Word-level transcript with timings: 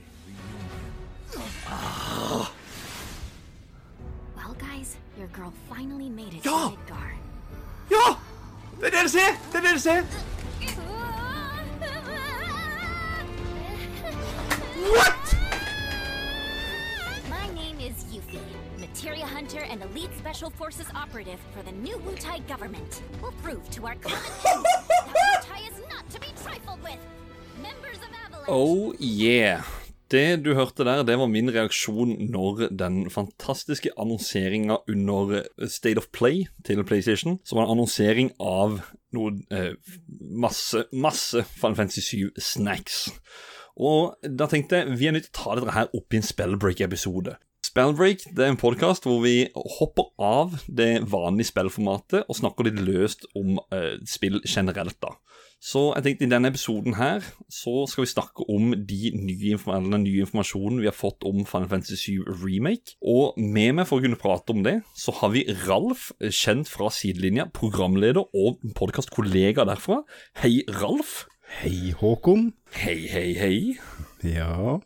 Well, 4.36 4.54
guys, 4.58 4.96
your 5.18 5.28
girl 5.28 5.52
finally 5.68 6.08
made 6.08 6.34
it 6.34 6.44
Ja! 6.44 6.68
to 6.68 6.76
Midgar. 6.76 7.12
Ja! 7.90 8.16
Det 8.80 8.92
det 8.92 9.02
det 9.02 9.10
ser! 9.10 9.36
Det 9.52 9.58
er 9.58 9.60
det 9.60 9.84
det! 9.84 10.06
What?! 14.92 15.34
My 17.28 17.46
name 17.54 17.80
is 17.80 18.04
Yuffie, 18.12 18.40
Materia 18.78 19.26
Hunter 19.26 19.60
and 19.70 19.82
Elite 19.82 20.10
Special 20.18 20.50
Forces 20.50 20.86
operative 20.94 21.38
for 21.54 21.62
the 21.62 21.72
new 21.72 21.96
Wutai 21.98 22.46
government. 22.48 23.02
We'll 23.22 23.34
prove 23.42 23.70
to 23.70 23.86
our 23.86 23.94
common 23.96 24.18
enemy 24.46 24.64
that 24.88 25.06
Wutai 25.06 25.70
is 25.70 25.78
not 25.88 26.08
to 26.10 26.20
be 26.20 26.28
trifled 26.42 26.82
with. 26.82 26.98
Members 27.62 27.96
of 27.98 28.10
Avalanche. 28.24 28.48
Oh 28.48 28.94
yeah. 28.98 29.62
Det 30.12 30.42
du 30.44 30.50
hørte 30.52 30.84
der, 30.84 31.00
det 31.08 31.14
var 31.16 31.30
min 31.32 31.48
reaksjon 31.48 32.18
når 32.34 32.66
den 32.76 33.06
fantastiske 33.10 33.94
annonseringa 33.96 34.82
under 34.90 35.46
State 35.72 35.96
of 35.96 36.10
Play 36.12 36.44
til 36.66 36.82
PlayStation, 36.84 37.38
som 37.44 37.56
var 37.56 37.64
en 37.64 37.78
annonsering 37.78 38.28
av 38.36 38.82
noe 39.16 39.38
eh, 39.48 39.72
masse, 40.20 40.84
masse 40.92 41.44
Final 41.54 41.78
Fantasy 41.78 42.04
7 42.04 42.36
snacks. 42.36 43.06
Og 43.80 44.18
da 44.28 44.50
tenkte 44.52 44.82
jeg 44.82 44.98
vi 45.00 45.08
er 45.08 45.16
nødt 45.16 45.30
til 45.30 45.32
å 45.32 45.38
ta 45.38 45.56
dette 45.56 45.78
her 45.78 45.88
opp 45.96 46.12
i 46.12 46.20
en 46.20 46.28
Spellbreak-episode. 46.28 47.38
Spellbreak 47.64 48.26
det 48.36 48.44
er 48.44 48.52
en 48.52 48.60
podkast 48.60 49.06
hvor 49.08 49.22
vi 49.24 49.46
hopper 49.78 50.10
av 50.20 50.58
det 50.68 51.06
vanlige 51.08 51.54
spillformatet 51.54 52.26
og 52.26 52.36
snakker 52.36 52.68
litt 52.68 52.82
løst 52.84 53.24
om 53.38 53.56
eh, 53.72 53.96
spill 54.04 54.42
generelt. 54.44 54.98
da. 55.00 55.14
Så 55.62 55.92
jeg 55.94 56.02
tenkte 56.02 56.26
i 56.26 56.30
denne 56.32 56.50
episoden 56.50 56.96
her 56.98 57.22
så 57.52 57.84
skal 57.86 58.02
vi 58.02 58.10
snakke 58.10 58.46
om 58.50 58.72
de 58.74 59.12
nye, 59.14 59.54
den 59.54 60.02
nye 60.02 60.24
informasjonen 60.24 60.80
vi 60.82 60.88
har 60.88 60.96
fått 60.96 61.22
om 61.28 61.44
Final 61.46 61.68
Fantasy 61.70 62.16
7 62.18 62.32
Remake. 62.42 62.96
Og 62.98 63.38
med 63.38 63.76
meg 63.78 63.86
for 63.86 64.00
å 64.00 64.02
kunne 64.02 64.18
prate 64.18 64.56
om 64.56 64.64
det, 64.66 64.80
så 64.98 65.14
har 65.20 65.30
vi 65.36 65.44
Ralf, 65.68 66.08
kjent 66.18 66.66
fra 66.66 66.90
sidelinja, 66.90 67.46
programleder 67.54 68.26
og 68.26 68.58
podkastkollega 68.74 69.68
derfra. 69.70 70.00
Hei, 70.42 70.64
Ralf. 70.80 71.28
Hei, 71.60 71.92
Håkon. 72.00 72.48
Hei, 72.82 72.98
hei, 73.12 73.28
hei. 73.38 73.56
Ja. 74.26 74.80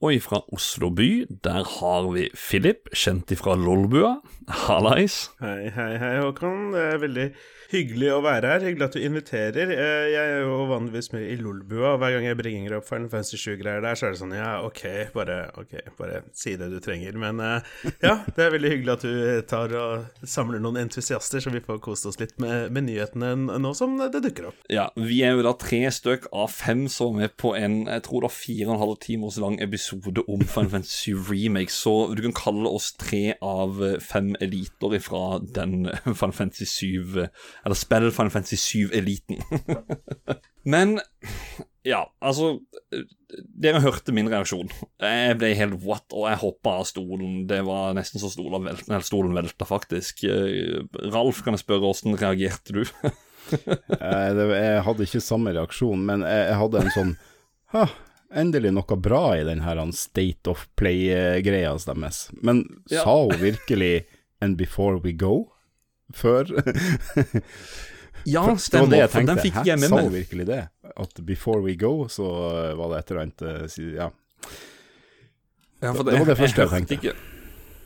Og 0.00 0.22
fra 0.22 0.44
Oslo 0.54 0.92
by, 0.94 1.26
der 1.42 1.66
har 1.80 2.06
vi 2.14 2.30
Philip, 2.38 2.86
kjent 2.94 3.34
ifra 3.34 3.58
Lolbua. 3.58 4.20
Hallais. 4.68 5.24
Hei, 5.42 5.72
hei, 5.74 5.94
hei, 5.98 6.20
Håkon. 6.22 6.70
Det 6.76 6.86
er 6.86 7.02
veldig 7.02 7.32
hyggelig 7.70 8.08
å 8.14 8.20
være 8.24 8.50
her. 8.54 8.64
Hyggelig 8.66 8.86
at 8.88 8.96
du 8.96 9.00
inviterer. 9.06 9.70
Eh, 9.74 10.06
Jeg 10.10 10.32
er 10.36 10.42
jo 10.44 10.64
vanligvis 10.70 11.10
med 11.14 11.26
i 11.30 11.36
Lolbua, 11.40 11.92
og 11.94 12.00
hver 12.02 12.16
gang 12.16 12.26
jeg 12.26 12.38
bringer 12.40 12.76
opp 12.78 12.86
Final 12.88 13.08
Fantasy 13.12 13.38
7-greier 13.40 13.82
der, 13.84 13.98
så 13.98 14.08
er 14.08 14.14
det 14.14 14.20
sånn 14.22 14.34
ja, 14.36 14.50
ok, 14.66 14.82
bare, 15.14 15.36
okay, 15.60 15.84
bare 15.98 16.22
si 16.36 16.56
det 16.60 16.70
du 16.72 16.78
trenger. 16.82 17.16
Men 17.20 17.40
eh, 17.44 17.70
ja, 18.02 18.16
det 18.36 18.44
er 18.46 18.54
veldig 18.56 18.72
hyggelig 18.74 18.94
at 18.96 19.06
du 19.06 19.42
tar 19.50 19.74
og 19.78 20.26
samler 20.28 20.62
noen 20.62 20.80
entusiaster, 20.84 21.42
så 21.44 21.52
vi 21.54 21.62
får 21.64 21.80
kost 21.84 22.08
oss 22.10 22.18
litt 22.20 22.34
med, 22.42 22.70
med 22.74 22.88
nyhetene 22.88 23.34
nå 23.60 23.72
som 23.76 23.96
det 24.00 24.22
dukker 24.26 24.50
opp. 24.50 24.60
Ja, 24.72 24.88
vi 24.98 25.20
er 25.26 25.36
jo 25.38 25.46
da 25.46 25.54
tre 25.60 25.82
stykk 25.94 26.30
av 26.36 26.50
fem 26.54 26.86
som 26.90 27.20
er 27.22 27.30
på 27.40 27.54
en 27.58 27.80
jeg 27.90 28.04
tror 28.06 28.24
det 28.24 28.30
er 28.30 28.36
fire 28.36 28.66
og 28.68 28.74
en 28.74 28.82
halv 28.84 28.96
timers 29.02 29.38
lang 29.40 29.56
episode 29.62 30.24
om 30.30 30.42
Final 30.44 30.72
Fantasy 30.74 31.14
7 31.14 31.30
Remake, 31.30 31.72
så 31.74 31.94
du 32.16 32.22
kan 32.26 32.34
kalle 32.36 32.70
oss 32.70 32.90
tre 33.00 33.36
av 33.44 33.78
fem 34.04 34.32
eliter 34.42 34.96
fra 35.02 35.22
den 35.54 35.86
Final 36.04 36.34
Fantasy 36.36 36.66
7 36.68 37.28
Eller 37.64 37.76
spiller 37.76 38.10
Final 38.14 38.30
Fantasy 38.32 38.56
7-eliten. 38.56 39.40
Men 40.64 40.98
ja, 41.86 42.02
altså 42.20 42.58
Dere 43.60 43.80
hørte 43.80 44.12
min 44.12 44.28
reaksjon. 44.28 44.68
Jeg 45.00 45.36
ble 45.40 45.52
helt 45.56 45.78
what, 45.84 46.04
og 46.12 46.26
jeg 46.28 46.40
hoppa 46.42 46.74
av 46.80 46.86
stolen. 46.88 47.44
Det 47.48 47.60
var 47.66 47.94
nesten 47.96 48.20
så 48.22 48.30
stolen 48.32 48.66
velta, 48.66 49.00
stolen 49.06 49.36
velta, 49.36 49.68
faktisk. 49.68 50.24
Eh, 50.28 50.80
Ralf, 51.12 51.40
kan 51.44 51.56
jeg 51.56 51.64
spørre, 51.64 51.90
åssen 51.92 52.18
reagerte 52.20 52.76
du? 52.80 52.84
Eh, 53.50 54.36
jeg 54.36 54.82
hadde 54.86 55.02
ikke 55.08 55.18
samme 55.24 55.50
reaksjon, 55.56 56.02
men 56.06 56.20
jeg, 56.22 56.52
hadde 56.60 56.82
en 56.84 56.92
sånn 56.94 57.08
Ha, 57.74 57.86
endelig 58.36 58.70
noe 58.76 58.98
bra 59.00 59.22
i 59.34 59.46
den 59.48 59.64
her 59.64 59.80
State 59.96 60.46
of 60.52 60.68
Play-greia 60.78 61.72
deres. 61.88 62.20
Men 62.46 62.60
Ja. 62.92 63.02
sa 63.02 63.16
hun 63.24 63.40
virkelig 63.40 64.04
'And 64.40 64.56
before 64.60 65.00
we 65.02 65.12
go' 65.12 65.50
før? 66.16 66.50
Ja, 68.28 68.42
det 68.50 68.60
stemmer. 68.60 68.90
det 68.92 69.06
for 69.08 69.24
den 69.24 69.38
fikk 69.40 69.62
jeg 69.64 69.80
med 69.80 69.88
sa 69.88 70.00
hun 70.02 70.12
virkelig 70.12 70.46
det? 70.48 70.60
At 70.92 71.20
'before 71.24 71.62
we 71.64 71.76
go', 71.76 72.08
så 72.08 72.26
var 72.76 72.90
det 72.92 72.98
et 72.98 73.10
eller 73.10 73.22
annet 73.22 73.42
eh, 73.42 73.94
Ja. 73.94 74.10
Ja, 75.80 75.92
for 75.92 76.04
Det 76.04 76.18
var 76.18 76.26
det 76.26 76.36
første 76.36 76.60
jeg 76.60 76.68
hørte 76.68 76.86
tenkte. 76.86 76.94
Ikke, 76.94 77.16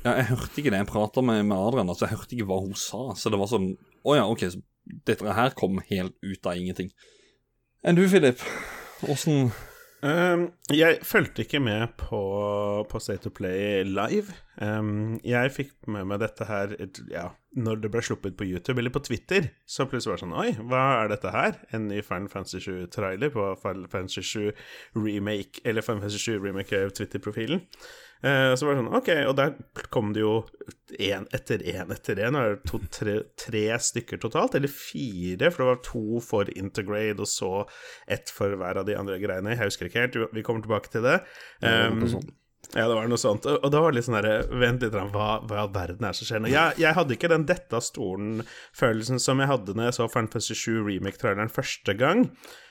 ja, 0.05 0.11
jeg 0.19 0.25
hørte 0.27 0.59
ikke 0.59 0.71
det. 0.71 0.79
Jeg 0.83 0.87
prata 0.87 1.21
med, 1.21 1.45
med 1.45 1.57
Adrian, 1.57 1.89
altså 1.89 2.07
jeg 2.09 2.17
hørte 2.17 2.35
ikke 2.35 2.49
hva 2.49 2.61
hun 2.61 2.75
sa. 2.75 3.15
Så 3.15 3.31
det 3.31 3.39
var 3.39 3.47
sånn 3.47 3.77
Å 4.05 4.17
ja, 4.17 4.25
OK, 4.27 4.43
dette 5.07 5.37
her 5.39 5.55
kom 5.57 5.79
helt 5.89 6.13
ut 6.23 6.47
av 6.47 6.59
ingenting. 6.59 6.91
Enn 7.85 7.97
du, 7.97 8.09
Philip? 8.09 8.43
Åssen 9.09 9.53
Um, 10.05 10.51
jeg 10.69 10.99
fulgte 11.07 11.47
ikke 11.47 11.63
med 11.65 11.95
på, 11.97 12.19
på 12.91 12.99
State 13.01 13.31
of 13.31 13.33
Play 13.33 13.87
live. 13.89 14.35
Um, 14.61 15.17
jeg 15.25 15.53
fikk 15.55 15.89
med 15.89 16.05
meg 16.11 16.21
dette 16.21 16.45
her 16.45 16.75
ja, 17.09 17.31
når 17.57 17.81
det 17.81 17.91
ble 17.95 18.03
sluppet 18.05 18.37
på 18.37 18.45
YouTube 18.45 18.83
eller 18.83 18.93
på 18.93 19.01
Twitter. 19.07 19.49
Så 19.65 19.87
plutselig 19.89 20.13
var 20.13 20.21
det 20.21 20.25
sånn 20.27 20.37
Oi, 20.43 20.51
hva 20.69 20.83
er 20.99 21.13
dette 21.15 21.33
her? 21.33 21.57
En 21.73 21.89
ny 21.89 22.03
Final 22.05 22.29
Fantasy 22.33 22.61
7-trailer 22.67 23.33
på 23.33 23.49
Final 23.63 23.89
Fantasy 23.93 24.27
7 24.29 24.51
Remake, 25.01 25.65
eller 25.65 25.87
Final 25.87 26.05
Fantasy 26.05 26.21
7 26.37 26.37
Remake 26.45 26.85
av 26.85 26.93
Twitter-profilen. 26.99 27.65
Uh, 28.25 28.55
så 28.57 28.65
var 28.65 28.73
det 28.73 28.81
sånn 28.81 28.95
Ok, 28.97 29.09
og 29.29 29.35
der 29.37 29.51
kom 29.93 30.15
det 30.17 30.23
jo 30.23 30.37
én 30.97 31.27
etter 31.37 31.61
én 31.61 31.91
etter 31.93 32.21
én. 32.25 32.39
Er 32.39 32.55
det 32.55 32.71
to, 32.71 32.81
tre, 32.93 33.19
tre 33.41 33.65
stykker 33.77 34.21
totalt? 34.23 34.57
Eller 34.57 34.73
fire? 34.73 35.51
For 35.51 35.61
det 35.61 35.69
var 35.69 35.83
to 35.85 36.23
for 36.25 36.53
Intergrade, 36.55 37.21
og 37.21 37.29
så 37.29 37.51
ett 38.09 38.33
for 38.33 38.57
hver 38.61 38.81
av 38.81 38.89
de 38.89 38.97
andre 38.97 39.19
greiene. 39.21 39.53
Jeg 39.53 39.69
husker 39.69 39.91
ikke 39.91 40.07
helt. 40.07 40.17
Vi 40.33 40.47
kommer 40.47 40.65
tilbake 40.65 40.93
til 40.95 41.05
det. 41.05 41.19
Um, 41.61 42.07
ja, 42.73 42.87
det 42.89 42.95
var 42.97 43.11
noe 43.11 43.21
sånt. 43.21 43.45
Og, 43.51 43.67
da 43.71 43.83
var 43.83 43.93
det 43.93 44.01
litt 44.01 44.07
sånn 44.09 44.17
derre 44.17 44.39
Vent 44.63 44.83
litt, 44.83 44.95
hva, 44.95 45.29
hva 45.45 45.59
i 45.59 45.61
all 45.67 45.75
verden 45.75 46.09
er 46.09 46.17
som 46.17 46.29
skjer 46.29 46.43
nå? 46.43 46.51
Jeg, 46.53 46.79
jeg 46.81 46.97
hadde 46.97 47.17
ikke 47.17 47.31
den 47.31 47.45
dette 47.51 47.77
av 47.77 47.85
stolen-følelsen 47.85 49.21
som 49.23 49.43
jeg 49.43 49.51
hadde 49.51 49.77
når 49.77 49.91
jeg 49.91 49.99
så 49.99 50.09
Final 50.09 50.33
Fantasy 50.33 50.57
7 50.59 50.81
Remake-traileren 50.89 51.53
første 51.53 51.97
gang. 52.01 52.27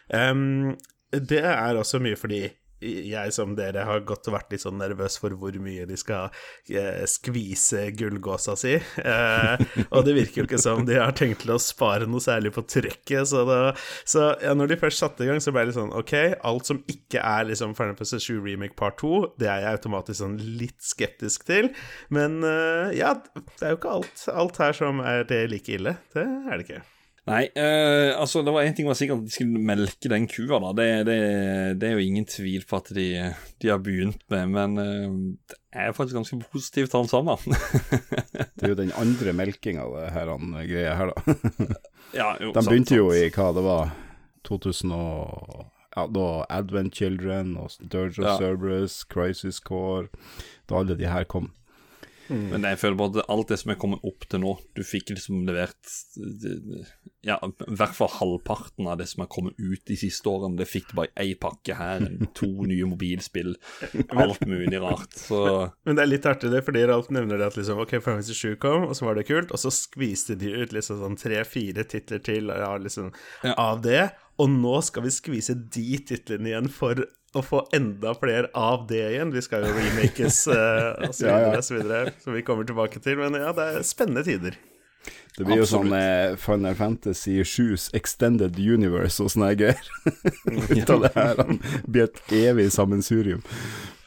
Um, 0.10 0.74
det 1.14 1.44
er 1.46 1.78
også 1.78 2.02
mye 2.02 2.18
fordi 2.18 2.48
jeg 2.84 3.34
som 3.36 3.56
dere 3.58 3.86
har 3.88 4.04
og 4.04 4.30
vært 4.34 4.54
litt 4.54 4.64
sånn 4.64 4.80
nervøs 4.82 5.18
for 5.22 5.36
hvor 5.40 5.56
mye 5.64 5.86
de 5.90 5.98
skal 6.00 6.34
eh, 6.70 7.04
skvise 7.10 7.88
gullgåsa 7.98 8.56
si. 8.60 8.76
Eh, 9.04 9.64
og 9.94 10.06
det 10.08 10.16
virker 10.18 10.42
jo 10.42 10.48
ikke 10.48 10.62
som 10.62 10.86
de 10.88 11.00
har 11.00 11.16
tenkt 11.18 11.44
til 11.44 11.56
å 11.56 11.60
spare 11.62 12.08
noe 12.10 12.24
særlig 12.24 12.54
på 12.56 12.66
trykket. 12.68 13.28
Så, 13.30 13.44
da, 13.48 13.74
så 14.08 14.32
ja, 14.44 14.56
når 14.58 14.74
de 14.74 14.80
først 14.84 15.04
satte 15.04 15.26
i 15.26 15.30
gang, 15.30 15.42
så 15.44 15.54
ble 15.54 15.66
det 15.66 15.72
litt 15.74 15.80
sånn 15.80 15.94
Ok, 15.98 16.14
alt 16.46 16.70
som 16.70 16.82
ikke 16.90 17.22
er 17.22 17.50
liksom 17.50 17.76
Final 17.78 17.98
Fantasy 17.98 18.22
7 18.24 18.40
Remake 18.44 18.78
Part 18.80 19.00
2, 19.02 19.14
det 19.42 19.50
er 19.52 19.66
jeg 19.66 19.80
automatisk 19.80 20.22
sånn 20.22 20.40
litt 20.62 20.80
skeptisk 20.84 21.48
til. 21.50 21.72
Men 22.14 22.42
eh, 22.48 22.96
ja, 23.00 23.16
det 23.36 23.62
er 23.62 23.76
jo 23.76 23.82
ikke 23.82 24.00
alt, 24.00 24.26
alt 24.34 24.64
her 24.64 24.82
som 24.84 25.04
er 25.04 25.28
det 25.30 25.46
like 25.54 25.78
ille. 25.78 25.98
Det 26.16 26.26
er 26.26 26.58
det 26.58 26.68
ikke. 26.68 26.84
Nei, 27.24 27.46
uh, 27.56 28.20
altså 28.20 28.42
det 28.44 28.52
var 28.52 28.66
én 28.68 28.74
ting 28.76 28.88
var 28.90 28.98
sikkert 29.00 29.22
at 29.22 29.30
de 29.30 29.32
skulle 29.32 29.62
melke 29.64 30.10
den 30.12 30.26
kua, 30.28 30.58
da. 30.60 30.74
Det, 30.76 30.88
det, 31.08 31.20
det 31.80 31.88
er 31.88 31.94
jo 31.96 32.04
ingen 32.04 32.26
tvil 32.28 32.66
på 32.68 32.82
at 32.82 32.92
de, 32.98 33.06
de 33.64 33.70
har 33.72 33.80
begynt 33.84 34.20
med, 34.34 34.52
men 34.52 34.76
uh, 34.76 35.46
det 35.48 35.86
er 35.86 35.96
faktisk 35.96 36.18
ganske 36.20 36.42
positivt 36.52 36.96
alt 37.00 37.14
sammen. 37.14 37.56
Det 38.54 38.68
er 38.68 38.74
jo 38.74 38.80
den 38.80 38.92
andre 39.00 39.34
melkinga 39.36 39.84
av 39.84 39.96
det 39.98 40.10
her 40.16 40.30
han, 40.32 40.52
greia 40.68 40.94
her, 40.96 41.10
da. 41.12 41.36
ja, 42.20 42.28
jo, 42.40 42.52
De 42.52 42.60
sant, 42.62 42.70
begynte 42.70 43.00
jo 43.00 43.08
i 43.16 43.26
hva 43.34 43.50
det 43.56 43.64
var 43.66 43.96
2000 44.48 44.94
og 44.96 45.66
ja, 45.96 46.06
da 46.10 46.28
Advent 46.54 46.96
Children 46.96 47.56
og 47.60 47.74
Dirge 47.80 48.22
of 48.24 48.28
Ja. 48.28 48.38
Cerberus, 48.40 49.02
Crisis 49.12 49.60
Core 49.64 50.08
Da 50.70 50.80
alle 50.80 50.96
de 50.98 51.10
her 51.10 51.28
kom. 51.30 51.52
Men 52.54 52.66
jeg 52.68 52.80
føler 52.82 52.98
bare 53.00 53.22
at 53.22 53.32
alt 53.34 53.52
det 53.54 53.60
som 53.62 53.74
er 53.74 53.80
kommet 53.82 54.04
opp 54.08 54.26
til 54.30 54.42
nå 54.44 54.54
Du 54.76 54.82
fikk 54.86 55.14
liksom 55.14 55.44
levert 55.48 55.92
Ja, 57.24 57.38
i 57.40 57.78
hvert 57.80 57.96
fall 57.98 58.12
halvparten 58.18 58.90
av 58.90 59.00
det 59.00 59.08
som 59.12 59.24
er 59.24 59.32
kommet 59.32 59.60
ut 59.60 59.84
de 59.88 59.98
siste 60.00 60.28
årene. 60.30 60.58
Det 60.60 60.68
fikk 60.70 60.92
du 60.92 60.98
bare 61.00 61.12
i 61.14 61.32
ei 61.32 61.38
pakke 61.40 61.78
her. 61.78 62.04
To 62.40 62.50
nye 62.68 62.88
mobilspill. 62.90 63.54
Alt 64.24 64.44
mulig 64.50 64.82
rart. 64.84 65.16
Så 65.16 65.40
Men 65.88 65.96
det 65.96 66.04
er 66.04 66.12
litt 66.12 66.28
artig, 66.30 66.52
det, 66.52 66.64
fordi 66.68 66.84
Ralf 66.90 67.08
nevner 67.14 67.40
det 67.40 67.52
at 67.52 67.60
liksom, 67.60 67.80
ok, 67.84 67.96
Fantasy 68.04 68.36
7 68.36 68.58
kom, 68.64 68.90
og 68.90 68.98
så 68.98 69.08
var 69.08 69.20
det 69.20 69.28
kult, 69.30 69.54
og 69.56 69.62
så 69.62 69.72
skviste 69.74 70.36
de 70.40 70.52
ut 70.52 70.76
liksom 70.76 71.00
sånn 71.00 71.20
tre-fire 71.20 71.88
titler 71.88 72.24
til 72.24 72.52
ja, 72.52 72.74
liksom, 72.82 73.14
av 73.56 73.82
det, 73.86 74.10
og 74.42 74.50
nå 74.50 74.80
skal 74.86 75.06
vi 75.06 75.14
skvise 75.14 75.56
de 75.76 76.00
titlene 76.08 76.52
igjen 76.52 76.70
for 76.74 77.06
å 77.34 77.42
få 77.42 77.64
enda 77.74 78.14
flere 78.18 78.50
av 78.58 78.86
det 78.90 79.02
igjen. 79.14 79.34
Vi 79.34 79.42
skal 79.46 79.66
jo 79.66 79.74
remakes 79.74 80.44
uh, 80.50 81.08
og 81.08 81.16
så 81.18 81.30
Ja, 81.32 81.40
videre, 81.58 82.04
ja. 82.10 82.14
som 82.22 82.38
vi 82.38 82.44
kommer 82.46 82.68
tilbake 82.68 83.02
til, 83.02 83.18
men 83.22 83.38
ja, 83.40 83.54
det 83.58 83.70
er 83.72 83.88
spennende 83.88 84.26
tider. 84.26 84.58
Det 85.34 85.48
blir 85.48 85.64
jo 85.64 85.66
sånn 85.66 85.90
eh, 85.98 86.36
Final 86.40 86.76
Fantasy 86.78 87.40
7's 87.42 87.88
Extended 87.98 88.60
Universe 88.62 89.18
og 89.24 89.32
sånne 89.34 89.50
her 89.50 89.58
greier. 89.60 89.90
Ut 90.78 90.94
av 90.94 91.08
det 91.08 91.12
her. 91.16 91.42
Han 91.42 91.60
blir 91.90 92.06
et 92.06 92.22
evig 92.38 92.68
sammensurium. 92.76 93.42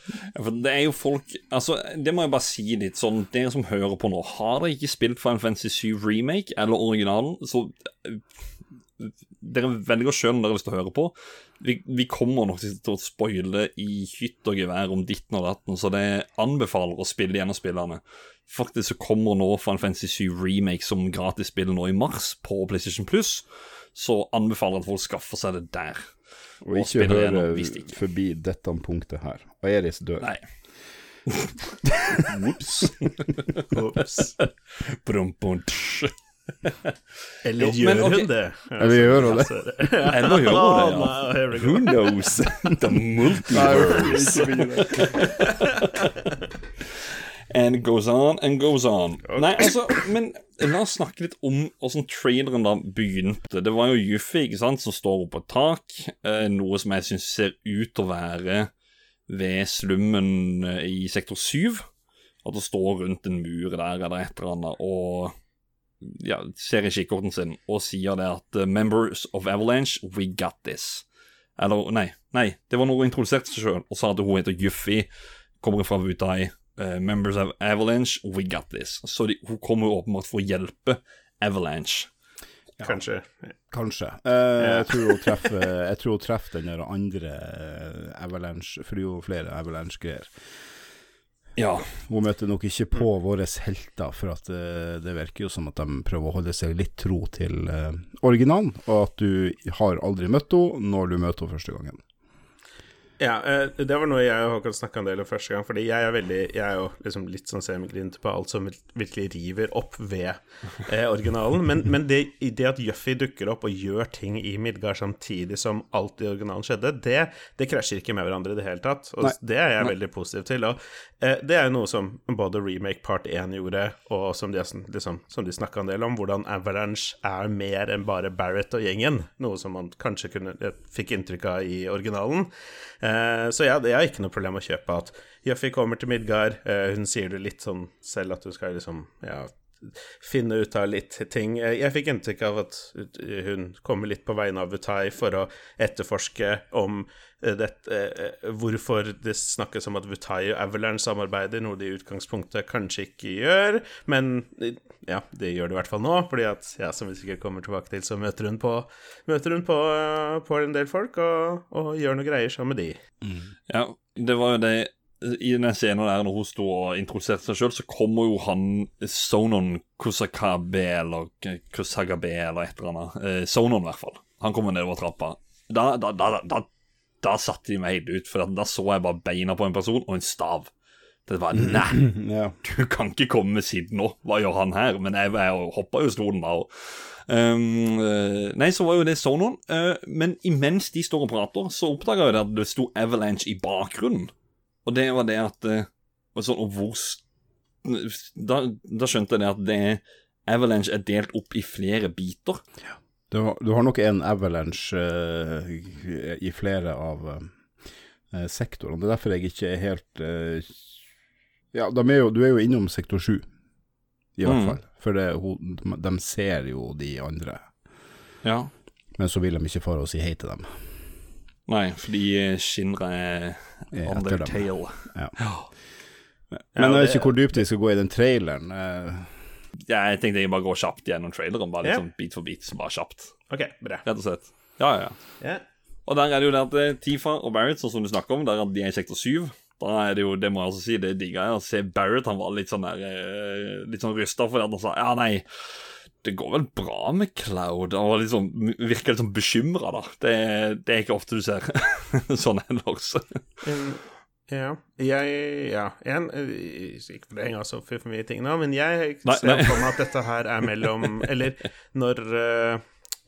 Ja, 0.06 0.44
for 0.44 0.54
det 0.62 0.70
er 0.70 0.84
jo 0.84 0.92
folk 0.94 1.32
Altså, 1.50 1.80
det 1.98 2.12
må 2.14 2.22
jeg 2.22 2.30
bare 2.30 2.46
si 2.46 2.76
litt 2.78 2.94
sånn 2.94 3.24
Dere 3.34 3.50
som 3.50 3.64
hører 3.66 3.96
på 3.98 4.06
nå, 4.12 4.20
har 4.36 4.60
dere 4.62 4.76
ikke 4.76 4.90
spilt 4.92 5.18
Final 5.18 5.40
Fantasy 5.42 5.72
7 5.90 6.04
Remake 6.04 6.54
eller 6.54 6.78
originalen, 6.78 7.34
så 7.42 7.64
eh, 8.06 8.20
Dere 9.54 9.68
velger 9.86 10.14
sjøl 10.16 10.32
om 10.34 10.40
dere 10.42 10.52
har 10.52 10.58
lyst 10.58 10.66
til 10.68 10.74
å 10.74 10.78
høre 10.80 10.92
på. 10.96 11.04
Vi, 11.66 11.78
vi 11.86 12.06
kommer 12.10 12.48
nok 12.50 12.58
til 12.62 12.92
å 12.94 12.98
spoile 13.00 13.68
i 13.80 14.02
hytt 14.16 14.48
og 14.50 14.58
gevær 14.58 14.92
om 14.94 15.04
ditten 15.08 15.38
og 15.38 15.46
datten, 15.46 15.78
så 15.80 15.90
det 15.94 16.02
anbefaler 16.42 16.98
å 16.98 17.06
spille 17.08 17.38
gjennom 17.38 17.56
spillene. 17.56 18.00
Faktisk 18.46 18.92
så 18.92 18.98
kommer 19.02 19.34
nå 19.38 19.48
Final 19.58 19.80
Fantasy 19.82 20.06
7 20.12 20.36
Remake 20.42 20.84
som 20.86 21.06
gratisspill 21.14 21.72
nå 21.74 21.88
i 21.90 21.96
mars 21.96 22.34
på 22.46 22.60
PlayStation 22.70 23.08
Plus, 23.08 23.40
så 23.96 24.20
anbefaler 24.36 24.82
at 24.82 24.86
folk 24.90 25.02
skaffer 25.02 25.40
seg 25.40 25.56
det 25.58 25.64
der. 25.74 25.98
Og 26.66 26.76
Og 26.76 26.82
ikke 26.84 27.08
høre 27.10 27.46
ikke. 27.60 27.82
forbi 27.98 28.28
dette 28.34 28.72
punktet 28.84 29.20
her. 29.24 29.42
Og 29.62 29.68
Eris 29.70 29.98
dør. 30.04 30.22
Nei. 30.24 30.38
Ops. 32.48 32.86
Ops. 33.82 34.36
Eller 37.44 37.66
Jo, 37.66 37.72
gjør 37.74 37.88
men, 37.94 38.02
ok. 38.06 38.12
hun 38.14 38.26
det? 38.30 38.42
Eller 38.70 38.96
gjør 38.96 39.22
hun 39.26 39.36
det? 39.40 39.46
Eller 40.18 40.38
gjør 40.44 40.54
hun 40.56 40.74
det, 40.78 40.86
ja. 40.94 41.46
Who 41.64 41.74
knows? 41.82 42.30
The 42.82 42.90
multiverse. 42.90 44.40
And 47.54 47.82
goes 47.84 48.08
on 48.08 48.38
and 48.42 48.60
goes 48.60 48.84
on. 48.84 49.16
Nei, 49.40 49.54
altså, 49.62 49.86
men 50.12 50.32
la 50.66 50.80
oss 50.82 50.96
snakke 50.98 51.24
litt 51.26 51.36
om 51.46 51.68
åssen 51.84 52.06
traileren 52.10 52.66
da 52.66 52.74
begynte. 52.76 53.62
Det 53.62 53.72
var 53.72 53.92
jo 53.92 54.00
Yuffie 54.14 54.48
ikke 54.48 54.60
sant, 54.60 54.82
som 54.82 54.92
står 54.94 55.24
oppe 55.24 55.38
på 55.38 55.42
et 55.44 55.50
tak, 55.54 55.84
eh, 56.26 56.46
noe 56.52 56.78
som 56.82 56.92
jeg 56.96 57.06
syns 57.10 57.28
ser 57.38 57.54
ut 57.62 57.92
til 57.94 58.04
å 58.04 58.10
være 58.10 58.58
ved 59.30 59.62
slummen 59.70 60.66
eh, 60.66 60.82
i 60.90 61.06
sektor 61.12 61.38
7. 61.38 61.78
At 62.46 62.54
det 62.58 62.62
står 62.66 63.00
rundt 63.04 63.26
en 63.30 63.40
mur 63.42 63.70
der 63.74 64.02
eller 64.02 64.20
et 64.26 64.36
eller 64.38 64.52
annet 64.56 64.82
og 64.84 65.32
ja, 66.24 66.40
ser 66.60 66.86
i 66.86 66.92
kikkerten 66.92 67.32
sin 67.32 67.56
og 67.68 67.82
sier 67.84 68.18
det 68.18 68.28
at 68.38 68.60
eh, 68.60 68.66
'Members 68.66 69.26
of 69.32 69.46
Avalanche, 69.46 70.00
we 70.02 70.26
got 70.26 70.58
this'. 70.66 71.04
Eller 71.58 71.90
nei, 71.90 72.10
nei, 72.36 72.56
det 72.70 72.78
var 72.78 72.86
noe 72.86 73.00
hun 73.00 73.08
introduserte 73.08 73.48
seg 73.48 73.64
sjøl 73.64 73.82
og 73.82 73.96
sa 73.96 74.12
at 74.12 74.20
hun 74.20 74.36
heter 74.36 74.56
Yuffie, 74.60 75.08
kommer 75.64 75.84
fra 75.84 75.98
Wutai. 75.98 76.50
Uh, 76.76 77.00
'Members 77.00 77.36
of 77.40 77.54
Avalanche, 77.60 78.20
we 78.24 78.44
got 78.44 78.68
this'. 78.68 79.00
Så 79.06 79.26
de, 79.26 79.38
hun 79.48 79.58
kommer 79.58 79.88
åpenbart 79.88 80.28
for 80.28 80.42
å 80.42 80.44
hjelpe 80.44 81.00
Avalanche. 81.40 82.10
Kanskje. 82.84 83.22
Kanskje. 83.72 84.10
Eh, 84.24 84.64
jeg, 84.68 84.86
tror 84.90 85.06
hun 85.08 85.20
treffer, 85.24 85.62
jeg 85.90 85.98
tror 86.00 86.16
hun 86.16 86.20
treffer 86.20 86.58
den 86.58 86.68
der 86.68 86.82
andre 86.84 87.30
eh, 87.32 88.24
Avalanche, 88.24 88.84
for 88.84 88.96
det 88.96 89.02
er 89.02 89.06
jo 89.06 89.20
flere 89.24 89.54
Avalanche-greier. 89.56 90.28
Ja, 91.56 91.78
Hun 92.10 92.26
møter 92.26 92.48
nok 92.50 92.66
ikke 92.68 92.84
på 92.98 93.12
våre 93.24 93.46
helter, 93.64 94.12
for 94.12 94.34
at 94.34 94.50
eh, 94.52 94.98
det 95.00 95.14
virker 95.16 95.46
jo 95.46 95.52
som 95.52 95.70
at 95.70 95.80
de 95.80 96.02
prøver 96.04 96.28
å 96.28 96.34
holde 96.34 96.52
seg 96.56 96.76
litt 96.76 96.92
tro 97.00 97.22
til 97.32 97.70
eh, 97.72 97.96
originalen, 98.20 98.74
og 98.84 99.06
at 99.06 99.22
du 99.22 99.70
har 99.78 100.02
aldri 100.04 100.28
møtt 100.28 100.52
henne 100.52 100.92
når 100.92 101.14
du 101.14 101.16
møter 101.22 101.46
henne 101.46 101.56
første 101.56 101.76
gangen. 101.78 102.02
Ja, 103.18 103.42
eh, 103.44 103.68
det 103.76 103.96
var 103.96 104.08
noe 104.10 104.20
jeg 104.20 104.44
og 104.44 104.58
Håkon 104.58 104.74
snakka 104.76 105.00
en 105.00 105.08
del 105.08 105.22
om 105.22 105.28
første 105.28 105.54
gang, 105.54 105.64
fordi 105.64 105.86
jeg 105.86 106.04
er 106.04 106.12
veldig 106.12 106.40
Jeg 106.52 106.62
er 106.66 106.74
jo 106.76 106.88
liksom 107.04 107.24
litt 107.32 107.48
sånn 107.48 107.64
semigrinte 107.64 108.20
på 108.20 108.28
alt 108.28 108.52
som 108.52 108.68
virkelig 108.68 109.30
river 109.32 109.72
opp 109.78 109.96
ved 109.96 110.34
eh, 110.90 111.06
originalen. 111.08 111.64
Men, 111.66 111.84
men 111.88 112.04
det, 112.10 112.20
det 112.40 112.68
at 112.68 112.82
Juffy 112.82 113.16
dukker 113.16 113.48
opp 113.52 113.64
og 113.64 113.72
gjør 113.72 114.10
ting 114.12 114.36
i 114.40 114.56
Midgard 114.60 115.00
samtidig 115.00 115.56
som 115.60 115.84
alt 115.96 116.20
i 116.20 116.28
originalen 116.28 116.66
skjedde, 116.66 116.92
det, 117.06 117.22
det 117.56 117.70
krasjer 117.70 118.02
ikke 118.02 118.16
med 118.16 118.28
hverandre 118.28 118.52
i 118.52 118.60
det 118.60 118.66
hele 118.66 118.84
tatt. 118.84 119.08
Og 119.16 119.30
Nei. 119.30 119.34
det 119.52 119.60
er 119.62 119.72
jeg 119.78 119.90
veldig 119.94 120.10
positiv 120.12 120.46
til. 120.50 120.68
Og 120.68 120.84
eh, 121.24 121.40
det 121.40 121.56
er 121.56 121.70
jo 121.70 121.76
noe 121.78 121.90
som 121.90 122.12
både 122.28 122.60
remake 122.60 123.00
part 123.06 123.28
1 123.30 123.56
gjorde, 123.56 123.86
og 124.12 124.28
som 124.36 124.52
de, 124.52 124.60
liksom, 124.92 125.22
som 125.32 125.48
de 125.48 125.56
snakka 125.56 125.86
en 125.86 125.94
del 125.94 126.04
om, 126.04 126.20
hvordan 126.20 126.44
Avalanche 126.52 127.16
er 127.24 127.48
mer 127.48 127.92
enn 127.92 128.04
bare 128.08 128.34
Barrett 128.34 128.76
og 128.76 128.84
gjengen. 128.84 129.22
Noe 129.40 129.56
som 129.60 129.72
man 129.78 129.88
kanskje 130.02 130.34
kunne, 130.36 130.56
fikk 130.92 131.16
inntrykk 131.16 131.50
av 131.54 131.64
i 131.64 131.86
originalen. 131.88 132.50
Eh, 133.00 133.05
så 133.52 133.66
jeg, 133.66 133.84
jeg 133.88 133.96
har 133.96 134.08
ikke 134.08 134.24
noe 134.24 134.32
problem 134.34 134.56
med 134.56 134.64
å 134.64 134.68
kjøpe 134.70 134.98
at 135.02 135.12
Jøffi 135.46 135.70
kommer 135.74 136.00
til 136.00 136.10
Midgard. 136.10 136.58
Eh, 136.66 136.94
hun 136.96 137.06
sier 137.08 137.30
det 137.32 137.42
litt 137.44 137.64
sånn 137.64 137.86
selv 138.04 138.38
at 138.38 138.46
du 138.46 138.54
skal 138.54 138.76
liksom 138.76 139.04
ja, 139.26 139.44
finne 140.24 140.62
ut 140.62 140.76
av 140.76 140.88
litt 140.92 141.18
ting. 141.32 141.58
Eh, 141.58 141.76
Jeg 141.80 141.92
fikk 141.94 142.10
inntrykk 142.12 142.42
av 142.48 142.58
at 142.64 142.80
hun 143.22 143.70
kommer 143.86 144.10
litt 144.10 144.24
på 144.26 144.36
vegne 144.38 144.64
av 144.64 144.72
Butai 144.72 145.10
for 145.14 145.34
å 145.34 145.44
etterforske 145.78 146.50
om 146.76 147.04
eh, 147.42 147.54
dette, 147.58 148.00
eh, 148.16 148.50
hvorfor 148.56 149.12
det 149.22 149.36
snakkes 149.36 149.86
om 149.90 149.96
at 150.00 150.08
Butai 150.10 150.50
og 150.52 150.58
Avalanche 150.64 151.04
samarbeider, 151.04 151.62
noe 151.64 151.78
de 151.80 151.90
i 151.90 151.96
utgangspunktet 151.98 152.68
kanskje 152.70 153.08
ikke 153.10 153.36
gjør. 153.42 153.80
Men 154.10 154.46
eh, 154.60 154.78
ja, 155.06 155.20
det 155.38 155.52
gjør 155.54 155.68
det 155.70 155.76
i 155.76 155.80
hvert 155.80 155.90
fall 155.92 156.02
nå, 156.02 156.16
fordi 156.30 156.48
at, 156.48 156.66
ja, 156.80 156.90
som 156.96 157.10
vi 157.10 157.14
sikkert 157.18 157.42
kommer 157.44 157.62
tilbake 157.62 157.92
til, 157.92 158.02
så 158.02 158.16
møter 158.18 158.48
hun 158.50 158.58
på, 158.62 158.72
møter 159.30 159.54
hun 159.54 159.62
på, 159.68 159.76
eh, 159.94 160.40
på 160.48 160.60
en 160.64 160.74
del 160.74 160.88
folk 160.90 161.20
og, 161.22 161.66
og 161.76 161.92
gjør 162.00 162.18
noe 162.18 162.26
greier 162.26 162.50
sammen 162.52 162.74
med 162.74 162.82
de. 162.82 162.90
Ja, 163.72 163.86
det 164.16 164.36
var 164.40 164.56
jo 164.56 164.62
det 164.64 164.74
I 165.22 165.54
den 165.56 165.64
scenen 165.72 166.04
der 166.04 166.22
når 166.26 166.34
hun 166.36 166.44
sto 166.44 166.66
og 166.68 166.98
introduserte 167.00 167.46
seg 167.48 167.56
sjøl, 167.56 167.72
så 167.72 167.84
kommer 167.88 168.28
jo 168.28 168.36
han 168.44 168.64
Sonon 169.08 169.78
Kusakabe 170.02 170.82
eller 170.98 171.30
Kusagabe 171.72 172.34
eller 172.36 172.66
et 172.68 172.80
eller 172.82 172.92
annet. 172.92 173.16
Eh, 173.22 173.44
Sonon, 173.48 173.80
i 173.80 173.88
hvert 173.88 174.02
fall. 174.02 174.18
Han 174.44 174.52
kommer 174.52 174.76
nedover 174.76 174.98
trappa. 175.00 175.30
Da, 175.72 175.94
da, 175.96 176.12
da, 176.12 176.42
da, 176.44 176.60
da, 177.24 177.36
satte 177.40 177.72
de 177.72 177.80
meg 177.80 177.96
helt 177.96 178.12
ut, 178.12 178.28
for 178.28 178.44
da 178.44 178.66
så 178.68 178.84
jeg 178.92 179.06
bare 179.08 179.22
beina 179.24 179.56
på 179.56 179.66
en 179.66 179.74
person 179.76 180.02
og 180.04 180.14
en 180.18 180.24
stav. 180.24 180.68
Det 181.26 181.40
var 181.42 181.56
Nei, 181.58 182.12
Ja. 182.30 182.50
du 182.68 182.84
kan 182.86 183.14
ikke 183.16 183.30
komme 183.38 183.56
med 183.56 183.64
siden 183.66 183.96
nå. 183.98 184.12
Hva 184.22 184.38
gjør 184.44 184.60
han 184.60 184.76
her? 184.76 185.00
Men 185.02 185.16
jeg, 185.16 185.32
jeg 185.32 185.68
hoppa 185.74 186.04
jo 186.04 186.12
stolen 186.12 186.44
da. 186.44 186.52
Og, 186.60 186.68
um, 187.32 187.98
eh, 188.04 188.52
nei, 188.54 188.68
så 188.68 188.84
var 188.86 189.00
jo 189.00 189.08
det 189.08 189.16
Sonon. 189.18 189.56
Uh, 189.72 189.96
men 190.06 190.36
imens 190.46 190.92
de 190.94 191.02
står 191.02 191.24
og 191.24 191.32
prater, 191.32 191.72
så 191.74 191.94
oppdaga 191.96 192.28
jeg 192.28 192.42
at 192.44 192.52
det 192.60 192.68
sto 192.68 192.92
Avalanche 192.94 193.48
i 193.50 193.56
bakgrunnen. 193.64 194.28
Og 194.86 194.94
det 194.94 195.08
var 195.14 195.26
det 195.28 195.38
at 195.42 195.66
eh, 195.70 195.88
og 196.36 196.44
sånn, 196.44 196.60
og 196.60 196.74
hvor 196.76 197.00
da, 198.34 198.60
da 198.82 199.08
skjønte 199.08 199.36
jeg 199.36 199.42
det 199.42 199.50
at 199.50 199.60
det 199.66 199.80
Avalanche 200.50 200.92
er 200.94 201.02
delt 201.06 201.32
opp 201.38 201.54
i 201.58 201.62
flere 201.66 202.10
biter. 202.12 202.60
Du, 203.32 203.40
har, 203.42 203.56
du 203.62 203.72
har 203.74 203.82
nok 203.86 203.98
en 204.02 204.20
Avalanche 204.22 204.98
uh, 204.98 205.70
i 206.38 206.52
flere 206.54 206.94
av 206.94 207.24
uh, 207.26 208.46
sektorene. 208.50 209.00
Det 209.02 209.08
er 209.08 209.14
derfor 209.14 209.34
jeg 209.34 209.50
ikke 209.50 209.72
er 209.72 209.82
helt 209.82 210.22
uh, 210.22 210.74
Ja, 211.76 211.88
er 211.90 212.20
jo, 212.20 212.30
du 212.30 212.42
er 212.46 212.54
jo 212.54 212.62
innom 212.62 212.86
sektor 212.88 213.18
7, 213.22 213.40
i 214.38 214.46
hvert 214.46 214.62
Mm. 214.62 214.66
fall. 214.70 214.82
For 215.02 215.12
det, 215.16 215.26
hun, 215.42 215.76
de 216.02 216.12
ser 216.22 216.66
jo 216.70 216.92
de 216.98 217.16
andre. 217.22 217.58
Ja. 218.46 218.68
Men 219.18 219.28
så 219.28 219.42
vil 219.42 219.58
de 219.58 219.66
ikke 219.66 219.82
fare 219.84 220.02
og 220.06 220.08
si 220.10 220.22
hei 220.22 220.34
til 220.34 220.50
dem. 220.54 220.64
Nei, 221.72 221.86
fordi 221.98 222.20
eh, 222.38 222.56
Shinra 222.62 223.08
er 223.10 223.46
Er 223.92 224.10
on 224.12 224.22
their 224.24 224.38
dem. 224.38 224.46
tail. 224.46 224.84
Ja. 225.18 225.28
Men 226.50 226.92
jeg 226.92 226.92
vet 226.94 227.14
ikke 227.16 227.26
hvor 227.30 227.36
dypt 227.36 227.58
vi 227.58 227.64
skal 227.66 227.80
gå 227.82 227.90
i 227.92 227.96
den 227.98 228.10
traileren. 228.12 228.70
eh, 228.70 229.08
Ja, 229.90 230.04
jeg 230.12 230.20
tenkte 230.22 230.40
jeg 230.40 230.50
bare 230.52 230.62
går 230.64 230.78
kjapt 230.80 231.04
gjennom 231.10 231.32
traileren, 231.34 231.72
bare 231.74 231.84
litt 231.88 231.98
sånn 231.98 232.12
bit 232.16 232.32
for 232.38 232.46
bit, 232.46 232.64
bare 232.78 232.94
kjapt. 232.94 233.26
OK, 233.52 233.64
bra. 233.84 233.98
Rett 234.06 234.16
og 234.16 234.24
slett. 234.24 234.52
Ja, 234.80 234.92
ja, 234.94 235.08
ja. 235.08 235.10
Ja. 235.50 235.56
Og 236.06 236.14
der 236.16 236.30
er 236.32 236.38
det 236.40 236.46
jo 236.46 236.54
det 236.54 236.62
at 236.68 236.74
eh, 236.80 236.94
Tifa 237.02 237.34
og 237.42 237.52
Barrett, 237.52 237.80
sånn 237.82 237.90
som 237.96 238.02
du 238.06 238.08
snakker 238.08 238.36
om, 238.38 238.44
der 238.46 238.62
at 238.62 238.72
de 238.72 238.82
er 238.86 238.92
i 238.92 238.94
sektor 238.94 239.18
7. 239.18 239.48
Da 239.82 239.90
er 240.06 240.14
det 240.16 240.22
jo, 240.22 240.36
det 240.40 240.48
må 240.54 240.62
jeg 240.62 240.70
altså 240.70 240.80
si, 240.86 240.96
det 241.02 241.10
digga 241.20 241.48
jeg. 241.50 241.58
Å 241.58 241.64
se 241.66 241.82
Barrett, 241.82 242.28
han 242.30 242.38
var 242.38 242.54
litt 242.56 242.70
sånn 242.70 242.86
der 242.86 243.02
Litt 243.90 244.00
sånn 244.06 244.14
rysta 244.16 244.46
fordi 244.48 244.64
at 244.64 244.70
han 244.76 244.80
sa 244.86 244.94
ja, 244.96 245.10
nei, 245.18 245.42
det 246.26 246.34
går 246.38 246.52
vel 246.56 246.66
bra 246.76 247.12
med 247.14 247.32
Cloud. 247.38 247.94
Han 247.94 248.26
sånn, 248.30 248.50
virka 248.78 249.12
litt 249.12 249.22
sånn 249.22 249.32
bekymra, 249.36 249.92
da. 249.94 250.02
Det, 250.22 250.34
det 250.86 250.94
er 250.94 251.04
ikke 251.04 251.16
ofte 251.16 251.38
du 251.38 251.44
ser 251.44 251.64
sånn 252.44 252.60
ellers. 252.66 253.14
Um, 253.66 253.94
ja. 254.52 254.74
Jeg 255.02 255.70
Ja, 255.72 255.88
en 256.06 256.28
eh, 256.30 257.00
Ikke 257.02 257.26
for 257.26 257.38
det 257.38 257.48
henger 257.48 257.66
så 257.66 257.80
for 257.82 258.06
mye 258.06 258.22
ting 258.26 258.44
nå, 258.46 258.52
men 258.60 258.74
jeg 258.76 259.16
Nei, 259.26 259.34
ser 259.40 259.64
for 259.66 259.80
meg 259.80 259.88
at 259.88 259.98
dette 260.04 260.22
her 260.22 260.46
er 260.54 260.62
mellom 260.62 261.18
Eller 261.32 261.58
når 261.98 262.22
uh, 262.30 262.84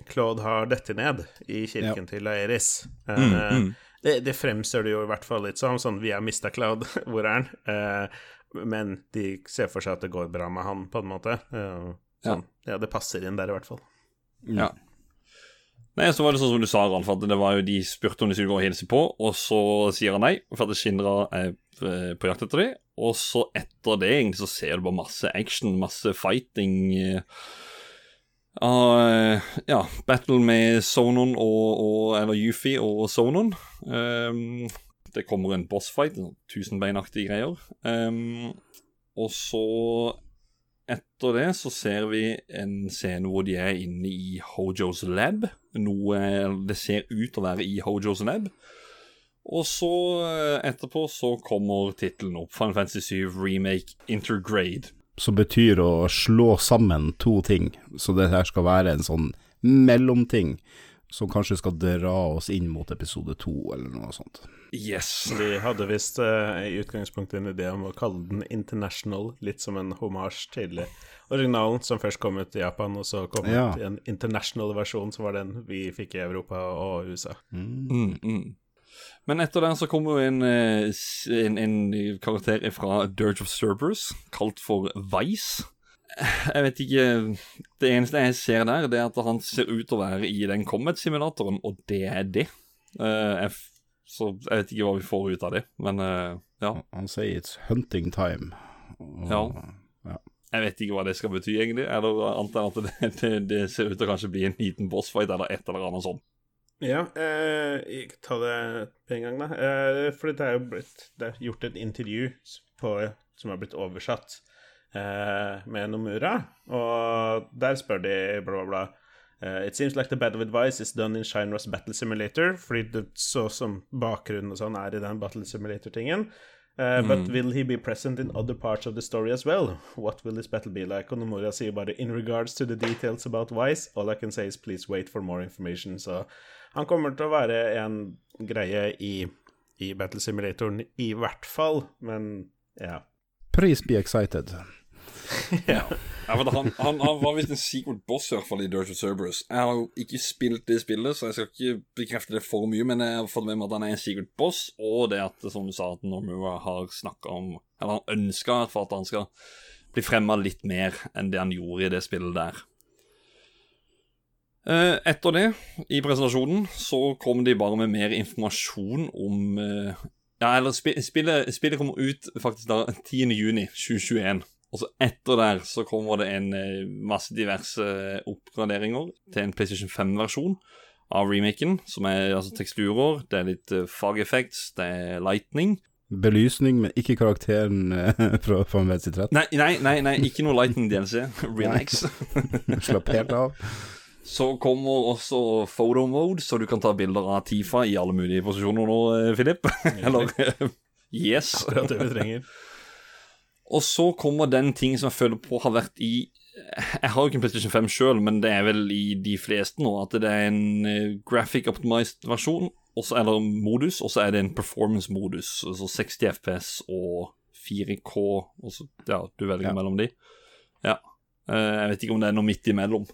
Claude 0.06 0.44
har 0.46 0.70
dette 0.70 0.94
ned 0.94 1.24
i 1.50 1.64
kirken 1.66 2.06
til 2.06 2.30
Aeris. 2.30 2.86
Uh, 3.10 3.18
mm. 3.18 3.68
Det, 4.04 4.20
det 4.22 4.34
fremstår 4.38 4.86
det 4.86 4.92
jo 4.92 5.02
i 5.02 5.08
hvert 5.10 5.26
fall 5.26 5.42
litt 5.42 5.58
som. 5.58 5.74
Sånn, 5.82 5.98
vi 5.98 6.12
har 6.14 6.22
mista 6.22 6.52
Cloud, 6.54 6.86
hvor 7.10 7.26
er 7.26 7.40
han? 7.40 7.48
Uh, 7.66 8.20
men 8.52 8.98
de 9.12 9.38
ser 9.48 9.68
for 9.72 9.84
seg 9.84 9.98
at 9.98 10.04
det 10.06 10.12
går 10.12 10.30
bra 10.32 10.48
med 10.52 10.64
han, 10.64 10.86
på 10.92 11.02
en 11.02 11.10
måte. 11.10 11.38
Eh, 11.52 11.88
sånn. 12.24 12.44
ja. 12.66 12.78
det 12.80 12.90
passer 12.92 13.24
inn 13.26 13.38
der, 13.38 13.50
i 13.50 13.56
hvert 13.56 13.68
fall. 13.68 13.80
Ja. 14.46 14.72
Nei, 15.98 16.12
så 16.14 16.22
var 16.22 16.34
det 16.34 16.40
sånn 16.42 16.52
som 16.54 16.62
du 16.62 16.68
sa, 16.70 16.84
Ralf, 16.86 17.08
at 17.10 17.24
det 17.26 17.38
var 17.38 17.56
jo 17.56 17.64
de 17.66 17.80
spurte 17.86 18.22
om 18.22 18.30
de 18.30 18.36
skulle 18.38 18.52
gå 18.52 18.58
og 18.60 18.66
hilse 18.68 18.86
på, 18.90 19.00
og 19.18 19.32
så 19.34 19.60
sier 19.96 20.14
han 20.14 20.22
nei, 20.22 20.36
for 20.54 20.68
at 20.70 20.78
Shinra 20.78 21.14
er 21.34 21.48
eh, 21.50 22.12
på 22.14 22.30
jakt 22.30 22.44
etter 22.46 22.62
dem. 22.62 22.76
Og 22.98 23.14
så 23.18 23.44
etter 23.56 23.98
det 24.02 24.10
egentlig 24.10 24.40
så 24.40 24.50
ser 24.50 24.78
du 24.78 24.86
bare 24.86 25.00
masse 25.00 25.30
action, 25.38 25.74
masse 25.78 26.12
fighting. 26.18 26.92
Uh, 28.58 29.38
ja, 29.70 29.84
battle 30.06 30.40
med 30.42 30.80
Sonon 30.82 31.36
og, 31.38 31.66
og 31.78 32.16
Eller 32.18 32.38
Yuffie 32.38 32.80
og 32.82 33.06
Sonon. 33.10 33.52
Um, 33.86 34.66
Det 35.14 35.24
kommer 35.26 35.54
en 35.54 35.66
bossfight, 35.70 36.18
sånn 36.18 36.34
tusenbeinaktige 36.52 37.30
greier. 37.30 37.54
Um, 37.86 38.50
og 39.18 39.30
så 39.34 39.62
etter 40.88 41.36
det 41.36 41.48
så 41.58 41.70
ser 41.72 42.08
vi 42.12 42.22
en 42.48 42.88
scene 42.92 43.28
hvor 43.28 43.44
de 43.46 43.58
er 43.60 43.76
inne 43.76 44.08
i 44.08 44.38
Hojos 44.54 45.04
lab. 45.04 45.46
Noe 45.76 46.20
det 46.68 46.78
ser 46.80 47.06
ut 47.10 47.30
til 47.32 47.42
å 47.42 47.46
være 47.46 47.66
i 47.66 47.78
Hojos 47.84 48.24
lab. 48.26 48.48
Og 49.48 49.64
så 49.64 49.92
eh, 50.28 50.58
etterpå 50.68 51.06
så 51.08 51.34
kommer 51.44 51.94
tittelen 51.96 52.36
opp. 52.40 52.52
Final 52.56 52.76
Fantasy 52.76 53.00
7 53.00 53.36
Remake 53.36 53.96
Intergrade. 54.08 54.92
Som 55.18 55.38
betyr 55.38 55.80
å 55.80 56.08
slå 56.12 56.56
sammen 56.60 57.12
to 57.18 57.38
ting. 57.42 57.72
Så 57.96 58.14
det 58.16 58.28
her 58.32 58.48
skal 58.48 58.68
være 58.68 58.92
en 58.92 59.06
sånn 59.06 59.32
mellomting 59.64 60.58
som 61.10 61.30
kanskje 61.32 61.56
skal 61.62 61.78
dra 61.80 62.14
oss 62.36 62.50
inn 62.52 62.68
mot 62.68 62.90
episode 62.92 63.34
to, 63.40 63.54
eller 63.72 63.88
noe 63.96 64.12
sånt. 64.12 64.44
Yes. 64.72 65.30
De 65.38 65.58
hadde 65.62 65.86
visst 65.88 66.18
uh, 66.20 66.58
i 66.66 66.74
utgangspunktet 66.82 67.38
en 67.40 67.50
idé 67.54 67.70
om 67.72 67.86
å 67.88 67.92
kalle 67.96 68.20
den 68.28 68.42
International, 68.52 69.30
litt 69.40 69.60
som 69.64 69.76
en 69.80 69.92
homasj 69.96 70.48
til 70.54 70.82
originalen, 71.32 71.80
som 71.84 72.00
først 72.02 72.20
kom 72.20 72.38
ut 72.40 72.56
i 72.56 72.62
Japan, 72.62 72.96
og 73.00 73.04
så 73.08 73.26
kom 73.32 73.46
Ja. 73.48 73.70
ut 73.72 73.80
i 73.80 73.86
en 73.86 73.98
international 74.08 74.74
versjon, 74.76 75.12
som 75.12 75.24
var 75.28 75.32
den 75.38 75.64
vi 75.68 75.86
fikk 75.92 76.14
i 76.18 76.24
Europa 76.24 76.56
og 76.72 77.08
USA. 77.12 77.34
Mm, 77.52 78.18
mm. 78.22 78.44
Men 79.28 79.40
etter 79.44 79.60
den 79.60 79.76
så 79.76 79.86
kommer 79.86 80.16
jo 80.18 80.26
en, 80.26 80.42
eh, 80.42 80.92
en, 81.44 81.58
en 81.60 81.74
karakter 82.24 82.64
fra 82.72 83.06
Dirge 83.06 83.42
of 83.44 83.48
Servers, 83.52 84.08
kalt 84.32 84.58
for 84.60 84.88
Vice. 84.96 85.64
Jeg 86.48 86.62
vet 86.64 86.78
ikke 86.80 87.02
Det 87.78 87.90
eneste 87.92 88.18
jeg 88.24 88.34
ser 88.34 88.64
der, 88.64 88.88
det 88.88 88.98
er 88.98 89.10
at 89.10 89.18
han 89.22 89.38
ser 89.44 89.68
ut 89.68 89.84
til 89.86 89.98
å 89.98 90.00
være 90.00 90.26
i 90.26 90.46
den 90.48 90.64
Comet-simulatoren, 90.66 91.60
og 91.62 91.76
det 91.86 92.00
er 92.08 92.24
det. 92.24 92.46
Eh, 92.98 93.34
jeg, 93.44 93.52
f- 93.52 93.68
så 94.08 94.30
jeg 94.48 94.62
vet 94.62 94.72
ikke 94.72 94.86
hva 94.88 94.96
vi 94.96 95.04
får 95.04 95.26
ut 95.34 95.44
av 95.44 95.54
det, 95.58 95.64
men 95.84 96.00
eh, 96.00 96.38
ja. 96.64 96.72
Han 96.96 97.08
sier 97.10 97.36
'it's 97.36 97.58
hunting 97.68 98.10
time'. 98.14 98.54
Og, 98.98 99.28
Ja. 99.28 100.16
Jeg 100.48 100.64
vet 100.64 100.80
ikke 100.80 100.96
hva 100.96 101.04
det 101.04 101.12
skal 101.18 101.30
bety, 101.30 101.58
egentlig. 101.60 101.84
Eller 101.84 102.22
annet 102.32 102.54
enn 102.56 102.70
at 102.70 102.78
det, 102.84 103.10
det, 103.20 103.32
det 103.50 103.70
ser 103.70 103.90
ut 103.90 103.98
til 103.98 104.06
å 104.06 104.10
kanskje 104.14 104.30
bli 104.32 104.46
en 104.48 104.56
liten 104.58 104.88
bossfight 104.88 105.28
eller 105.28 105.50
et 105.52 105.68
eller 105.68 105.88
annet 105.90 106.06
sånt. 106.06 106.22
Ja, 106.80 107.02
eh, 107.18 107.82
jeg 107.90 108.14
ta 108.22 108.38
det 108.38 108.56
på 109.08 109.16
en 109.16 109.26
gang, 109.26 109.38
da. 109.42 109.48
Eh, 109.52 110.10
for 110.16 110.32
det 110.32 110.46
er 110.46 110.56
jo 110.56 110.68
blitt 110.70 111.08
det 111.18 111.32
er 111.32 111.40
gjort 111.42 111.66
et 111.68 111.76
intervju 111.76 112.30
på, 112.80 112.92
som 113.36 113.50
har 113.52 113.58
blitt 113.60 113.74
oversatt 113.74 114.38
eh, 114.94 115.66
med 115.66 115.90
Nomura, 115.90 116.36
og 116.70 117.50
der 117.52 117.74
spør 117.80 118.00
de 118.06 118.16
bla, 118.46 118.62
bla, 118.62 118.66
bla. 118.70 118.84
Eh, 119.42 119.66
It 119.66 119.76
seems 119.76 119.94
like 119.96 120.08
the 120.08 120.16
battle 120.16 120.42
advice 120.42 120.80
is 120.82 120.92
done 120.92 121.16
in 121.16 121.22
Shinras 121.24 121.66
Battle 121.70 121.94
Simulator, 121.94 122.56
fordi 122.56 122.82
det 122.92 123.04
så 123.14 123.48
som 123.50 123.82
bakgrunnen 123.92 124.50
og 124.52 124.58
sånn 124.58 124.76
er 124.76 124.96
i 124.96 125.00
den 125.00 125.20
Battle 125.20 125.44
Simulator-tingen. 125.44 126.30
Eh, 126.78 127.02
But 127.02 127.28
will 127.28 127.50
he 127.52 127.62
be 127.64 127.76
present 127.76 128.18
in 128.20 128.30
other 128.34 128.54
parts 128.54 128.86
of 128.86 128.94
the 128.94 129.02
story 129.02 129.32
as 129.32 129.44
well? 129.46 129.78
What 129.96 130.24
will 130.24 130.34
this 130.34 130.46
battle 130.46 130.72
be 130.72 130.84
like? 130.86 131.12
Og 131.12 131.18
Nomura 131.18 131.50
sier 131.52 131.72
bare 131.72 131.94
In 131.98 132.12
regards 132.12 132.54
to 132.54 132.66
the 132.66 132.76
details 132.76 133.26
about 133.26 133.50
Wise, 133.52 133.90
all 133.96 134.10
I 134.10 134.14
can 134.14 134.30
say 134.30 134.46
is 134.46 134.56
please 134.56 134.88
wait 134.88 135.08
for 135.08 135.20
more 135.22 135.42
information. 135.42 135.98
Så 135.98 136.24
han 136.74 136.86
kommer 136.86 137.10
til 137.16 137.26
å 137.26 137.30
være 137.30 137.84
en 137.84 138.16
greie 138.46 138.92
i, 139.00 139.26
i 139.80 139.92
Battle 139.94 140.20
Simulatoren, 140.20 140.82
i 140.98 141.12
hvert 141.14 141.46
fall, 141.46 141.84
men 142.00 142.48
ja. 142.80 143.00
Please 143.52 143.82
be 143.86 143.96
excited. 143.96 144.50
Ja, 145.66 145.82
for 146.36 146.50
han, 146.52 146.72
han, 146.76 146.98
han 147.00 147.20
var 147.22 147.36
visst 147.38 147.52
en 147.54 147.60
secret 147.60 148.00
boss 148.08 148.26
i 148.28 148.36
hvert 148.36 148.48
fall 148.48 148.60
i 148.64 148.68
of 148.68 148.90
Cerberus. 148.92 149.44
Jeg 149.48 149.64
har 149.64 149.72
jo 149.72 149.86
ikke 149.96 150.20
spilt 150.20 150.66
det 150.68 150.80
spillet, 150.82 151.16
så 151.16 151.30
jeg 151.30 151.36
skal 151.36 151.48
ikke 151.48 151.80
bekrefte 152.02 152.36
det 152.36 152.44
for 152.44 152.68
mye, 152.68 152.84
men 152.84 153.00
jeg 153.00 153.16
har 153.16 153.30
fått 153.32 153.46
med 153.48 153.56
meg 153.56 153.68
at 153.68 153.76
han 153.78 153.86
er 153.86 153.94
en 153.94 154.02
secret 154.02 154.28
boss, 154.36 154.66
og 154.76 155.08
det 155.14 155.22
at, 155.24 155.48
som 155.52 155.66
du 155.66 155.72
sa, 155.72 155.94
at 155.96 156.04
Nomura 156.04 156.58
har 156.64 156.90
snakka 156.92 157.32
om 157.32 157.56
Eller 157.80 158.00
han 158.00 158.18
ønska 158.18 158.64
at 158.66 158.92
han 158.92 159.06
skal 159.06 159.28
bli 159.94 160.02
fremma 160.04 160.36
litt 160.36 160.64
mer 160.68 160.96
enn 161.16 161.30
det 161.32 161.40
han 161.40 161.54
gjorde 161.54 161.86
i 161.86 161.92
det 161.94 162.02
spillet 162.04 162.34
der. 162.36 162.60
Eh, 164.68 164.96
Etter 165.08 165.32
det, 165.32 165.46
i 165.88 166.02
presentasjonen, 166.04 166.66
så 166.68 167.14
kom 167.22 167.40
de 167.46 167.56
bare 167.56 167.78
med 167.80 167.94
mer 167.94 168.12
informasjon 168.12 169.08
om 169.14 169.60
eh, 169.62 170.06
Ja, 170.42 170.52
eller 170.58 170.74
spillet, 170.76 171.48
spillet 171.54 171.80
kommer 171.80 171.96
ut 171.98 172.28
faktisk 172.38 172.68
da 172.68 172.84
10. 172.92 173.32
juni 174.68 174.72
2021. 174.72 174.72
Og 174.72 174.78
så 174.82 174.88
etter 175.00 175.36
der 175.36 175.60
så 175.64 175.84
kommer 175.84 176.18
det 176.18 176.28
en 176.34 176.52
eh, 176.52 176.86
masse 176.86 177.34
diverse 177.34 177.80
eh, 177.80 178.20
oppgraderinger 178.26 179.10
til 179.32 179.42
en 179.42 179.52
PlayStation 179.52 179.88
5-versjon 179.88 180.56
av 181.10 181.28
remaken, 181.30 181.78
som 181.86 182.04
er 182.04 182.34
altså 182.36 182.52
teksturer, 182.52 183.22
det 183.30 183.38
er 183.38 183.46
litt 183.48 183.72
fog 183.88 184.18
effects, 184.20 184.72
det 184.76 184.84
er 184.84 185.22
lightning. 185.24 185.78
Belysning, 186.10 186.80
men 186.80 186.92
ikke 186.96 187.16
karakteren 187.16 187.92
eh, 187.92 188.12
fra 188.44 188.64
Final 188.64 188.92
Fantasy 188.92 189.10
13. 189.10 189.28
Nei, 189.32 189.46
nei, 189.52 189.78
nei, 189.80 190.00
nei 190.04 190.18
ikke 190.28 190.44
noe 190.44 190.56
lightning 190.56 190.90
DLC. 190.92 191.24
Relax. 191.48 192.04
Slapp 192.88 193.08
helt 193.12 193.32
av. 193.32 193.56
Så 194.28 194.58
kommer 194.60 195.14
også 195.14 195.64
photo 195.64 196.04
mode, 196.06 196.44
så 196.44 196.58
du 196.60 196.66
kan 196.68 196.82
ta 196.84 196.92
bilder 196.92 197.30
av 197.38 197.46
Tifa 197.48 197.86
i 197.88 197.96
alle 197.96 198.12
mulige 198.12 198.44
posisjoner 198.44 198.84
nå, 198.84 199.00
Filip. 199.38 199.64
Philip. 199.64 200.04
Eller 200.04 200.28
eh, 200.44 200.68
Yes. 201.12 201.54
Akkurat 201.64 201.88
det 201.88 201.98
vi 201.98 202.08
trenger. 202.10 202.42
Og 203.70 203.82
så 203.84 204.12
kommer 204.16 204.46
den 204.48 204.72
ting 204.72 204.94
som 204.98 205.10
jeg 205.10 205.16
føler 205.18 205.40
på 205.44 205.58
har 205.62 205.74
vært 205.74 206.00
i 206.00 206.30
Jeg 207.02 207.10
har 207.12 207.20
jo 207.22 207.28
ikke 207.28 207.36
en 207.38 207.42
PlayStation 207.44 207.70
5 207.70 207.88
sjøl, 207.88 208.20
men 208.20 208.40
det 208.42 208.50
er 208.50 208.64
vel 208.66 208.88
i 208.90 209.14
de 209.22 209.36
fleste 209.38 209.78
nå 209.84 209.92
at 210.02 210.16
det 210.18 210.26
er 210.26 210.48
en 210.48 210.86
eh, 210.90 211.12
graphic 211.28 211.68
optimized 211.70 212.26
versjon, 212.26 212.70
også, 212.98 213.14
eller 213.20 213.38
modus, 213.38 214.00
og 214.02 214.10
så 214.10 214.24
er 214.24 214.32
det 214.34 214.40
en 214.42 214.54
performance-modus. 214.56 215.52
Altså 215.70 215.86
60 215.86 216.18
FPS 216.40 216.70
og 216.90 217.28
4K, 217.68 218.16
og 218.18 218.72
så 218.74 218.88
Ja, 219.06 219.20
du 219.38 219.46
velger 219.46 219.68
Ja. 219.68 219.74
mellom 219.76 219.96
de. 220.00 220.08
Ja. 220.82 220.96
Eh, 221.48 221.54
Jeg 221.54 221.88
vet 221.90 222.02
ikke 222.02 222.14
om 222.16 222.20
det 222.20 222.28
er 222.32 222.32
noe 222.40 222.44
midt 222.50 222.66
imellom. 222.66 223.06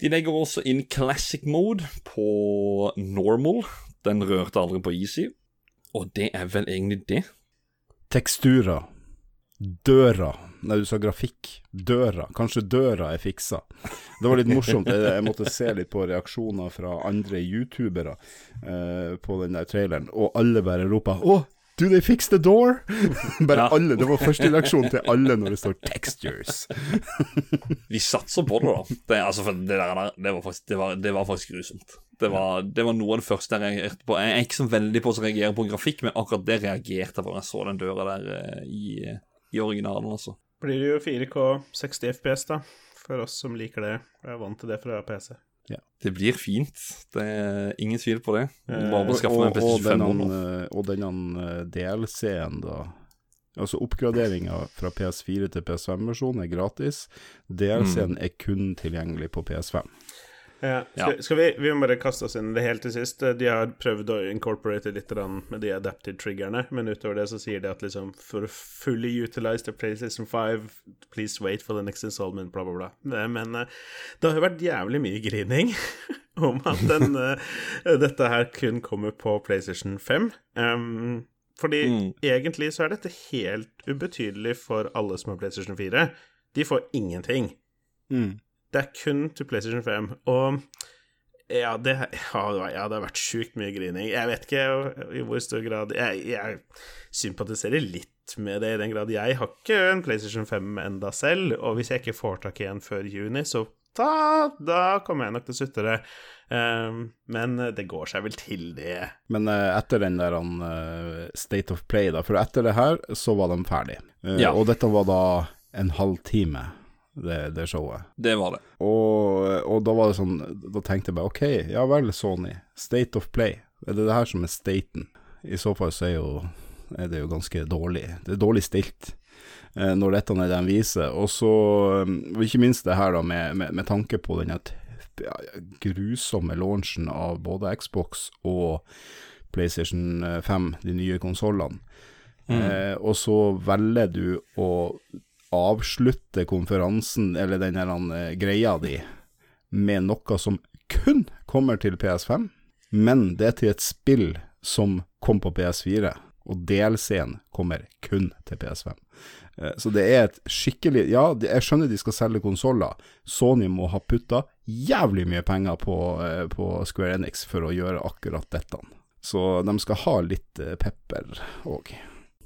De 0.00 0.08
legger 0.08 0.32
også 0.34 0.62
inn 0.66 0.82
classic 0.90 1.46
mode 1.46 1.86
på 2.04 2.90
normal. 2.96 3.62
Den 4.04 4.22
rørte 4.26 4.58
aldri 4.58 4.80
på 4.82 4.92
easy. 4.98 5.28
Og 5.94 6.10
det 6.14 6.30
er 6.34 6.46
vel 6.46 6.66
egentlig 6.66 7.04
det. 7.08 7.22
Teksturer. 8.10 8.82
Døra. 9.58 10.32
Nei, 10.62 10.76
du 10.78 10.86
sa 10.86 10.98
grafikk. 11.02 11.50
Døra. 11.70 12.28
Kanskje 12.34 12.62
døra 12.70 13.12
er 13.14 13.22
fiksa. 13.22 13.60
Det 14.22 14.26
var 14.30 14.38
litt 14.40 14.50
morsomt. 14.50 14.88
Jeg, 14.90 15.22
måtte 15.26 15.50
se 15.50 15.70
litt 15.74 15.90
på 15.90 16.04
reaksjoner 16.06 16.70
fra 16.74 16.96
andre 17.08 17.40
youtubere 17.42 18.16
eh, 18.62 19.14
på 19.22 19.38
den 19.42 19.58
der 19.58 19.66
traileren, 19.70 20.08
og 20.12 20.34
alle 20.38 20.62
bare 20.66 20.86
roper 20.90 21.22
'Å, 21.22 21.36
do 21.78 21.88
they 21.90 22.00
fix 22.02 22.28
the 22.30 22.38
door?' 22.38 22.82
bare 23.50 23.66
Ja. 23.66 23.68
alle. 23.74 23.96
Det 23.98 24.06
var 24.06 24.22
første 24.22 24.50
reaksjon 24.50 24.90
til 24.90 25.02
alle 25.10 25.36
når 25.38 25.54
det 25.54 25.60
står 25.62 25.74
'textures'. 25.86 26.66
Vi 27.92 27.98
satser 28.02 28.46
på 28.46 28.58
det, 28.62 28.74
da. 28.74 28.98
Det, 29.14 29.22
altså, 29.26 29.42
det, 29.52 29.78
der, 29.78 30.10
det, 30.16 30.32
var 30.34 30.42
faktisk, 30.42 30.66
det, 30.68 30.78
var, 30.78 30.94
det 30.96 31.14
var 31.14 31.24
faktisk 31.26 31.54
grusomt. 31.54 31.98
Det 32.18 32.28
var, 32.34 32.62
det 32.66 32.82
var 32.82 32.94
noe 32.98 33.14
av 33.14 33.20
det 33.22 33.28
første 33.28 33.54
jeg 33.58 33.78
reagerte 33.78 34.02
på. 34.06 34.18
Jeg 34.18 34.34
er 34.34 34.42
ikke 34.42 34.58
så 34.58 34.64
veldig 34.70 35.02
på 35.02 35.10
å 35.14 35.22
reagere 35.22 35.54
på 35.54 35.66
grafikk, 35.70 36.02
men 36.02 36.16
akkurat 36.18 36.46
det 36.46 36.62
reagerte 36.64 37.18
jeg 37.22 37.24
på 37.26 37.30
da 37.30 37.38
jeg 37.38 37.46
så 37.46 37.64
den 37.68 37.78
døra 37.78 38.06
der 38.16 38.24
eh, 38.38 38.64
i, 38.66 38.86
i 39.52 39.60
originalen, 39.60 40.10
altså. 40.12 40.36
Blir 40.60 40.78
det 40.80 40.88
jo 40.90 40.98
4K 41.04 41.44
60 41.72 42.12
FPS, 42.18 42.46
da, 42.50 42.60
for 43.04 43.22
oss 43.24 43.36
som 43.40 43.54
liker 43.56 43.84
det. 43.84 43.92
Jeg 44.24 44.32
er 44.34 44.40
vant 44.40 44.58
til 44.60 44.68
det 44.72 44.80
fra 44.82 45.02
PC. 45.06 45.36
Det 46.00 46.12
blir 46.14 46.32
fint. 46.38 46.78
Det 47.12 47.22
er 47.22 47.72
ingen 47.82 47.98
tvil 47.98 48.20
på 48.22 48.36
det. 48.36 48.44
Bare 48.68 49.02
Eh, 49.02 49.16
skaffe 49.18 49.38
meg 49.40 49.56
og, 49.58 49.72
og 49.74 49.82
denne, 49.82 50.26
eh, 50.62 50.66
og 50.70 50.84
denne 50.86 51.08
eh, 51.42 51.64
DLC-en, 51.74 52.60
da. 52.62 52.76
Altså 53.58 53.80
oppgraderinga 53.82 54.60
fra 54.78 54.92
PS4 54.94 55.48
til 55.50 55.64
PS5-versjonen 55.66 56.44
er 56.44 56.52
gratis. 56.52 57.08
DLC-en 57.50 58.14
Mm. 58.14 58.22
er 58.22 58.28
kun 58.38 58.74
tilgjengelig 58.78 59.32
på 59.34 59.42
PS5. 59.42 59.82
Ja, 60.60 60.80
skal, 60.96 61.22
skal 61.22 61.36
vi, 61.38 61.44
vi 61.62 61.70
må 61.72 61.84
bare 61.86 61.96
kaste 62.02 62.24
oss 62.26 62.34
inn 62.38 62.50
i 62.50 62.54
det 62.56 62.64
helt 62.64 62.82
til 62.82 62.92
sist. 62.96 63.22
De 63.38 63.46
har 63.46 63.70
prøvd 63.78 64.10
å 64.10 64.18
incorporate 64.30 64.90
litt 64.94 65.12
med 65.14 65.60
de 65.62 65.70
adapted 65.76 66.18
triggerne, 66.18 66.64
men 66.74 66.88
utover 66.90 67.14
det 67.20 67.28
så 67.30 67.38
sier 67.38 67.60
de 67.62 67.70
at 67.70 67.82
liksom 67.84 68.10
for 68.18 68.46
fully 68.50 69.12
utilize 69.22 69.62
the 69.64 69.72
PlayStation 69.72 70.26
5, 70.26 70.66
please 71.14 71.40
wait 71.40 71.62
for 71.62 71.74
the 71.78 71.82
next 71.82 72.02
installment, 72.04 72.52
bla, 72.52 72.64
bla, 72.64 72.74
bla. 72.74 73.26
Men 73.28 73.54
eh, 73.54 73.66
det 74.20 74.30
har 74.32 74.40
jo 74.40 74.46
vært 74.48 74.62
jævlig 74.66 75.00
mye 75.04 75.22
grining 75.22 75.74
om 76.48 76.58
at 76.66 76.82
den, 76.90 77.14
eh, 77.14 77.96
dette 78.02 78.28
her 78.30 78.50
kun 78.54 78.80
kommer 78.80 79.10
på 79.14 79.38
PlayStation 79.46 79.98
5. 79.98 80.32
Um, 80.58 81.26
fordi 81.58 81.84
Mm. 81.88 82.12
egentlig 82.22 82.72
så 82.74 82.84
er 82.84 82.92
dette 82.92 83.10
helt 83.32 83.86
ubetydelig 83.88 84.56
for 84.56 84.90
alle 84.94 85.16
som 85.18 85.32
har 85.32 85.38
PlayStation 85.40 85.76
4. 85.78 86.08
De 86.54 86.64
får 86.64 86.84
ingenting. 86.94 87.48
Det 88.72 88.82
er 88.82 88.92
kun 89.02 89.28
til 89.36 89.48
PlayStation 89.48 89.84
5. 89.84 90.10
Og 90.28 90.58
ja, 91.48 91.76
det, 91.80 91.94
ja, 92.34 92.44
det 92.52 92.98
har 92.98 93.04
vært 93.06 93.20
sjukt 93.20 93.56
mye 93.56 93.72
grining. 93.72 94.10
Jeg 94.10 94.28
vet 94.28 94.44
ikke 94.44 94.66
i 95.16 95.24
hvor 95.24 95.40
stor 95.40 95.64
grad 95.64 95.94
Jeg, 95.96 96.26
jeg 96.28 96.58
sympatiserer 97.16 97.80
litt 97.80 98.36
med 98.36 98.60
det, 98.60 98.74
i 98.74 98.80
den 98.82 98.92
grad 98.92 99.08
jeg 99.08 99.38
har 99.38 99.48
ikke 99.54 99.76
en 99.88 100.02
PlayStation 100.04 100.44
5 100.44 100.80
enda 100.82 101.08
selv, 101.16 101.54
og 101.64 101.78
hvis 101.78 101.88
jeg 101.94 102.02
ikke 102.02 102.12
får 102.18 102.42
tak 102.42 102.60
i 102.60 102.66
en 102.68 102.82
før 102.84 103.06
juni, 103.08 103.40
så 103.48 103.62
da, 103.96 104.50
da 104.60 104.80
kommer 105.06 105.26
jeg 105.26 105.34
nok 105.38 105.46
til 105.46 105.54
å 105.54 105.58
sutre. 105.62 105.94
Um, 106.52 106.98
men 107.32 107.56
det 107.76 107.86
går 107.90 108.12
seg 108.12 108.26
vel 108.26 108.36
til, 108.38 108.68
det. 108.76 109.00
Men 109.32 109.48
eh, 109.50 109.70
etter 109.74 110.04
den 110.04 110.20
der 110.20 110.36
eh, 110.38 111.24
State 111.36 111.74
of 111.74 111.82
Play, 111.90 112.12
da, 112.14 112.22
for 112.24 112.38
etter 112.40 112.68
det 112.68 112.76
her 112.76 113.00
så 113.16 113.34
var 113.40 113.50
de 113.52 113.58
ferdig. 113.68 113.98
Eh, 114.22 114.38
Ja. 114.44 114.52
Og 114.52 114.68
dette 114.70 114.88
var 114.92 115.08
da 115.08 115.22
en 115.80 115.90
halvtime, 115.96 116.62
det, 117.24 117.38
det 117.56 117.66
showet. 117.70 118.06
Det 118.16 118.34
var 118.38 118.56
det. 118.56 118.62
Og, 118.84 119.48
og 119.66 119.84
da 119.86 119.94
var 119.96 120.10
det 120.10 120.18
sånn 120.18 120.38
Da 120.62 120.82
tenkte 120.84 121.12
jeg 121.12 121.18
bare 121.18 121.30
OK, 121.30 121.42
ja 121.72 121.84
vel, 121.90 122.12
Sony. 122.14 122.54
State 122.78 123.18
of 123.18 123.30
Play. 123.34 123.58
Er 123.86 123.94
det 123.94 124.08
det 124.08 124.16
her 124.16 124.28
som 124.28 124.46
er 124.46 124.52
staten? 124.52 125.08
I 125.42 125.58
så 125.60 125.74
fall 125.78 125.92
så 125.94 126.08
er, 126.08 126.16
jo, 126.16 126.42
er 126.98 127.10
det 127.10 127.22
jo 127.22 127.30
ganske 127.30 127.62
dårlig. 127.70 128.06
Det 128.26 128.34
er 128.34 128.42
dårlig 128.42 128.64
stilt 128.66 129.12
eh, 129.76 129.94
når 129.94 130.18
dette 130.18 130.34
er 130.34 130.42
det 130.44 130.50
de 130.56 130.74
viser. 130.74 131.14
Og 131.14 131.30
så 131.32 131.52
um, 132.02 132.18
og 132.34 132.44
ikke 132.46 132.62
minst 132.62 132.88
det 132.88 132.98
her 132.98 133.14
da 133.14 133.22
med, 133.22 133.56
med, 133.60 133.74
med 133.78 133.88
tanke 133.88 134.20
på 134.22 134.40
den 134.42 134.54
grusomme 135.82 136.54
launchen 136.58 137.08
av 137.10 137.40
både 137.42 137.72
Xbox 137.80 138.28
og 138.46 138.84
PlayStation 139.54 140.22
5, 140.44 140.74
de 140.84 140.94
nye 140.94 141.18
konsollene. 141.22 141.80
Eh, 142.48 142.94
og 142.96 143.16
så 143.16 143.36
velger 143.60 144.08
du 144.08 144.26
å 144.56 144.68
avslutte 145.54 146.44
konferansen, 146.44 147.36
eller 147.36 147.58
den 147.58 147.76
her 147.76 147.90
eh, 148.16 148.34
greia 148.38 148.76
di, 148.78 148.98
med 149.70 150.08
noe 150.08 150.38
som 150.38 150.58
kun 150.88 151.26
kommer 151.46 151.76
til 151.76 151.96
PS5, 152.00 152.48
men 152.90 153.36
det 153.36 153.46
er 153.46 153.56
til 153.58 153.72
et 153.74 153.84
spill 153.84 154.30
som 154.64 155.02
kom 155.24 155.40
på 155.40 155.52
PS4, 155.56 156.14
og 156.48 156.62
DLC-en 156.68 157.38
kommer 157.52 157.84
kun 158.04 158.30
til 158.48 158.56
PS5. 158.60 158.94
Eh, 159.58 159.74
Så 159.76 159.90
det 159.92 160.04
er 160.08 160.28
et 160.28 160.38
skikkelig 160.48 161.08
Ja, 161.10 161.34
jeg 161.34 161.64
skjønner 161.64 161.88
de 161.90 161.98
skal 162.00 162.16
selge 162.16 162.40
konsoller. 162.40 162.94
Sony 163.28 163.68
må 163.68 163.88
ha 163.92 164.00
putta 164.00 164.44
jævlig 164.64 165.26
mye 165.28 165.42
penger 165.42 165.76
på, 165.76 165.96
eh, 166.24 166.46
på 166.48 166.70
Square 166.88 167.18
Enix 167.18 167.44
for 167.44 167.68
å 167.68 167.72
gjøre 167.74 168.04
akkurat 168.04 168.48
dette. 168.50 168.80
Så 169.20 169.62
de 169.66 169.78
skal 169.82 169.96
ha 170.06 170.20
litt 170.24 170.60
pepper 170.80 171.40
òg. 171.66 171.90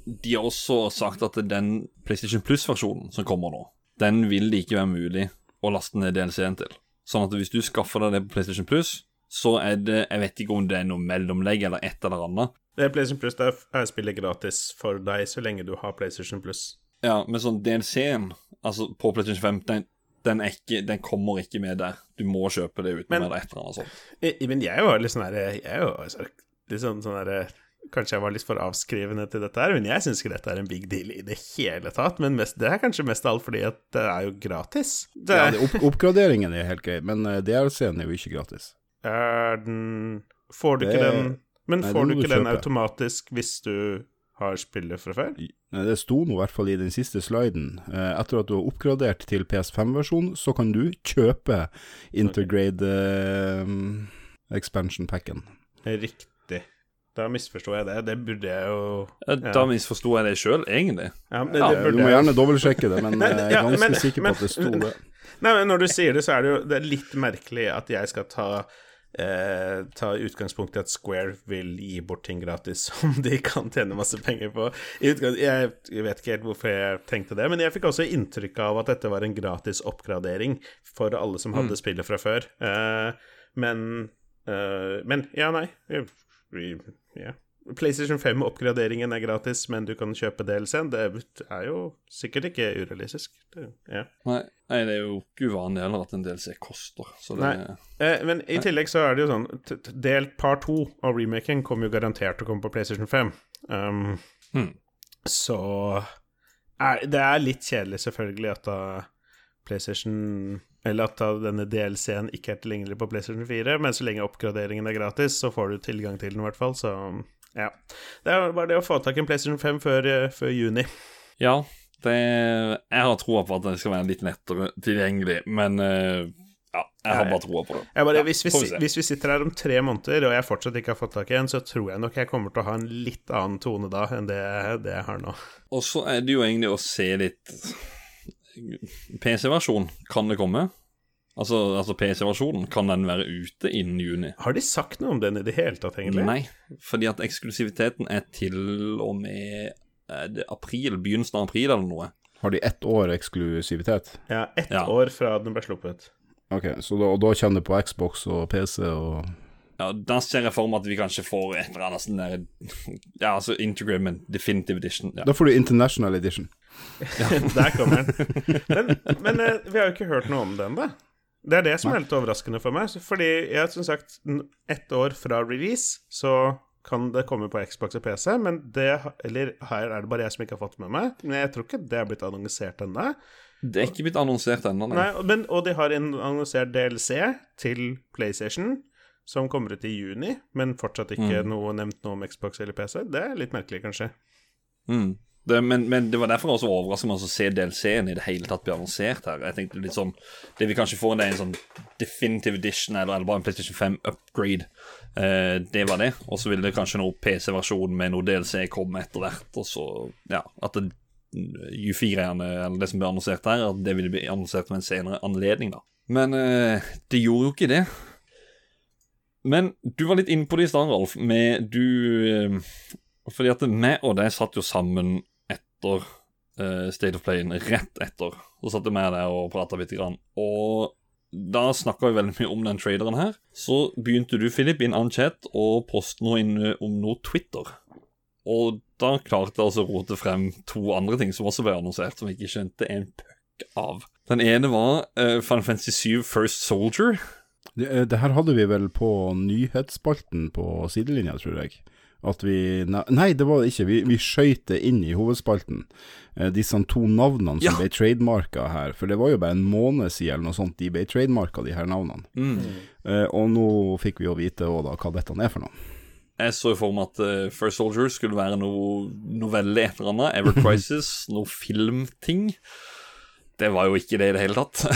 De 0.05 0.33
har 0.35 0.43
også 0.43 0.89
sagt 0.91 1.23
at 1.23 1.37
den 1.47 1.87
PlayStation 2.05 2.41
Plus-versjonen 2.43 3.11
som 3.15 3.25
kommer 3.27 3.53
nå, 3.53 3.63
den 4.01 4.25
vil 4.29 4.49
det 4.51 4.65
ikke 4.65 4.79
være 4.81 4.91
mulig 4.91 5.29
å 5.63 5.71
laste 5.71 5.99
ned 6.01 6.15
DLC-en 6.17 6.57
til. 6.59 6.73
Sånn 7.07 7.25
at 7.27 7.35
hvis 7.35 7.51
du 7.53 7.59
skaffer 7.63 8.03
deg 8.05 8.15
det 8.17 8.21
på 8.25 8.33
PlayStation 8.35 8.67
Plus, 8.67 9.03
så 9.33 9.55
er 9.63 9.79
det 9.81 10.01
Jeg 10.09 10.19
vet 10.21 10.41
ikke 10.43 10.53
om 10.55 10.67
det 10.69 10.77
er 10.77 10.85
noe 10.87 11.01
mellomlegg 11.01 11.63
eller 11.65 11.83
et 11.83 12.03
eller 12.05 12.27
annet. 12.27 12.53
Det 12.77 12.85
er 12.85 12.93
PlayStation 12.93 13.19
Plus 13.21 13.35
der 13.39 13.55
er 13.73 13.87
spillet 13.89 14.17
gratis 14.17 14.59
for 14.77 14.99
deg 14.99 15.25
så 15.29 15.41
lenge 15.45 15.65
du 15.65 15.75
har 15.79 15.95
PlayStation 15.97 16.41
Plus. 16.41 16.77
Ja, 17.03 17.23
men 17.27 17.41
sånn 17.43 17.61
DLC-en 17.65 18.31
altså 18.63 18.89
på 18.99 19.11
PlayStation 19.13 19.41
5, 19.41 19.59
den, 19.67 19.85
den, 20.27 20.41
er 20.41 20.53
ikke, 20.55 20.83
den 20.87 21.01
kommer 21.03 21.41
ikke 21.41 21.59
med 21.63 21.81
der. 21.81 21.97
Du 22.17 22.23
må 22.27 22.45
kjøpe 22.53 22.85
det 22.85 22.93
uten 22.99 23.11
Men- 23.11 23.23
eller 23.27 23.41
et 23.41 23.51
eller 23.51 23.65
annet 23.65 23.79
sånt. 23.81 24.47
Men 24.49 24.63
jeg 24.63 24.85
var 24.87 24.99
litt 25.03 25.11
sånn 25.11 25.25
herre 25.25 25.43
Jeg 25.57 25.65
er 25.65 25.83
jo 25.83 25.91
altså, 26.05 26.27
litt 26.71 26.81
sånn, 26.81 27.01
sånn 27.03 27.19
her 27.19 27.51
Kanskje 27.91 28.15
jeg 28.15 28.21
var 28.23 28.31
litt 28.31 28.45
for 28.47 28.55
avskrivende 28.63 29.25
til 29.29 29.41
dette 29.43 29.59
her, 29.59 29.73
men 29.73 29.85
jeg 29.85 30.01
syns 30.01 30.21
ikke 30.23 30.31
dette 30.33 30.49
er 30.53 30.59
en 30.61 30.67
big 30.69 30.87
deal 30.89 31.11
i 31.11 31.21
det 31.21 31.35
hele 31.57 31.91
tatt. 31.93 32.17
Men 32.23 32.35
mest, 32.39 32.57
det 32.57 32.69
er 32.71 32.79
kanskje 32.81 33.05
mest 33.05 33.25
av 33.25 33.35
alt 33.35 33.43
fordi 33.45 33.61
at 33.67 33.77
det 33.93 34.01
er 34.07 34.21
jo 34.29 34.31
gratis. 34.47 34.93
Det 35.13 35.35
Ja, 35.37 35.51
det, 35.51 35.59
opp, 35.61 35.75
oppgraderingen 35.91 36.53
er 36.53 36.63
helt 36.65 36.81
grei, 36.81 37.01
men 37.01 37.25
eh, 37.25 37.41
DLC-en 37.41 37.99
er 38.01 38.07
jo 38.07 38.15
ikke 38.17 38.33
gratis. 38.37 38.73
er 39.03 39.57
den 39.65 40.23
Får 40.53 40.79
du 40.79 40.85
Det- 40.85 40.93
ikke 40.95 41.03
den 41.11 41.39
Men 41.67 41.79
Nei, 41.79 41.91
får 41.93 42.07
du 42.07 42.13
ikke 42.15 42.27
du 42.27 42.33
den 42.35 42.47
automatisk 42.47 43.29
hvis 43.31 43.61
du 43.63 44.03
har 44.39 44.55
spillet 44.57 44.99
fra 44.99 45.13
før? 45.13 45.33
Det 45.71 45.97
sto 45.97 46.23
nå 46.25 46.33
i 46.33 46.37
hvert 46.41 46.51
fall 46.51 46.67
i 46.69 46.75
den 46.75 46.89
siste 46.91 47.21
sliden. 47.21 47.79
Eh, 47.87 48.19
Etter 48.19 48.39
at 48.39 48.47
du 48.49 48.55
har 48.57 48.65
oppgradert 48.67 49.25
til 49.29 49.45
PS5-versjon, 49.45 50.33
så 50.35 50.53
kan 50.55 50.71
du 50.73 50.91
kjøpe 51.05 51.69
Intergrade 52.13 52.89
uh, 53.63 54.05
expansion 54.55 55.07
packen. 55.07 55.43
Riktig. 55.85 56.27
Da 57.15 57.27
misforsto 57.29 57.75
jeg 57.77 57.85
det. 57.85 57.97
Det 58.07 58.15
burde 58.25 58.47
jeg 58.49 58.69
jo 58.71 59.07
Ja, 59.27 59.35
Da 59.53 59.65
misforsto 59.69 60.15
jeg 60.17 60.25
det 60.25 60.37
sjøl, 60.41 60.63
egentlig. 60.65 61.11
ja, 61.31 61.43
men 61.43 61.55
Ja, 61.61 61.67
det 61.75 61.91
Du 61.93 61.99
må 62.01 62.09
gjerne 62.09 62.33
dobbeltsjekke 62.33 62.89
det, 62.89 63.03
men 63.03 63.19
jeg 63.21 63.51
er 63.51 63.61
ganske 63.61 63.79
men- 63.79 63.99
sikker 64.01 64.21
på 64.21 64.23
men- 64.23 64.33
at 64.33 64.39
det 64.39 64.49
sto 64.49 64.71
det. 64.71 64.93
Nei, 65.43 65.53
men 65.53 65.67
når 65.67 65.79
du 65.79 65.87
sier 65.87 66.13
det, 66.13 66.23
så 66.23 66.37
er 66.37 66.41
det 66.41 66.49
jo 66.53 66.57
det 66.69 66.77
er 66.81 66.87
litt 66.87 67.13
merkelig 67.19 67.67
at 67.75 67.87
jeg 67.89 68.07
skal 68.09 68.23
ta 68.31 68.47
eh, 69.19 69.83
ta 69.93 70.13
utgangspunkt 70.17 70.75
i 70.75 70.79
at 70.81 70.89
Square 70.89 71.35
vil 71.45 71.75
gi 71.77 71.99
bort 72.01 72.23
ting 72.25 72.39
gratis 72.41 72.85
som 72.89 73.13
de 73.21 73.37
kan 73.45 73.69
tjene 73.69 73.93
masse 73.97 74.17
penger 74.25 74.49
på. 74.55 74.71
Jeg, 75.03 75.19
jeg 75.21 76.03
vet 76.07 76.17
ikke 76.23 76.31
helt 76.33 76.47
hvorfor 76.47 76.71
jeg 76.73 77.03
tenkte 77.11 77.35
det, 77.37 77.45
men 77.51 77.59
jeg 77.61 77.73
fikk 77.75 77.85
også 77.91 78.07
inntrykk 78.09 78.57
av 78.65 78.79
at 78.81 78.89
dette 78.93 79.11
var 79.13 79.21
en 79.27 79.35
gratis 79.37 79.83
oppgradering 79.85 80.57
for 80.95 81.13
alle 81.13 81.37
som 81.41 81.53
hadde 81.53 81.77
spillet 81.77 82.05
fra 82.07 82.17
før. 82.17 82.47
Eh, 82.61 83.13
men 83.55 84.09
eh, 84.47 85.01
Men 85.05 85.27
ja, 85.37 85.51
nei. 85.53 85.67
Ja. 87.19 87.33
PlayStation 87.79 88.17
5-oppgraderingen 88.19 89.13
er 89.15 89.21
gratis, 89.23 89.61
men 89.71 89.85
du 89.87 89.93
kan 89.95 90.11
kjøpe 90.11 90.43
DLC-en. 90.43 90.89
Det 90.91 90.99
er 91.47 91.61
jo 91.69 91.77
sikkert 92.11 92.49
ikke 92.49 92.65
urealistisk. 92.81 93.31
Det, 93.55 93.69
ja. 93.87 94.01
Nei, 94.27 94.41
nei, 94.73 94.79
det 94.89 94.97
er 94.97 95.05
jo 95.05 95.13
ikke 95.21 95.47
uvanlig 95.53 95.85
heller 95.85 96.03
at 96.03 96.11
en 96.17 96.25
DLC 96.25 96.57
koster. 96.59 97.07
Så 97.23 97.37
det 97.39 97.45
Nei. 97.45 97.77
Eh, 98.03 98.25
men 98.27 98.41
i 98.51 98.57
tillegg 98.59 98.91
så 98.91 99.05
er 99.07 99.15
det 99.15 99.23
jo 99.23 99.29
sånn 99.31 99.47
t- 99.63 99.77
t- 99.79 99.93
Del 99.95 100.27
par 100.41 100.59
to 100.65 100.75
av 101.07 101.15
remaken 101.15 101.63
kommer 101.63 101.87
jo 101.87 101.93
garantert 101.95 102.37
til 102.41 102.49
å 102.49 102.51
komme 102.51 102.65
på 102.65 102.73
PlayStation 102.75 103.07
5. 103.07 103.31
Um, 103.69 104.03
Hmm. 104.53 104.73
Så 105.25 105.55
er, 106.83 106.99
Det 107.07 107.21
er 107.23 107.39
litt 107.39 107.63
kjedelig, 107.63 108.03
selvfølgelig, 108.03 108.51
at 108.51 108.63
da 108.67 108.77
PlayStation 109.65 110.59
Eller 110.83 111.07
at 111.07 111.21
denne 111.43 111.63
DLC-en 111.69 112.27
ikke 112.35 112.55
er 112.55 112.59
tilgjengelig 112.63 112.97
på 112.99 113.07
PlayStation 113.11 113.45
4, 113.47 113.77
men 113.79 113.95
så 113.95 114.03
lenge 114.03 114.25
oppgraderingen 114.25 114.89
er 114.89 114.97
gratis, 114.97 115.37
så 115.39 115.51
får 115.53 115.71
du 115.71 115.77
tilgang 115.85 116.17
til 116.19 116.35
den, 116.35 116.43
i 116.43 116.47
hvert 116.49 116.59
fall. 116.59 116.75
Så 116.75 116.91
ja. 117.55 117.69
Det 118.25 118.33
er 118.33 118.51
bare 118.51 118.71
det 118.73 118.81
å 118.81 118.83
få 118.83 118.99
tak 119.03 119.15
i 119.15 119.23
en 119.23 119.29
PlayStation 119.29 119.61
5 119.61 119.79
før, 119.83 120.09
eh, 120.09 120.29
før 120.33 120.51
juni. 120.51 120.83
Ja, 121.41 121.61
det, 122.03 122.13
jeg 122.13 123.07
har 123.07 123.19
troa 123.21 123.45
på 123.47 123.57
at 123.57 123.67
den 123.67 123.79
skal 123.79 123.95
være 123.95 124.09
litt 124.11 124.23
lettere 124.25 124.71
tilgjengelig, 124.83 125.39
men 125.47 125.79
eh, 125.79 126.25
ja, 126.73 126.83
jeg 127.05 127.17
har 127.19 127.29
bare 127.29 127.43
troa 127.45 127.63
på 127.67 127.77
det. 127.77 127.85
Bare, 127.95 128.17
Ja, 128.19 128.25
hvis, 128.27 128.43
vi, 128.45 128.51
vi 128.51 128.83
hvis 128.83 128.97
vi 128.99 129.05
sitter 129.05 129.35
her 129.35 129.45
om 129.45 129.53
tre 129.55 129.79
måneder, 129.85 130.27
og 130.27 130.35
jeg 130.35 130.47
fortsatt 130.49 130.79
ikke 130.81 130.95
har 130.95 130.99
fått 130.99 131.15
tak 131.15 131.31
i 131.31 131.39
en, 131.39 131.49
så 131.51 131.63
tror 131.63 131.93
jeg 131.93 132.03
nok 132.03 132.19
jeg 132.19 132.31
kommer 132.31 132.51
til 132.51 132.63
å 132.63 132.67
ha 132.71 132.77
en 132.81 132.87
litt 133.07 133.31
annen 133.31 133.59
tone 133.63 133.91
da 133.93 134.07
enn 134.17 134.27
det, 134.27 134.43
det 134.83 134.97
jeg 134.97 135.07
har 135.07 135.23
nå. 135.23 135.35
Og 135.71 135.85
så 135.85 136.03
er 136.11 136.25
det 136.25 136.35
jo 136.35 136.43
egentlig 136.43 136.73
å 136.73 136.79
se 136.81 137.11
litt 137.21 137.53
PC-versjon, 139.21 139.89
kan 140.09 140.27
det 140.31 140.37
komme? 140.39 140.67
Altså, 141.33 141.57
altså 141.79 141.95
PC-versjonen, 141.97 142.67
kan 142.69 142.91
den 142.91 143.07
være 143.09 143.25
ute 143.25 143.71
innen 143.73 143.99
juni? 144.03 144.33
Har 144.43 144.53
de 144.53 144.61
sagt 144.61 145.01
noe 145.01 145.15
om 145.15 145.21
den 145.23 145.39
i 145.41 145.45
det 145.45 145.55
hele 145.57 145.79
tatt, 145.81 145.97
egentlig? 145.97 146.25
Nei, 146.27 146.41
fordi 146.85 147.07
at 147.09 147.23
eksklusiviteten 147.25 148.09
er 148.13 148.25
til 148.35 148.99
og 149.01 149.15
med 149.23 149.71
er 150.13 150.27
det 150.29 150.43
april, 150.51 150.99
begynnelsen 151.01 151.39
av 151.39 151.47
april 151.47 151.71
eller 151.71 151.87
noe. 151.87 152.11
Har 152.43 152.51
de 152.53 152.59
ett 152.61 152.83
år 152.85 153.09
eksklusivitet? 153.15 154.17
Ja, 154.29 154.49
ett 154.59 154.69
Ja. 154.69 154.85
år 154.85 155.09
fra 155.09 155.39
den 155.39 155.53
ble 155.55 155.63
sluppet. 155.63 156.09
Ok, 156.51 156.67
så 156.85 156.99
da, 156.99 157.05
og 157.15 157.21
da 157.23 157.31
kjenner 157.33 157.63
du 157.63 157.65
på 157.65 157.79
Xbox 157.81 158.27
og 158.27 158.49
PC 158.51 158.83
og 158.83 159.25
Ja, 159.79 159.91
Da 159.91 160.19
ser 160.21 160.43
jeg 160.43 160.53
for 160.53 160.67
meg 160.69 160.81
at 160.83 160.85
vi 160.87 160.95
kanskje 160.99 161.23
får 161.25 161.55
et 161.57 161.69
eller 161.71 161.87
annet 161.87 162.01
sånn 162.03 162.17
der 162.19 162.35
Ja, 163.23 163.31
altså 163.39 163.55
Integrament 163.57 164.21
Definitive 164.29 164.77
Edition. 164.77 165.13
Ja. 165.17 165.23
Da 165.25 165.33
får 165.33 165.45
du 165.49 165.55
International 165.55 166.13
Edition. 166.13 166.49
Der 167.57 167.73
kommer 167.75 168.03
den. 168.03 168.61
Men, 168.69 168.93
men 169.25 169.41
eh, 169.43 169.63
vi 169.65 169.79
har 169.79 169.89
jo 169.89 169.95
ikke 169.95 170.09
hørt 170.11 170.29
noe 170.31 170.45
om 170.47 170.53
den, 170.59 170.77
da. 170.79 170.91
Det 171.43 171.57
er 171.59 171.65
det 171.65 171.73
som 171.81 171.91
er 171.91 172.03
litt 172.05 172.13
overraskende 172.15 172.61
for 172.63 172.75
meg. 172.75 172.91
Fordi 173.03 173.29
jeg 173.51 173.71
som 173.73 173.85
sagt 173.87 174.21
ett 174.71 174.93
år 174.95 175.15
fra 175.17 175.41
release, 175.43 176.05
så 176.07 176.55
kan 176.87 177.11
det 177.15 177.25
komme 177.27 177.49
på 177.51 177.61
Xbox 177.67 177.95
og 177.95 178.03
PC, 178.03 178.33
men 178.43 178.59
det 178.75 178.99
Eller 179.23 179.53
her 179.69 179.87
er 179.87 180.03
det 180.03 180.09
bare 180.11 180.25
jeg 180.25 180.35
som 180.35 180.43
ikke 180.43 180.57
har 180.57 180.63
fått 180.65 180.79
med 180.83 180.91
meg. 180.91 181.11
Men 181.23 181.39
jeg 181.41 181.51
tror 181.55 181.67
ikke 181.67 181.81
det 181.83 181.99
er 181.99 182.07
blitt 182.09 182.25
annonsert 182.27 182.83
ennå. 182.83 183.11
Det 183.63 183.79
er 183.79 183.91
ikke 183.91 184.07
blitt 184.09 184.19
annonsert 184.19 184.65
ennå, 184.67 184.89
nei. 184.91 184.97
Nei, 184.99 185.27
men, 185.27 185.45
og 185.47 185.63
de 185.67 185.75
har 185.77 185.93
en 185.95 186.09
annonsert 186.13 186.73
DLC 186.75 187.21
til 187.59 187.83
PlayStation, 188.15 188.81
som 189.23 189.47
kommer 189.51 189.77
ut 189.77 189.85
i 189.87 189.93
juni, 189.93 190.33
men 190.59 190.75
fortsatt 190.79 191.13
ikke 191.15 191.45
noe 191.47 191.71
nevnt 191.75 192.01
noe 192.03 192.17
om 192.17 192.25
Xbox 192.27 192.59
eller 192.59 192.75
PC. 192.75 193.05
Det 193.07 193.21
er 193.23 193.39
litt 193.39 193.55
merkelig, 193.55 193.79
kanskje. 193.85 194.09
Mm. 194.91 195.13
Det, 195.43 195.59
men, 195.59 195.89
men 195.91 196.07
det 196.11 196.19
var 196.21 196.29
derfor 196.31 196.53
også 196.53 197.07
med 197.09 197.17
å 197.17 197.27
se 197.27 197.49
DLC-en 197.51 198.07
i 198.07 198.15
det 198.15 198.23
hele 198.23 198.47
tatt 198.47 198.63
bli 198.63 198.71
annonsert 198.75 199.25
her. 199.27 199.41
Jeg 199.43 199.57
tenkte 199.57 199.81
litt 199.83 199.95
sånn 199.95 200.13
Det 200.55 200.69
vi 200.69 200.77
kanskje 200.77 200.99
får, 201.01 201.17
det 201.19 201.25
er 201.25 201.33
en 201.33 201.41
sånn 201.41 201.55
definitive 201.99 202.61
edition 202.61 202.95
eller, 202.95 203.17
eller 203.17 203.27
bare 203.27 203.41
en 203.41 203.45
PlayStation 203.45 203.75
5 203.75 203.97
upgrade. 204.07 204.69
Eh, 205.19 205.57
det 205.73 205.83
var 205.89 205.99
det. 205.99 206.13
Og 206.29 206.39
så 206.39 206.53
vil 206.53 206.63
det 206.63 206.71
kanskje 206.77 207.01
noe 207.03 207.17
PC-versjon 207.19 207.95
med 207.99 208.13
noe 208.13 208.27
DLC 208.27 208.69
komme 208.71 209.03
etter 209.03 209.25
hvert. 209.25 209.49
Og 209.59 209.67
så, 209.67 209.87
ja 210.31 210.45
At 210.63 210.79
det 210.79 210.93
U4-ene, 211.33 212.47
eller 212.67 212.79
det 212.79 212.89
som 212.91 213.01
ble 213.01 213.09
annonsert 213.09 213.47
her, 213.49 213.67
at 213.71 213.83
det 213.83 213.95
ville 213.97 214.11
bli 214.13 214.27
annonsert 214.29 214.69
med 214.69 214.79
en 214.79 214.85
senere 214.85 215.21
anledning, 215.25 215.73
da. 215.73 215.81
Men 216.13 216.35
eh, 216.37 216.83
det 217.11 217.23
gjorde 217.23 217.47
jo 217.47 217.53
ikke 217.55 217.71
det. 217.71 217.83
Men 219.43 219.73
du 219.83 220.05
var 220.07 220.19
litt 220.19 220.31
inne 220.31 220.47
på 220.47 220.59
det 220.59 220.67
i 220.67 220.71
stad, 220.71 220.87
Ralf, 220.91 221.17
med 221.19 221.67
du 221.73 221.83
eh, 222.31 222.57
Fordi 223.31 223.51
at 223.51 223.63
vi 223.63 223.93
og 224.01 224.17
deg 224.19 224.31
satt 224.31 224.55
jo 224.55 224.63
sammen 224.63 225.17
etter 225.83 226.03
uh, 226.59 226.91
State 226.91 227.15
of 227.15 227.23
Play, 227.23 227.43
rett 227.43 228.01
etter. 228.01 228.35
Så 228.61 228.73
satt 228.73 228.87
jeg 228.87 228.95
med 228.95 229.13
der 229.13 229.31
og 229.31 229.51
prata 229.51 229.77
bitte 229.79 229.97
grann. 229.99 230.17
Og 230.39 230.93
da 231.33 231.71
snakka 231.73 232.09
vi 232.09 232.17
veldig 232.19 232.35
mye 232.37 232.51
om 232.53 232.63
den 232.65 232.79
traderen 232.79 233.17
her. 233.17 233.37
Så 233.53 233.91
begynte 233.97 234.37
du, 234.37 234.49
Philip, 234.53 234.81
i 234.81 234.89
en 234.89 234.97
annen 234.97 235.13
chat 235.13 235.49
å 235.53 235.83
poste 235.89 236.23
noe 236.25 236.39
inn 236.43 236.55
om 236.79 236.99
noe 237.01 237.19
Twitter. 237.25 237.73
Og 238.43 238.81
da 239.01 239.17
klarte 239.23 239.59
jeg 239.59 239.69
altså 239.69 239.85
å 239.85 239.89
rote 239.89 240.17
frem 240.19 240.51
to 240.69 240.91
andre 240.95 241.17
ting 241.19 241.31
som 241.35 241.47
også 241.49 241.65
ble 241.65 241.77
annonsert, 241.77 242.19
som 242.19 242.29
jeg 242.29 242.37
ikke 242.37 242.53
skjønte 242.55 242.89
en 242.91 243.07
puck 243.17 243.65
av. 243.79 244.03
Den 244.29 244.43
ene 244.43 244.69
var 244.71 245.07
uh, 245.19 245.39
Final 245.43 245.65
Fantasy 245.65 245.95
7 245.95 246.27
First 246.27 246.63
Soldier. 246.67 247.17
Det, 247.73 247.87
eh, 247.87 248.05
det 248.05 248.19
her 248.21 248.35
hadde 248.35 248.53
vi 248.55 248.67
vel 248.69 248.89
på 248.93 249.09
nyhetsspalten 249.39 250.49
på 250.53 250.67
sidelinja, 250.93 251.35
tror 251.41 251.63
jeg. 251.63 251.79
At 252.23 252.43
vi 252.45 252.85
Nei, 252.87 253.33
det 253.35 253.45
var 253.47 253.61
det 253.61 253.71
ikke. 253.73 253.85
Vi, 253.89 254.01
vi 254.07 254.17
skøyt 254.21 254.65
det 254.71 254.81
inn 254.87 255.01
i 255.03 255.15
hovedspalten. 255.17 255.83
Eh, 256.37 256.49
disse 256.55 256.79
to 256.89 257.03
navnene 257.07 257.59
som 257.61 257.67
Ja. 257.67 257.75
ble 257.77 257.89
trademarka 257.91 258.69
her. 258.71 258.93
For 258.93 259.07
det 259.11 259.17
var 259.19 259.29
jo 259.33 259.37
bare 259.41 259.51
en 259.57 259.63
måned 259.67 260.09
siden 260.11 260.33
eller 260.39 260.47
noe 260.49 260.57
sånt 260.57 260.77
de 260.79 260.89
ble 260.89 261.05
trademarka, 261.05 261.63
de 261.65 261.75
her 261.75 261.85
navnene. 261.85 262.23
Eh, 263.05 263.25
og 263.33 263.49
nå 263.51 263.67
fikk 263.99 264.19
vi 264.23 264.25
jo 264.29 264.35
vite 264.39 264.63
da 264.65 264.95
hva 264.95 265.11
dette 265.13 265.35
er 265.37 265.51
for 265.51 265.65
noe. 265.67 265.71
Jeg 266.39 266.55
så 266.57 266.71
for 266.75 266.91
meg 266.95 267.11
at 267.11 267.19
uh, 267.21 267.49
First 267.53 267.77
Soldier 267.77 268.09
skulle 268.09 268.35
være 268.35 268.57
noe 268.57 269.11
novelle 269.37 269.83
et 269.83 269.99
eller 269.99 270.15
annet. 270.15 270.33
Ever 270.39 270.55
Crisis, 270.57 271.11
noe 271.33 271.45
filmting. 271.45 272.55
Det 273.63 273.69
var 273.71 273.87
jo 273.87 273.95
ikke 273.95 274.17
det 274.19 274.27
i 274.27 274.35
det 274.35 274.41
hele 274.43 274.59
tatt. 274.59 274.83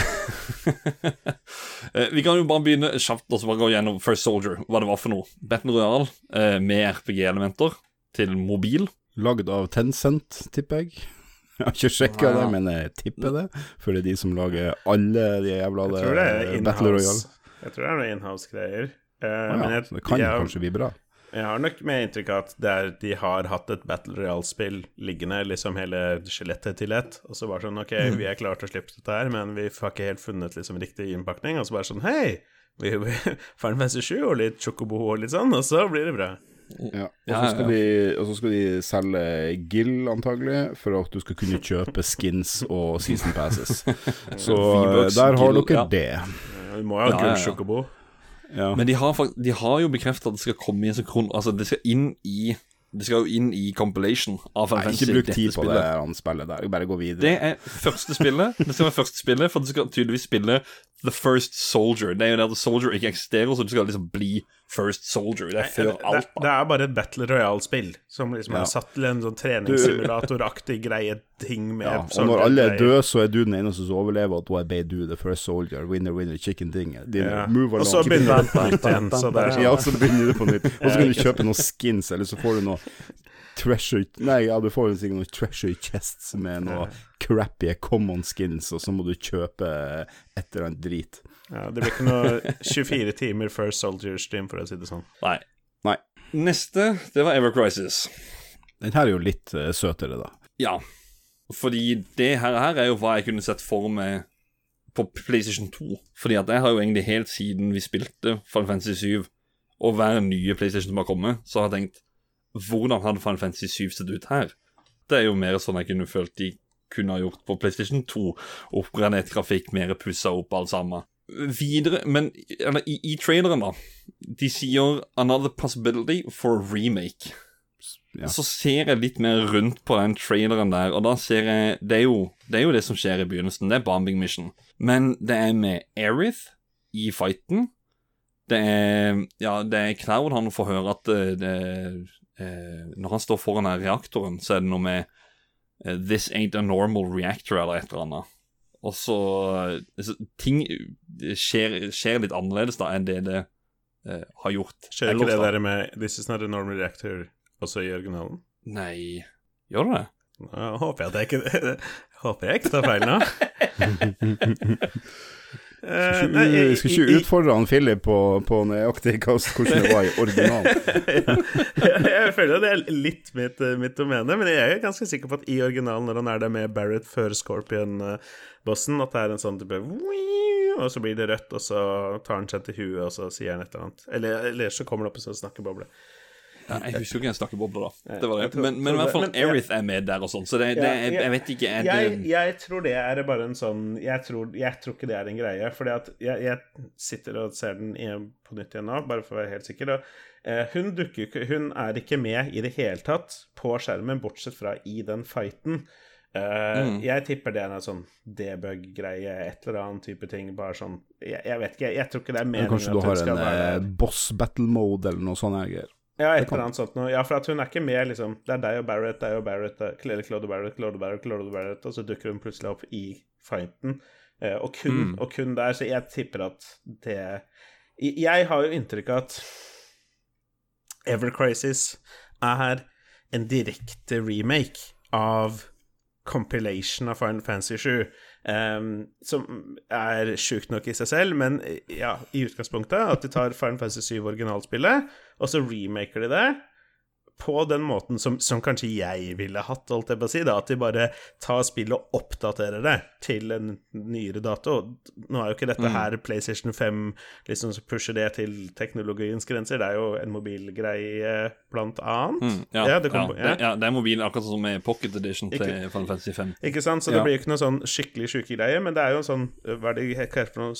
Eh, 1.96 2.10
vi 2.12 2.20
kan 2.20 2.36
jo 2.36 2.42
bare 2.44 2.60
begynne 2.60 2.88
kjapt 3.00 3.32
og 3.32 3.40
så 3.40 3.48
bare 3.48 3.60
gå 3.62 3.68
gjennom 3.72 3.96
First 4.04 4.26
Soldier, 4.26 4.58
hva 4.68 4.82
det 4.82 4.88
var 4.90 4.98
for 5.00 5.08
noe. 5.14 5.24
Battle 5.40 5.72
Royale 5.72 6.10
eh, 6.36 6.58
med 6.60 6.82
RPG-elementer 6.98 7.78
til 8.18 8.34
mobil. 8.36 8.84
Lagd 9.16 9.48
av 9.48 9.70
Tencent, 9.72 10.42
tipper 10.52 10.82
jeg. 10.84 10.98
Jeg 11.58 11.64
har 11.64 11.72
ikke 11.78 11.90
sjekka 11.90 12.34
det, 12.36 12.44
men 12.52 12.68
jeg 12.70 12.92
tipper 13.00 13.32
det. 13.34 13.46
For 13.82 13.96
det 13.96 14.02
er 14.04 14.08
de 14.10 14.16
som 14.20 14.36
lager 14.36 14.76
alle 14.86 15.24
de 15.42 15.54
jævla 15.56 15.88
eh, 15.88 16.52
Battle 16.68 16.92
Royale. 16.98 17.32
Jeg 17.64 17.72
tror 17.74 17.86
det 17.86 17.88
er 17.88 17.98
noe 18.02 18.10
inhouse-greier. 18.12 18.92
Uh, 19.18 19.26
Ah, 19.26 19.32
ja, 19.32 19.70
jeg, 19.72 19.86
det 19.96 20.04
kan 20.06 20.20
jeg, 20.22 20.42
kanskje 20.44 20.62
bli 20.62 20.74
bra. 20.76 20.92
Jeg 21.32 21.44
har 21.44 21.58
nok 21.60 21.80
med 21.84 22.02
inntrykk 22.06 22.28
av 22.34 22.44
at 22.44 22.54
det 22.62 22.70
er, 22.72 22.90
de 23.02 23.14
har 23.20 23.48
hatt 23.50 23.70
et 23.74 23.82
Battle 23.88 24.14
Royale-spill 24.16 24.82
liggende, 24.98 25.42
liksom 25.48 25.76
hele 25.76 26.02
skjelettet 26.24 26.78
til 26.80 26.92
ett, 26.96 27.20
og 27.28 27.36
så 27.36 27.48
bare 27.50 27.66
sånn 27.66 27.78
Ok, 27.82 27.92
Mm. 27.92 28.16
vi 28.20 28.24
er 28.30 28.34
klare 28.40 28.56
til 28.60 28.68
å 28.68 28.72
slippe 28.72 28.94
dette 28.96 29.12
her, 29.18 29.28
men 29.34 29.54
vi 29.54 29.68
har 29.68 29.90
ikke 29.92 30.08
helt 30.08 30.20
funnet 30.24 30.56
liksom 30.56 30.78
riktig 30.80 31.10
innpakning, 31.12 31.58
og 31.60 31.66
så 31.68 31.76
bare 31.78 31.84
sånn 31.90 32.02
Hei! 32.06 32.40
Vi, 32.80 32.92
vi 32.96 33.10
Final 33.60 33.78
Fantasy 33.80 34.00
7 34.00 34.22
og 34.24 34.36
litt 34.38 34.60
Chocobo 34.62 35.00
og 35.10 35.18
litt 35.18 35.32
sånn, 35.34 35.52
og 35.52 35.64
så 35.66 35.88
blir 35.90 36.06
det 36.06 36.14
bra. 36.14 36.36
Ja. 36.92 37.06
Og 37.08 37.32
så 37.32 37.50
skal, 37.54 37.70
ja. 37.72 38.24
skal 38.36 38.50
de 38.52 38.82
selge 38.84 39.22
Gill, 39.72 40.08
antagelig, 40.12 40.76
for 40.76 40.98
at 41.00 41.10
du 41.12 41.20
skal 41.24 41.38
kunne 41.40 41.60
kjøpe 41.64 42.04
skins 42.04 42.58
og 42.68 43.00
season 43.00 43.32
passes. 43.32 43.80
Så 44.44 44.56
der 45.16 45.38
har 45.40 45.56
dere 45.56 45.78
ja. 45.78 45.84
det. 45.88 46.08
Eh, 46.20 46.74
Vi 46.76 46.84
må 46.84 47.00
jo 47.00 47.06
ha 47.06 47.08
Ja, 47.08 47.22
gull 47.22 47.32
ja, 47.32 47.86
ja. 48.56 48.74
Men 48.74 48.86
de 48.88 48.94
har, 48.96 49.18
de 49.36 49.52
har 49.52 49.80
jo 49.84 49.88
bekreftet 49.92 50.30
at 50.30 50.38
det 50.38 50.40
skal 50.40 50.56
komme 50.58 50.86
i 50.86 50.92
en 50.92 50.96
sånn. 50.96 51.30
Altså, 51.36 51.52
det 51.52 51.66
skal 51.68 51.84
inn 51.84 52.10
i 52.24 52.56
Det 52.88 53.04
skal 53.04 53.26
jo 53.26 53.36
inn 53.36 53.50
i 53.52 53.66
compilation 53.76 54.38
av 54.56 54.70
Final 54.70 54.86
Fantasy. 54.86 55.04
ikke 55.04 55.12
bruk 55.12 55.26
tid 55.28 55.50
på 55.52 55.60
spillet. 55.60 55.76
det 55.76 55.88
han 56.00 56.14
spillet 56.16 56.48
der, 56.48 56.68
bare 56.72 56.86
gå 56.88 56.96
videre. 56.96 57.20
Det 57.20 57.34
er 57.36 57.58
første 57.60 58.14
spillet. 58.16 58.56
Det 58.56 58.72
skal 58.72 58.86
være 58.86 58.96
første 58.96 59.20
spillet, 59.20 59.52
for 59.52 59.60
du 59.60 59.68
skal 59.68 59.90
tydeligvis 59.92 60.24
spille 60.24 60.62
The 61.04 61.12
First 61.12 61.58
Soldier. 61.60 62.14
Det 62.16 62.24
er 62.24 62.30
jo 62.32 62.38
der 62.40 62.48
The 62.48 62.56
Soldier 62.56 62.96
ikke 62.96 63.10
eksisterer, 63.12 63.52
så 63.52 63.66
du 63.68 63.74
skal 63.74 63.84
liksom 63.84 64.08
bli 64.08 64.40
First 64.68 65.06
Soldier. 65.08 65.48
Det 65.48 65.62
er 65.62 65.70
før 65.72 65.86
det, 65.94 66.04
alt. 66.04 66.28
det 66.44 66.48
er 66.52 66.64
bare 66.68 66.84
et 66.84 66.94
Battle 66.94 67.26
Royale-spill 67.30 67.94
som 68.08 68.34
liksom 68.36 68.54
Ja. 68.54 68.60
er 68.60 68.68
satt 68.68 68.90
til 68.94 69.06
en 69.08 69.22
sånn 69.24 69.36
treningssimulatoraktig 69.40 70.82
greie 70.84 71.20
ting 71.38 71.70
med 71.78 71.86
Ja, 71.86 72.02
og 72.02 72.26
når 72.26 72.42
alle 72.44 72.62
er 72.66 72.76
døde, 72.78 73.02
så 73.06 73.22
er 73.24 73.28
du 73.32 73.44
den 73.44 73.54
eneste 73.54 73.86
som 73.86 73.96
overlever, 73.96 74.36
og 74.42 74.44
da 74.50 74.58
er 74.60 74.64
Bay 74.68 74.82
du 74.82 75.06
the 75.06 75.16
first 75.16 75.44
soldier. 75.44 75.86
Winner, 75.86 76.12
winner, 76.12 76.36
chicken 76.36 76.70
dinner. 76.70 77.06
Ja. 77.14 77.46
Og 77.46 77.86
så 77.86 78.02
begynner 78.04 78.42
det 78.42 78.52
på 78.52 78.66
nytt 78.68 78.84
igjen. 78.84 79.10
Så 79.10 79.30
det 79.32 79.46
Ja, 79.64 79.76
så 79.76 79.90
begynner 79.96 80.32
du 80.32 80.34
på 80.38 80.50
nytt. 80.50 80.64
Og 80.66 80.90
så 80.90 80.98
kan 80.98 81.08
du 81.08 81.14
kjøpe 81.22 81.44
noen 81.48 81.54
skins, 81.54 82.12
eller 82.12 82.24
så 82.28 82.36
får 82.36 82.60
du 82.60 82.68
noe 82.68 82.78
treasure 83.58 84.04
Nei, 84.22 84.44
ja, 84.46 84.60
du 84.60 84.68
får 84.70 84.94
sikkert 85.00 85.18
noen 85.18 85.32
treasure 85.34 85.74
chests 85.82 86.34
med 86.38 86.68
noen 86.68 86.92
crappy 87.22 87.72
common 87.82 88.22
skins, 88.22 88.70
og 88.72 88.80
så 88.84 88.92
må 88.94 89.04
du 89.06 89.14
kjøpe 89.14 89.66
et 90.36 90.46
eller 90.54 90.68
annet 90.68 90.80
drit. 90.84 91.22
Ja, 91.48 91.68
det 91.72 91.82
blir 91.82 91.92
ikke 91.92 92.06
noe 92.08 92.54
24 92.60 93.14
timer 93.18 93.52
før 93.52 93.72
Soldier-stream, 93.74 94.48
for 94.50 94.60
å 94.60 94.66
si 94.68 94.76
det 94.80 94.88
sånn. 94.90 95.04
Nei. 95.24 95.38
Nei. 95.88 95.96
Neste, 96.36 96.90
det 97.14 97.24
var 97.24 97.38
Ever 97.38 97.54
Crisis. 97.56 98.06
Den 98.82 98.94
her 98.94 99.06
er 99.06 99.14
jo 99.14 99.22
litt 99.22 99.54
uh, 99.56 99.70
søtere, 99.74 100.18
da. 100.20 100.32
Ja. 100.60 100.76
Fordi 101.54 102.02
det 102.18 102.34
her, 102.42 102.58
her 102.60 102.82
er 102.82 102.90
jo 102.90 102.98
hva 103.00 103.16
jeg 103.16 103.30
kunne 103.30 103.44
sett 103.44 103.64
for 103.64 103.88
meg 103.92 104.26
på 104.98 105.06
PlayStation 105.16 105.70
2. 105.72 105.96
Fordi 106.18 106.36
at 106.40 106.52
jeg 106.52 106.64
har 106.64 106.74
jo 106.74 106.82
egentlig 106.82 107.06
helt 107.08 107.32
siden 107.32 107.72
vi 107.72 107.82
spilte 107.82 108.38
Final 108.44 108.68
Fantasy 108.74 108.94
7, 109.00 109.26
og 109.78 109.94
hver 109.94 110.20
nye 110.24 110.56
PlayStation 110.58 110.92
som 110.92 111.00
har 111.00 111.08
kommet, 111.08 111.42
så 111.46 111.62
har 111.62 111.70
jeg 111.70 111.76
tenkt 111.78 112.04
Hvordan 112.58 113.04
hadde 113.04 113.20
Final 113.22 113.38
Fantasy 113.38 113.68
7 113.68 113.90
sett 113.94 114.10
ut 114.10 114.24
her? 114.32 114.54
Det 115.08 115.20
er 115.20 115.28
jo 115.28 115.36
mer 115.38 115.58
sånn 115.62 115.78
jeg 115.78 115.92
kunne 115.92 116.08
følt 116.10 116.34
de 116.40 116.52
kunne 116.92 117.14
ha 117.14 117.20
gjort 117.20 117.44
på 117.46 117.56
PlayStation 117.60 118.02
2. 118.08 118.32
Oppgradert 118.80 119.30
grafikk, 119.32 119.70
mer 119.76 119.92
pussa 120.00 120.32
opp, 120.34 120.52
alt 120.56 120.72
sammen. 120.72 121.04
Videre, 121.28 122.00
men 122.08 122.30
eller, 122.58 122.80
i, 122.88 122.96
i 123.04 123.16
traileren, 123.20 123.60
da. 123.60 123.72
De 124.40 124.48
sier 124.48 125.02
'another 125.16 125.52
possibility 125.52 126.22
for 126.30 126.58
a 126.58 126.62
remake'. 126.64 127.34
Ja. 128.18 128.26
Så 128.32 128.42
ser 128.42 128.88
jeg 128.88 128.98
litt 128.98 129.18
mer 129.22 129.44
rundt 129.52 129.84
på 129.86 129.98
den 130.00 130.16
traileren 130.18 130.72
der, 130.72 130.94
og 130.96 131.04
da 131.06 131.14
ser 131.20 131.46
jeg 131.46 131.78
Det 131.84 131.98
er 131.98 132.06
jo 132.08 132.30
det, 132.48 132.60
er 132.60 132.64
jo 132.64 132.72
det 132.74 132.82
som 132.84 132.96
skjer 132.98 133.22
i 133.22 133.28
begynnelsen. 133.28 133.68
Det 133.68 133.78
er 133.78 133.84
bombing 133.84 134.18
mission. 134.18 134.52
Men 134.78 135.14
det 135.20 135.36
er 135.36 135.52
med 135.52 135.84
Aerith 135.96 136.48
i 136.92 137.10
fighten. 137.14 137.68
Det 138.48 138.58
er 138.58 139.26
Ja, 139.40 139.62
det 139.62 139.78
er 139.78 140.00
Cloud 140.00 140.32
han 140.32 140.50
får 140.50 140.70
høre 140.72 140.96
at 140.96 141.04
det, 141.04 141.38
det 141.42 141.54
eh, 142.40 142.88
Når 142.96 143.10
han 143.10 143.20
står 143.20 143.36
foran 143.36 143.68
den 143.68 143.84
reaktoren, 143.84 144.40
så 144.40 144.56
er 144.56 144.64
det 144.64 144.72
noe 144.72 144.82
med 144.82 145.04
eh, 145.84 145.94
'This 145.94 146.30
ain't 146.32 146.56
a 146.56 146.62
normal 146.62 147.12
reactor', 147.12 147.60
eller 147.60 147.76
et 147.76 147.92
eller 147.92 148.06
annet. 148.06 148.34
Og 148.86 148.94
så 148.94 149.18
så 149.98 150.14
Ting 150.38 150.60
skjer, 151.34 151.90
skjer 151.94 152.20
litt 152.22 152.34
annerledes 152.36 152.78
da 152.80 152.86
enn 152.94 153.06
det 153.08 153.18
det 153.26 153.40
eh, 154.06 154.24
har 154.44 154.50
gjort. 154.54 154.78
Skjer 154.94 155.08
ikke 155.14 155.30
det 155.32 155.40
der 155.42 155.58
med 155.62 155.78
'This 155.96 156.18
is 156.22 156.28
not 156.30 156.42
a 156.42 156.44
normal 156.50 156.76
reactor' 156.78 157.26
også 157.60 157.80
i 157.82 157.92
originalen? 157.92 158.38
Nei 158.68 159.24
Gjør 159.72 159.84
det 159.88 159.94
det? 159.98 160.06
Håper 160.78 161.04
jeg 161.04 161.12
jeg 161.14 161.22
ikke 161.26 161.40
Håper 162.22 162.46
jeg 162.46 162.54
ikke 162.60 162.70
tar 162.70 162.82
feil 162.86 163.02
nå. 163.06 163.18
Eh, 165.82 166.14
Skal 166.16 166.32
nei, 166.34 166.44
jeg, 166.50 166.70
vi 166.72 166.76
skal 166.80 166.92
ikke 166.94 167.18
utfordre 167.20 167.54
han 167.54 167.66
Philip 167.70 168.00
på, 168.02 168.16
på 168.48 168.56
nøyaktig 168.66 169.14
hvordan 169.22 169.84
det 169.84 169.92
var 169.92 170.08
i 170.08 170.12
originalen. 170.18 170.80
jeg 172.18 172.34
føler 172.34 172.56
at 172.56 172.64
det 172.64 172.72
er 172.72 172.82
litt 172.90 173.30
mitt, 173.38 173.62
mitt 173.78 173.94
domene, 173.98 174.38
men 174.40 174.50
jeg 174.50 174.74
er 174.74 174.82
ganske 174.82 175.06
sikker 175.06 175.30
på 175.30 175.38
at 175.38 175.46
i 175.46 175.60
originalen, 175.62 176.10
når 176.10 176.22
han 176.22 176.32
er 176.34 176.42
der 176.42 176.54
med 176.56 176.74
Barrett 176.74 177.06
før 177.06 177.36
Scorpion-bossen, 177.36 178.98
at 179.04 179.14
det 179.14 179.22
er 179.22 179.36
en 179.36 179.44
sånn 179.44 179.62
type 179.62 179.78
Og 179.78 180.90
så 180.90 181.02
blir 181.04 181.14
det 181.18 181.30
rødt, 181.30 181.54
og 181.54 181.62
så 181.62 181.80
tar 182.26 182.40
han 182.40 182.50
seg 182.50 182.66
til 182.66 182.80
huet, 182.82 183.04
og 183.06 183.14
så 183.14 183.30
sier 183.34 183.54
han 183.54 183.62
et 183.62 183.70
eller 183.70 183.88
annet. 183.88 184.08
Eller, 184.18 184.48
eller 184.50 184.74
så 184.74 184.86
kommer 184.88 185.06
det 185.06 185.14
opp 185.14 185.22
en 185.22 185.28
sånn 185.30 185.42
snakkeboble. 185.44 185.86
Ja, 186.68 186.78
jeg 186.84 186.94
husker 187.00 187.18
ikke 187.22 187.30
en 187.32 187.36
snakkeboble, 187.38 187.80
da. 187.88 188.18
Det 188.20 188.28
var 188.28 188.42
det. 188.42 188.50
tror- 188.52 188.62
Men, 188.62 188.82
men 188.82 188.94
i 188.94 188.96
hvert 188.98 189.12
fall 189.12 189.24
Erith. 189.34 189.70
Er 189.72 189.82
med 189.82 190.06
der 190.06 190.20
og 190.22 190.28
sånn, 190.30 190.46
så 190.46 190.58
det, 190.60 190.74
det 190.76 190.84
jeg, 190.84 191.12
jeg- 191.12 191.22
jeg 191.22 191.30
vet 191.30 191.50
ikke 191.54 191.68
er 191.68 191.82
det, 191.82 191.94
Jeg, 191.94 192.22
jeg 192.28 192.56
tror 192.58 192.82
det 192.82 192.92
er 192.94 193.22
bare 193.24 193.44
en 193.48 193.54
sånn 193.54 193.84
Jeg 194.02 194.24
tror, 194.24 194.52
jeg 194.54 194.80
tror 194.84 194.94
ikke 194.94 195.06
det 195.08 195.16
er 195.16 195.28
en 195.32 195.36
greie. 195.42 195.70
Fordi 195.74 195.90
at 195.94 196.10
jeg, 196.20 196.42
jeg 196.42 196.58
sitter 196.96 197.36
og 197.44 197.54
ser 197.54 197.74
den 197.74 197.94
på 198.44 198.54
nytt 198.56 198.74
igjen 198.74 198.84
nå, 198.86 199.06
bare 199.08 199.22
for 199.22 199.36
å 199.36 199.42
være 199.42 199.50
helt 199.56 199.64
sikker. 199.66 199.94
Og, 199.96 200.02
eh, 200.44 200.66
hun 200.74 200.92
dukker 200.94 201.26
ikke 201.26 201.46
Hun 201.48 201.72
er 201.72 201.92
ikke 201.94 202.18
med 202.20 202.52
i 202.54 202.60
det 202.60 202.74
hele 202.76 203.00
tatt 203.00 203.44
på 203.56 203.78
skjermen, 203.80 204.20
bortsett 204.20 204.54
fra 204.54 204.76
i 204.84 205.02
den 205.02 205.24
fighten. 205.24 205.86
Uh, 206.36 206.44
Mm. 206.84 206.98
Jeg 207.02 207.24
tipper 207.24 207.50
det 207.56 207.62
er 207.62 207.72
en 207.72 207.80
sånn 207.80 208.02
debug-greie, 208.52 209.32
et 209.48 209.66
eller 209.66 209.80
annet 209.80 210.02
type 210.04 210.28
ting. 210.30 210.50
Bare 210.54 210.74
sånn 210.76 210.98
Jeg, 211.22 211.40
jeg 211.44 211.58
vet 211.62 211.72
ikke, 211.74 211.86
jeg, 211.88 211.96
jeg 211.98 212.10
tror 212.12 212.22
ikke 212.22 212.34
det 212.36 212.40
er 212.42 212.50
meningen 212.50 212.70
kanskje 212.70 212.92
du 212.92 213.00
har 213.00 213.22
en 213.32 213.82
eh, 213.82 213.88
boss 213.98 214.20
battle 214.38 214.66
mode 214.70 215.08
eller 215.10 215.24
noe 215.24 215.38
sånt 215.40 215.56
her. 215.58 215.88
Ja, 216.18 216.32
et 216.34 216.50
eller 216.50 216.64
annet 216.64 216.78
sånt 216.78 216.96
noe. 216.98 217.12
Ja, 217.12 217.22
for 217.26 217.38
at 217.38 217.46
hun 217.46 217.62
er 217.62 217.70
ikke 217.70 217.82
med, 217.84 218.08
liksom. 218.10 218.40
Det 218.46 218.56
er 218.56 218.62
deg 218.64 218.80
og 218.80 218.88
Barrett, 218.88 219.20
deg 219.22 219.38
og 219.38 219.44
Barrett, 219.46 219.82
eller 220.02 220.24
Claude 220.26 220.50
Barrett, 220.50 220.74
Claude 220.74 220.98
Barrett, 220.98 221.22
Claude 221.22 221.52
Barrett, 221.54 221.86
og 221.86 221.94
så 221.94 222.02
dukker 222.06 222.32
hun 222.32 222.40
plutselig 222.42 222.72
opp 222.72 222.82
i 222.90 223.04
fighten. 223.46 224.00
Eh, 224.42 224.56
og, 224.56 224.72
kun, 224.74 225.14
og 225.18 225.30
kun 225.34 225.54
der, 225.58 225.76
så 225.78 225.86
jeg 225.86 226.10
tipper 226.14 226.44
at 226.50 226.66
det 227.06 227.18
Jeg 227.98 228.46
har 228.46 228.62
jo 228.62 228.74
inntrykk 228.74 229.08
av 229.10 229.24
at 229.24 229.38
Ever 231.10 231.32
Crisis 231.34 231.96
er 232.42 232.84
en 233.34 233.48
direkte 233.50 234.20
remake 234.22 234.94
av 235.14 235.64
compilation 236.28 237.08
av 237.08 237.18
Final 237.18 237.42
Fantasy 237.42 237.76
7. 237.76 238.06
em, 238.48 238.90
som 239.24 239.44
er 239.92 240.34
sjukt 240.40 240.72
nok 240.72 240.88
i 240.88 240.96
seg 240.96 241.10
selv, 241.10 241.36
men 241.38 241.60
ja, 241.92 242.16
i 242.32 242.44
utgangspunktet 242.48 243.14
at 243.14 243.24
de 243.24 243.30
tar 243.32 243.56
Final 243.56 243.78
Fantasy 243.80 244.14
7 244.14 244.22
originalspillet, 244.32 245.08
og 245.38 245.52
så 245.52 245.62
remaker 245.62 246.24
de 246.26 246.32
det 246.32 246.46
på 247.38 247.64
den 247.70 247.84
måten 247.86 248.18
som, 248.18 248.40
som 248.42 248.60
kanskje 248.60 248.88
jeg 248.96 249.36
ville 249.38 249.62
hatt, 249.62 249.84
holdt 249.94 250.08
jeg 250.10 250.18
på 250.18 250.26
å 250.26 250.30
si, 250.32 250.40
da, 250.46 250.56
at 250.58 250.66
de 250.72 250.76
bare 250.80 251.04
tar 251.40 251.62
spillet 251.62 251.94
og 251.94 252.18
oppdaterer 252.18 252.82
det 252.82 252.96
til 253.22 253.52
en 253.54 253.68
nyere 253.94 254.42
dato. 254.42 254.74
Nå 255.28 255.38
er 255.42 255.52
jo 255.52 255.56
ikke 255.56 255.68
dette 255.70 255.92
her 255.94 256.16
PlayStation 256.18 256.74
5 256.74 257.04
liksom 257.48 257.72
som 257.76 257.84
pusher 257.88 258.16
det 258.18 258.26
til 258.40 258.56
teknologiens 258.78 259.46
grenser, 259.46 259.78
det 259.78 259.86
er 259.92 259.98
jo 260.00 260.08
en 260.18 260.34
mobilgreie, 260.34 261.52
blant 261.70 262.00
annet. 262.02 262.66
Ja, 262.72 262.82
Ja, 262.82 262.88
ja, 262.88 262.98
det 262.98 263.02
det, 263.08 263.12
kom- 263.14 263.36
ja. 263.38 263.54
ja, 263.60 263.70
det 263.76 263.86
er 263.86 263.94
mobilen 263.94 264.24
akkurat 264.26 264.44
som 264.50 264.62
med 264.62 264.82
Pocket 264.84 265.14
Edition 265.16 265.50
til 265.50 265.60
Ikke- 265.62 265.90
Final 265.94 266.08
Fantasy 266.10 266.32
5. 266.32 266.54
Ikke 266.62 266.82
sant? 266.82 267.04
Så 267.04 267.12
det 267.14 267.22
blir 267.22 267.36
jo 267.36 267.42
ikke 267.42 267.52
noe 267.54 267.62
sånn 267.62 267.78
skikkelig 267.86 268.28
sjuke 268.34 268.56
greier, 268.58 268.80
men 268.82 268.94
det 268.98 269.02
er 269.04 269.14
jo 269.14 269.22
en 269.22 269.28
sånn 269.30 269.46
Hva 269.78 269.90
er 269.90 269.94
det 269.94 270.08
det 270.08 270.18
heter 270.24 270.46
for 270.52 270.60
noe 270.66 270.74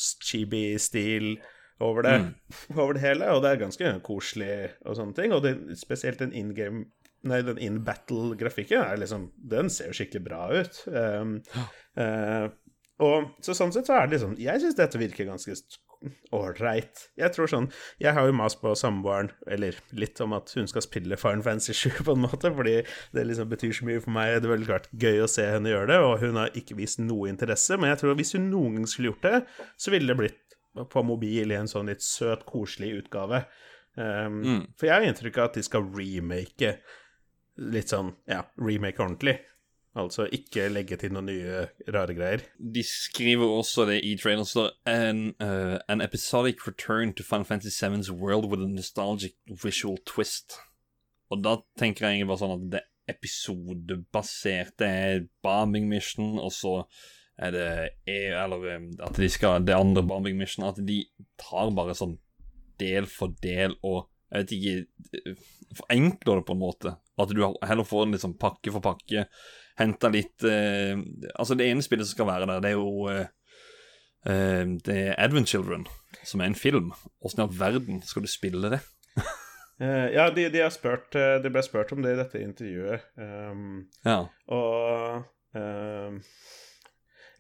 chibi-stil 0.49 1.37
over 1.85 2.07
det, 2.07 2.15
over 2.81 2.97
det 2.97 3.03
hele, 3.05 3.33
og 3.33 3.43
det 3.45 3.51
er 3.53 3.65
ganske 3.65 3.93
koselig 4.07 4.55
og 4.85 4.99
sånne 4.99 5.19
ting. 5.19 5.35
Og 5.37 5.45
det, 5.45 5.57
spesielt 5.81 6.23
den 6.23 6.37
in 6.37 6.55
game 6.57 6.87
Nei, 7.27 7.41
den 7.43 7.59
in 7.59 7.81
battle-grafikken 7.83 8.79
er 8.79 9.01
liksom 9.01 9.25
Den 9.51 9.67
ser 9.75 9.91
jo 9.91 9.97
skikkelig 9.99 10.21
bra 10.23 10.45
ut. 10.55 10.77
Um, 10.87 11.33
uh, 11.99 12.47
og 13.03 13.33
så 13.43 13.57
sånn 13.59 13.75
sett 13.75 13.91
så 13.91 13.97
er 13.99 14.07
det 14.07 14.17
liksom 14.17 14.37
Jeg 14.39 14.63
syns 14.63 14.79
dette 14.79 15.01
virker 15.01 15.27
ganske 15.27 15.57
ålreit. 16.35 17.05
Jeg 17.19 17.35
tror 17.35 17.51
sånn 17.51 17.69
Jeg 18.03 18.15
har 18.15 18.27
jo 18.29 18.37
mast 18.39 18.61
på 18.63 18.75
samboeren, 18.79 19.33
eller 19.51 19.79
litt 19.99 20.21
om 20.23 20.35
at 20.37 20.53
hun 20.57 20.69
skal 20.71 20.85
spille 20.85 21.19
Fine 21.19 21.43
Fancy 21.47 21.75
7 21.75 22.05
på 22.07 22.15
en 22.15 22.25
måte, 22.27 22.53
fordi 22.55 22.77
det 23.15 23.27
liksom 23.27 23.51
betyr 23.51 23.75
så 23.81 23.89
mye 23.89 24.03
for 24.05 24.15
meg. 24.15 24.37
Det 24.39 24.49
er 24.49 24.55
veldig 24.55 24.71
klart 24.71 24.91
gøy 25.07 25.25
å 25.25 25.31
se 25.31 25.47
henne 25.47 25.73
gjøre 25.73 25.91
det, 25.93 25.99
og 26.05 26.23
hun 26.23 26.39
har 26.43 26.55
ikke 26.59 26.79
vist 26.79 27.03
noe 27.03 27.31
interesse. 27.33 27.79
Men 27.79 27.93
jeg 27.93 28.03
tror 28.03 28.15
at 28.15 28.23
hvis 28.23 28.37
hun 28.39 28.51
noen 28.53 28.79
gang 28.79 28.91
skulle 28.91 29.13
gjort 29.13 29.27
det, 29.27 29.41
så 29.79 29.95
ville 29.95 30.13
det 30.13 30.21
blitt 30.23 30.48
på 30.93 31.03
mobil 31.07 31.53
i 31.53 31.59
en 31.59 31.71
sånn 31.71 31.91
litt 31.91 32.05
søt, 32.05 32.47
koselig 32.49 32.95
utgave. 33.03 33.45
Um, 33.99 34.67
For 34.79 34.87
jeg 34.87 34.95
har 34.95 35.07
inntrykk 35.09 35.41
av 35.41 35.51
at 35.51 35.59
de 35.59 35.65
skal 35.67 35.87
remake 35.91 36.77
litt 37.59 37.91
sånn 37.91 38.13
Ja, 38.31 38.45
remake 38.63 39.03
ordentlig. 39.03 39.41
Altså 39.99 40.29
ikke 40.31 40.69
legge 40.71 40.99
til 41.01 41.11
noen 41.15 41.27
nye 41.27 41.65
rare 41.91 42.15
greier. 42.15 42.45
De 42.55 42.85
skriver 42.87 43.51
også 43.51 43.89
det 43.89 43.97
i 44.07 44.13
traileren 44.21 44.47
står 44.47 44.71
an, 44.87 45.23
uh, 45.43 45.81
an 45.91 46.05
episodic 46.05 46.63
return 46.69 47.15
to 47.19 47.27
Final 47.27 47.49
Fantasy 47.49 47.73
7's 47.75 48.13
world 48.13 48.47
with 48.51 48.63
a 48.63 48.69
nostalgic 48.69 49.35
visual 49.49 49.99
twist. 50.07 50.61
Og 51.33 51.43
da 51.43 51.57
tenker 51.81 52.07
jeg 52.07 52.19
egentlig 52.19 52.31
bare 52.31 52.43
sånn 52.45 52.55
at 52.55 52.69
det 52.77 52.85
episodebaserte 53.09 54.87
er 54.87 55.27
bombing 55.43 55.89
mission, 55.91 56.37
og 56.39 56.53
så 56.55 56.75
er 57.39 57.55
det 57.55 57.69
EU, 58.07 58.35
Eller 58.45 58.77
um, 58.77 58.89
at 59.07 59.17
de 59.17 59.29
skal 59.31 59.65
Det 59.67 59.77
andre 59.77 60.03
bombing 60.03 60.39
mission. 60.39 60.67
At 60.69 60.81
de 60.85 61.03
tar 61.41 61.71
bare 61.77 61.97
sånn 61.99 62.19
del 62.79 63.09
for 63.11 63.35
del 63.43 63.77
og 63.83 64.09
Jeg 64.31 64.43
vet 64.45 64.53
ikke 64.57 65.23
eh, 65.23 65.47
Forenkler 65.79 66.41
det 66.41 66.47
på 66.49 66.55
en 66.57 66.61
måte. 66.63 66.95
At 67.21 67.33
du 67.35 67.41
heller 67.45 67.87
får 67.87 68.07
en 68.07 68.15
liksom 68.17 68.37
pakke 68.41 68.73
for 68.73 68.85
pakke. 68.85 69.27
Henta 69.79 70.11
litt 70.13 70.45
eh, 70.45 70.95
Altså, 71.35 71.57
det 71.59 71.69
ene 71.69 71.85
spillet 71.85 72.09
som 72.09 72.17
skal 72.17 72.31
være 72.31 72.49
der, 72.49 72.63
det 72.65 72.71
er 72.73 72.79
jo 72.79 73.09
eh, 73.13 73.27
eh, 74.29 74.65
Det 74.85 74.97
er 75.11 75.19
Advent 75.19 75.51
Children, 75.51 75.87
som 76.25 76.41
er 76.41 76.51
en 76.51 76.59
film. 76.59 76.93
Åssen 77.25 77.43
i 77.43 77.47
all 77.47 77.59
verden 77.59 78.03
skal 78.07 78.25
du 78.25 78.31
spille 78.33 78.73
det? 78.77 78.83
Eh, 79.79 80.09
ja, 80.11 80.25
de, 80.35 80.49
de 80.51 80.59
har 80.59 80.73
spurt 80.75 81.15
de, 81.15 81.51
ble 81.55 81.61
spurt 81.63 81.93
om 81.95 82.01
det 82.03 82.11
i 82.11 82.17
dette 82.19 82.41
intervjuet. 82.43 83.05
Um, 83.15 83.85
Ja. 84.03 84.25
Og 84.51 85.21
um, 85.55 86.17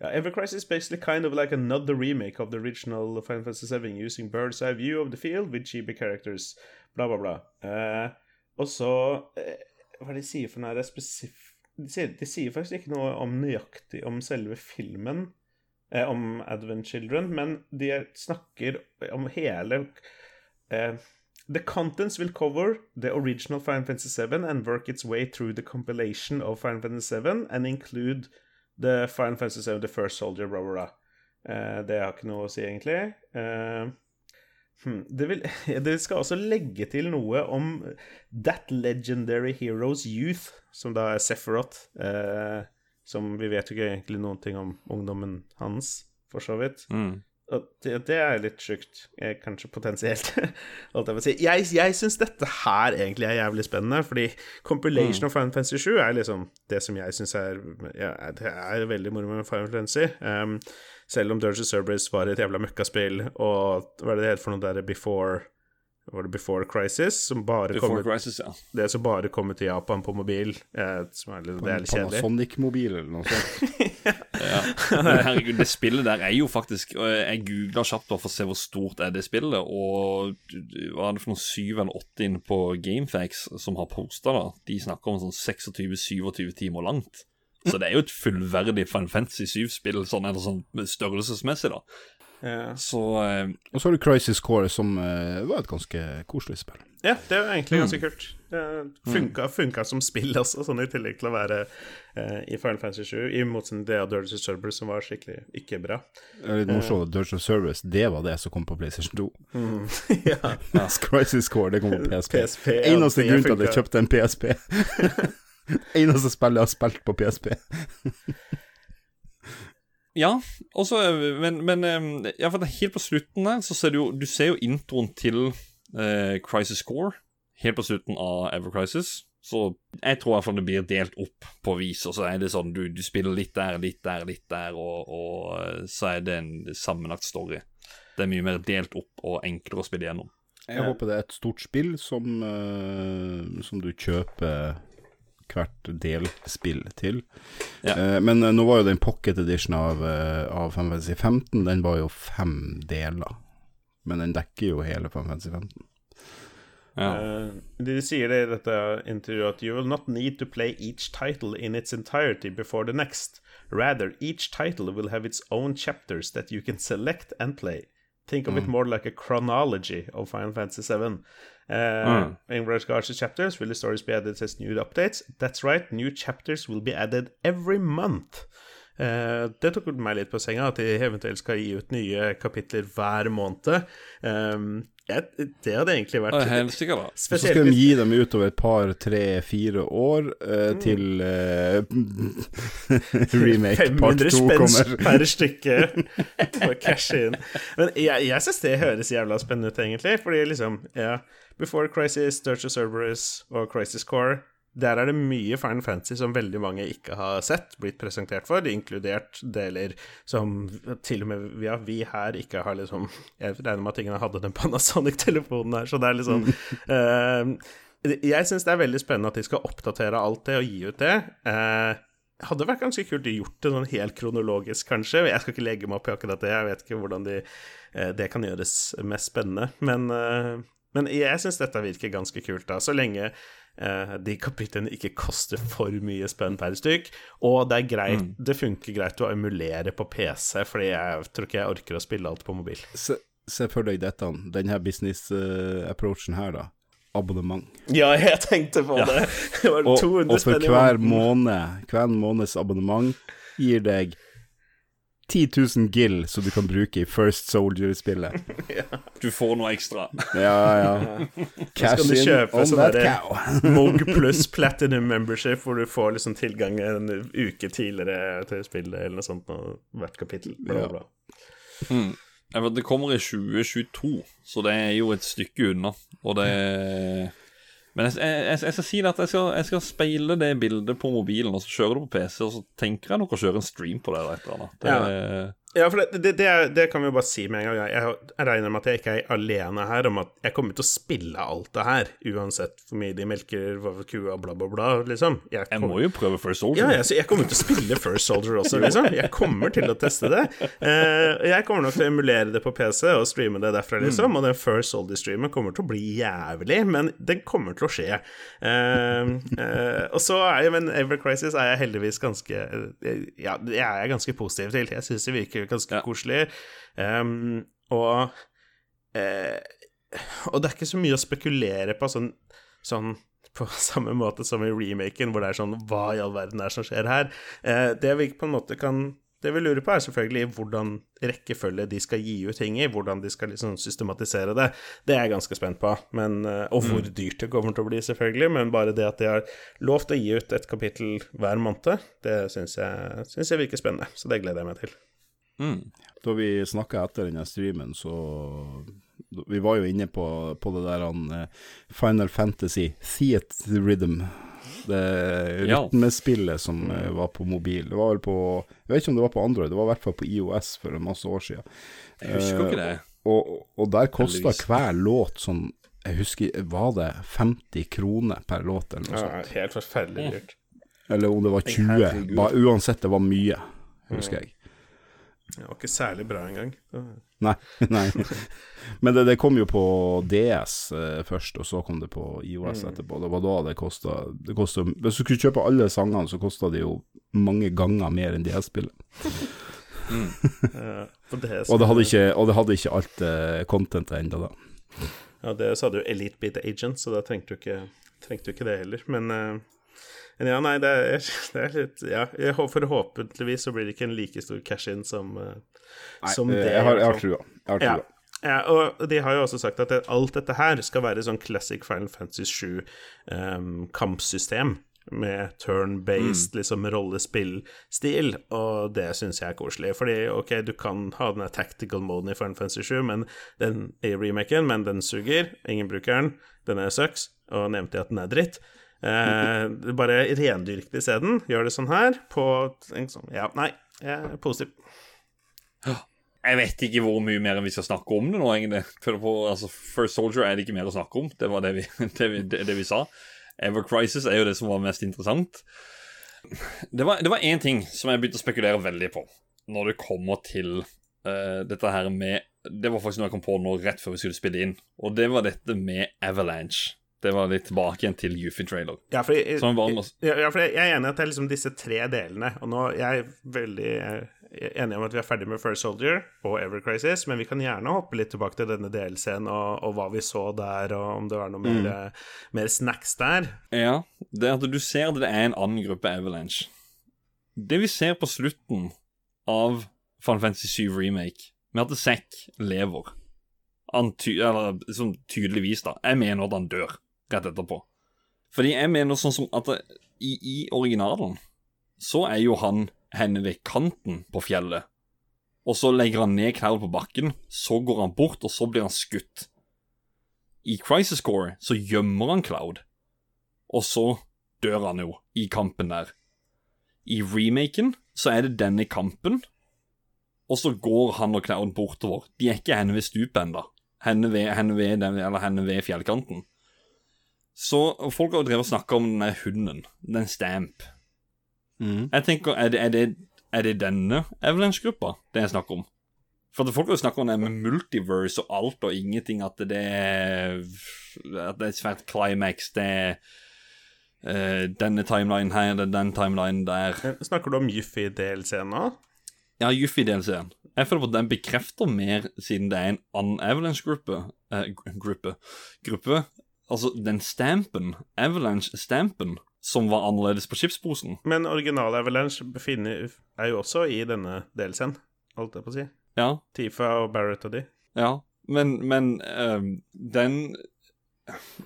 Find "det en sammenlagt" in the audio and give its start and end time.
136.26-137.26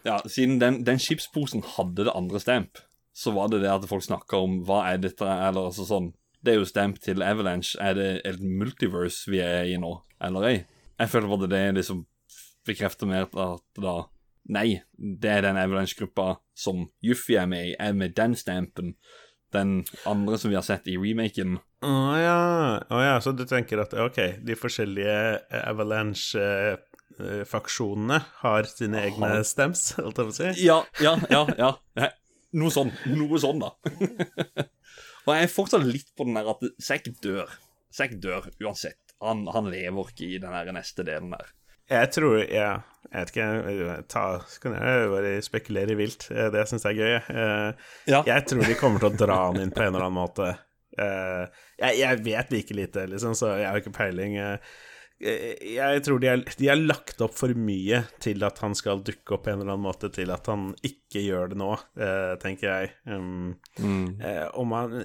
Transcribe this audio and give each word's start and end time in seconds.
Ja, 0.02 0.16
siden 0.26 0.56
den, 0.58 0.80
den 0.82 0.98
skipsposen 0.98 1.62
hadde 1.76 2.08
det 2.08 2.14
andre 2.18 2.40
stamp, 2.42 2.80
så 3.14 3.30
var 3.30 3.52
det 3.52 3.60
det 3.62 3.70
at 3.70 3.86
folk 3.86 4.02
snakka 4.02 4.40
om 4.42 4.56
hva 4.66 4.80
er 4.90 4.98
dette, 4.98 5.22
eller 5.22 5.68
altså 5.68 5.86
sånn 5.86 6.08
Det 6.42 6.56
er 6.56 6.58
jo 6.58 6.66
stamp 6.66 6.98
til 6.98 7.22
Avalanche. 7.22 7.78
Er 7.78 7.94
det 7.94 8.08
et 8.26 8.40
multiverse 8.42 9.30
vi 9.30 9.38
er 9.38 9.68
i 9.70 9.76
nå, 9.78 9.92
eller 10.18 10.48
ei? 10.48 10.56
Jeg 10.98 11.12
føler 11.12 11.30
bare 11.30 11.50
det 11.52 11.62
liksom 11.76 12.02
bekrefter 12.66 13.06
mer 13.06 13.28
at 13.30 13.62
da 13.78 13.94
Nei, 14.50 14.82
det 14.98 15.30
er 15.30 15.42
den 15.46 15.54
Avalanche-gruppa 15.60 16.40
som 16.58 16.90
Juffi 17.04 17.34
er 17.38 17.46
med 17.50 17.66
i, 17.70 17.72
er 17.78 17.92
med 17.94 18.10
den 18.18 18.34
stampen. 18.38 18.94
Den 19.52 19.84
andre 20.08 20.38
som 20.40 20.50
vi 20.50 20.56
har 20.56 20.64
sett 20.66 20.88
i 20.88 20.96
remaken. 20.98 21.58
Å 21.84 22.16
ja. 22.18 22.80
Oh, 22.88 23.02
ja, 23.04 23.20
så 23.22 23.32
du 23.36 23.44
tenker 23.48 23.78
at 23.82 23.94
ok, 23.94 24.18
de 24.42 24.54
forskjellige 24.56 25.40
Avalanche-faksjonene 25.60 28.20
har 28.40 28.64
sine 28.70 28.98
egne 29.10 29.44
stamps, 29.44 29.80
stems, 29.92 30.00
holdt 30.00 30.18
jeg 30.18 30.26
på 30.26 30.32
å 30.32 30.38
si? 30.38 30.48
Ja, 30.64 30.78
ja, 31.04 31.14
ja. 31.30 31.42
ja. 31.60 31.70
Noe 32.58 32.70
sånn. 32.72 32.90
Noe 33.12 33.38
sånn, 33.40 33.60
da. 33.62 33.70
Og 35.26 35.36
jeg 35.36 35.46
er 35.46 35.52
fortsatt 35.52 35.84
litt 35.86 36.10
på 36.18 36.24
den 36.26 36.36
der 36.36 36.48
at 36.52 36.60
Zack 36.82 37.06
dør. 37.22 37.48
Zack 37.94 38.12
dør 38.22 38.48
uansett. 38.64 38.98
Han, 39.22 39.44
han 39.54 39.70
lever 39.70 40.10
ikke 40.10 40.26
i 40.26 40.40
den 40.42 40.74
neste 40.74 41.02
delen 41.06 41.30
der. 41.36 41.46
Jeg 41.92 42.10
tror 42.14 42.38
ja, 42.48 42.70
Jeg 43.12 43.26
vet 43.26 43.32
ikke 43.34 43.96
ta, 44.08 44.22
Så 44.48 44.60
kan 44.62 44.76
jeg 44.78 45.08
bare 45.12 45.32
spekulere 45.44 45.96
vilt. 45.98 46.28
Eh, 46.32 46.48
Det 46.54 46.66
syns 46.70 46.86
jeg 46.88 46.96
er 46.98 47.02
gøy. 47.02 47.16
Eh, 47.36 47.90
Ja. 48.08 48.22
Jeg 48.26 48.46
tror 48.48 48.64
de 48.66 48.74
kommer 48.80 49.02
til 49.02 49.10
å 49.12 49.18
dra 49.26 49.40
han 49.46 49.60
inn 49.60 49.70
på 49.74 49.82
en 49.84 49.92
eller 49.94 50.06
annen 50.08 50.20
måte. 50.24 50.52
Eh, 50.98 51.44
Jeg, 51.82 51.98
jeg 52.00 52.22
vet 52.24 52.50
like 52.54 52.74
lite, 52.78 53.06
liksom, 53.10 53.34
så 53.36 53.52
jeg 53.58 53.68
har 53.68 53.80
ikke 53.82 53.92
peiling. 53.96 54.36
Eh, 55.22 55.54
Jeg 55.76 56.02
tror 56.04 56.18
de 56.20 56.28
har, 56.30 56.42
de 56.58 56.68
har 56.68 56.80
lagt 56.80 57.20
opp 57.22 57.34
for 57.38 57.54
mye 57.54 58.02
til 58.22 58.42
at 58.46 58.58
han 58.64 58.74
skal 58.78 59.02
dukke 59.06 59.36
opp 59.36 59.44
på 59.46 59.52
en 59.52 59.60
eller 59.62 59.74
annen 59.76 59.86
måte, 59.86 60.10
til 60.12 60.32
at 60.34 60.48
han 60.50 60.72
ikke 60.86 61.22
gjør 61.22 61.52
det 61.52 61.58
nå, 61.60 61.70
eh, 62.02 62.32
tenker 62.42 62.68
jeg. 62.68 62.90
Um, 63.06 63.54
eh, 63.78 64.48
om 64.58 64.74
han 64.74 65.04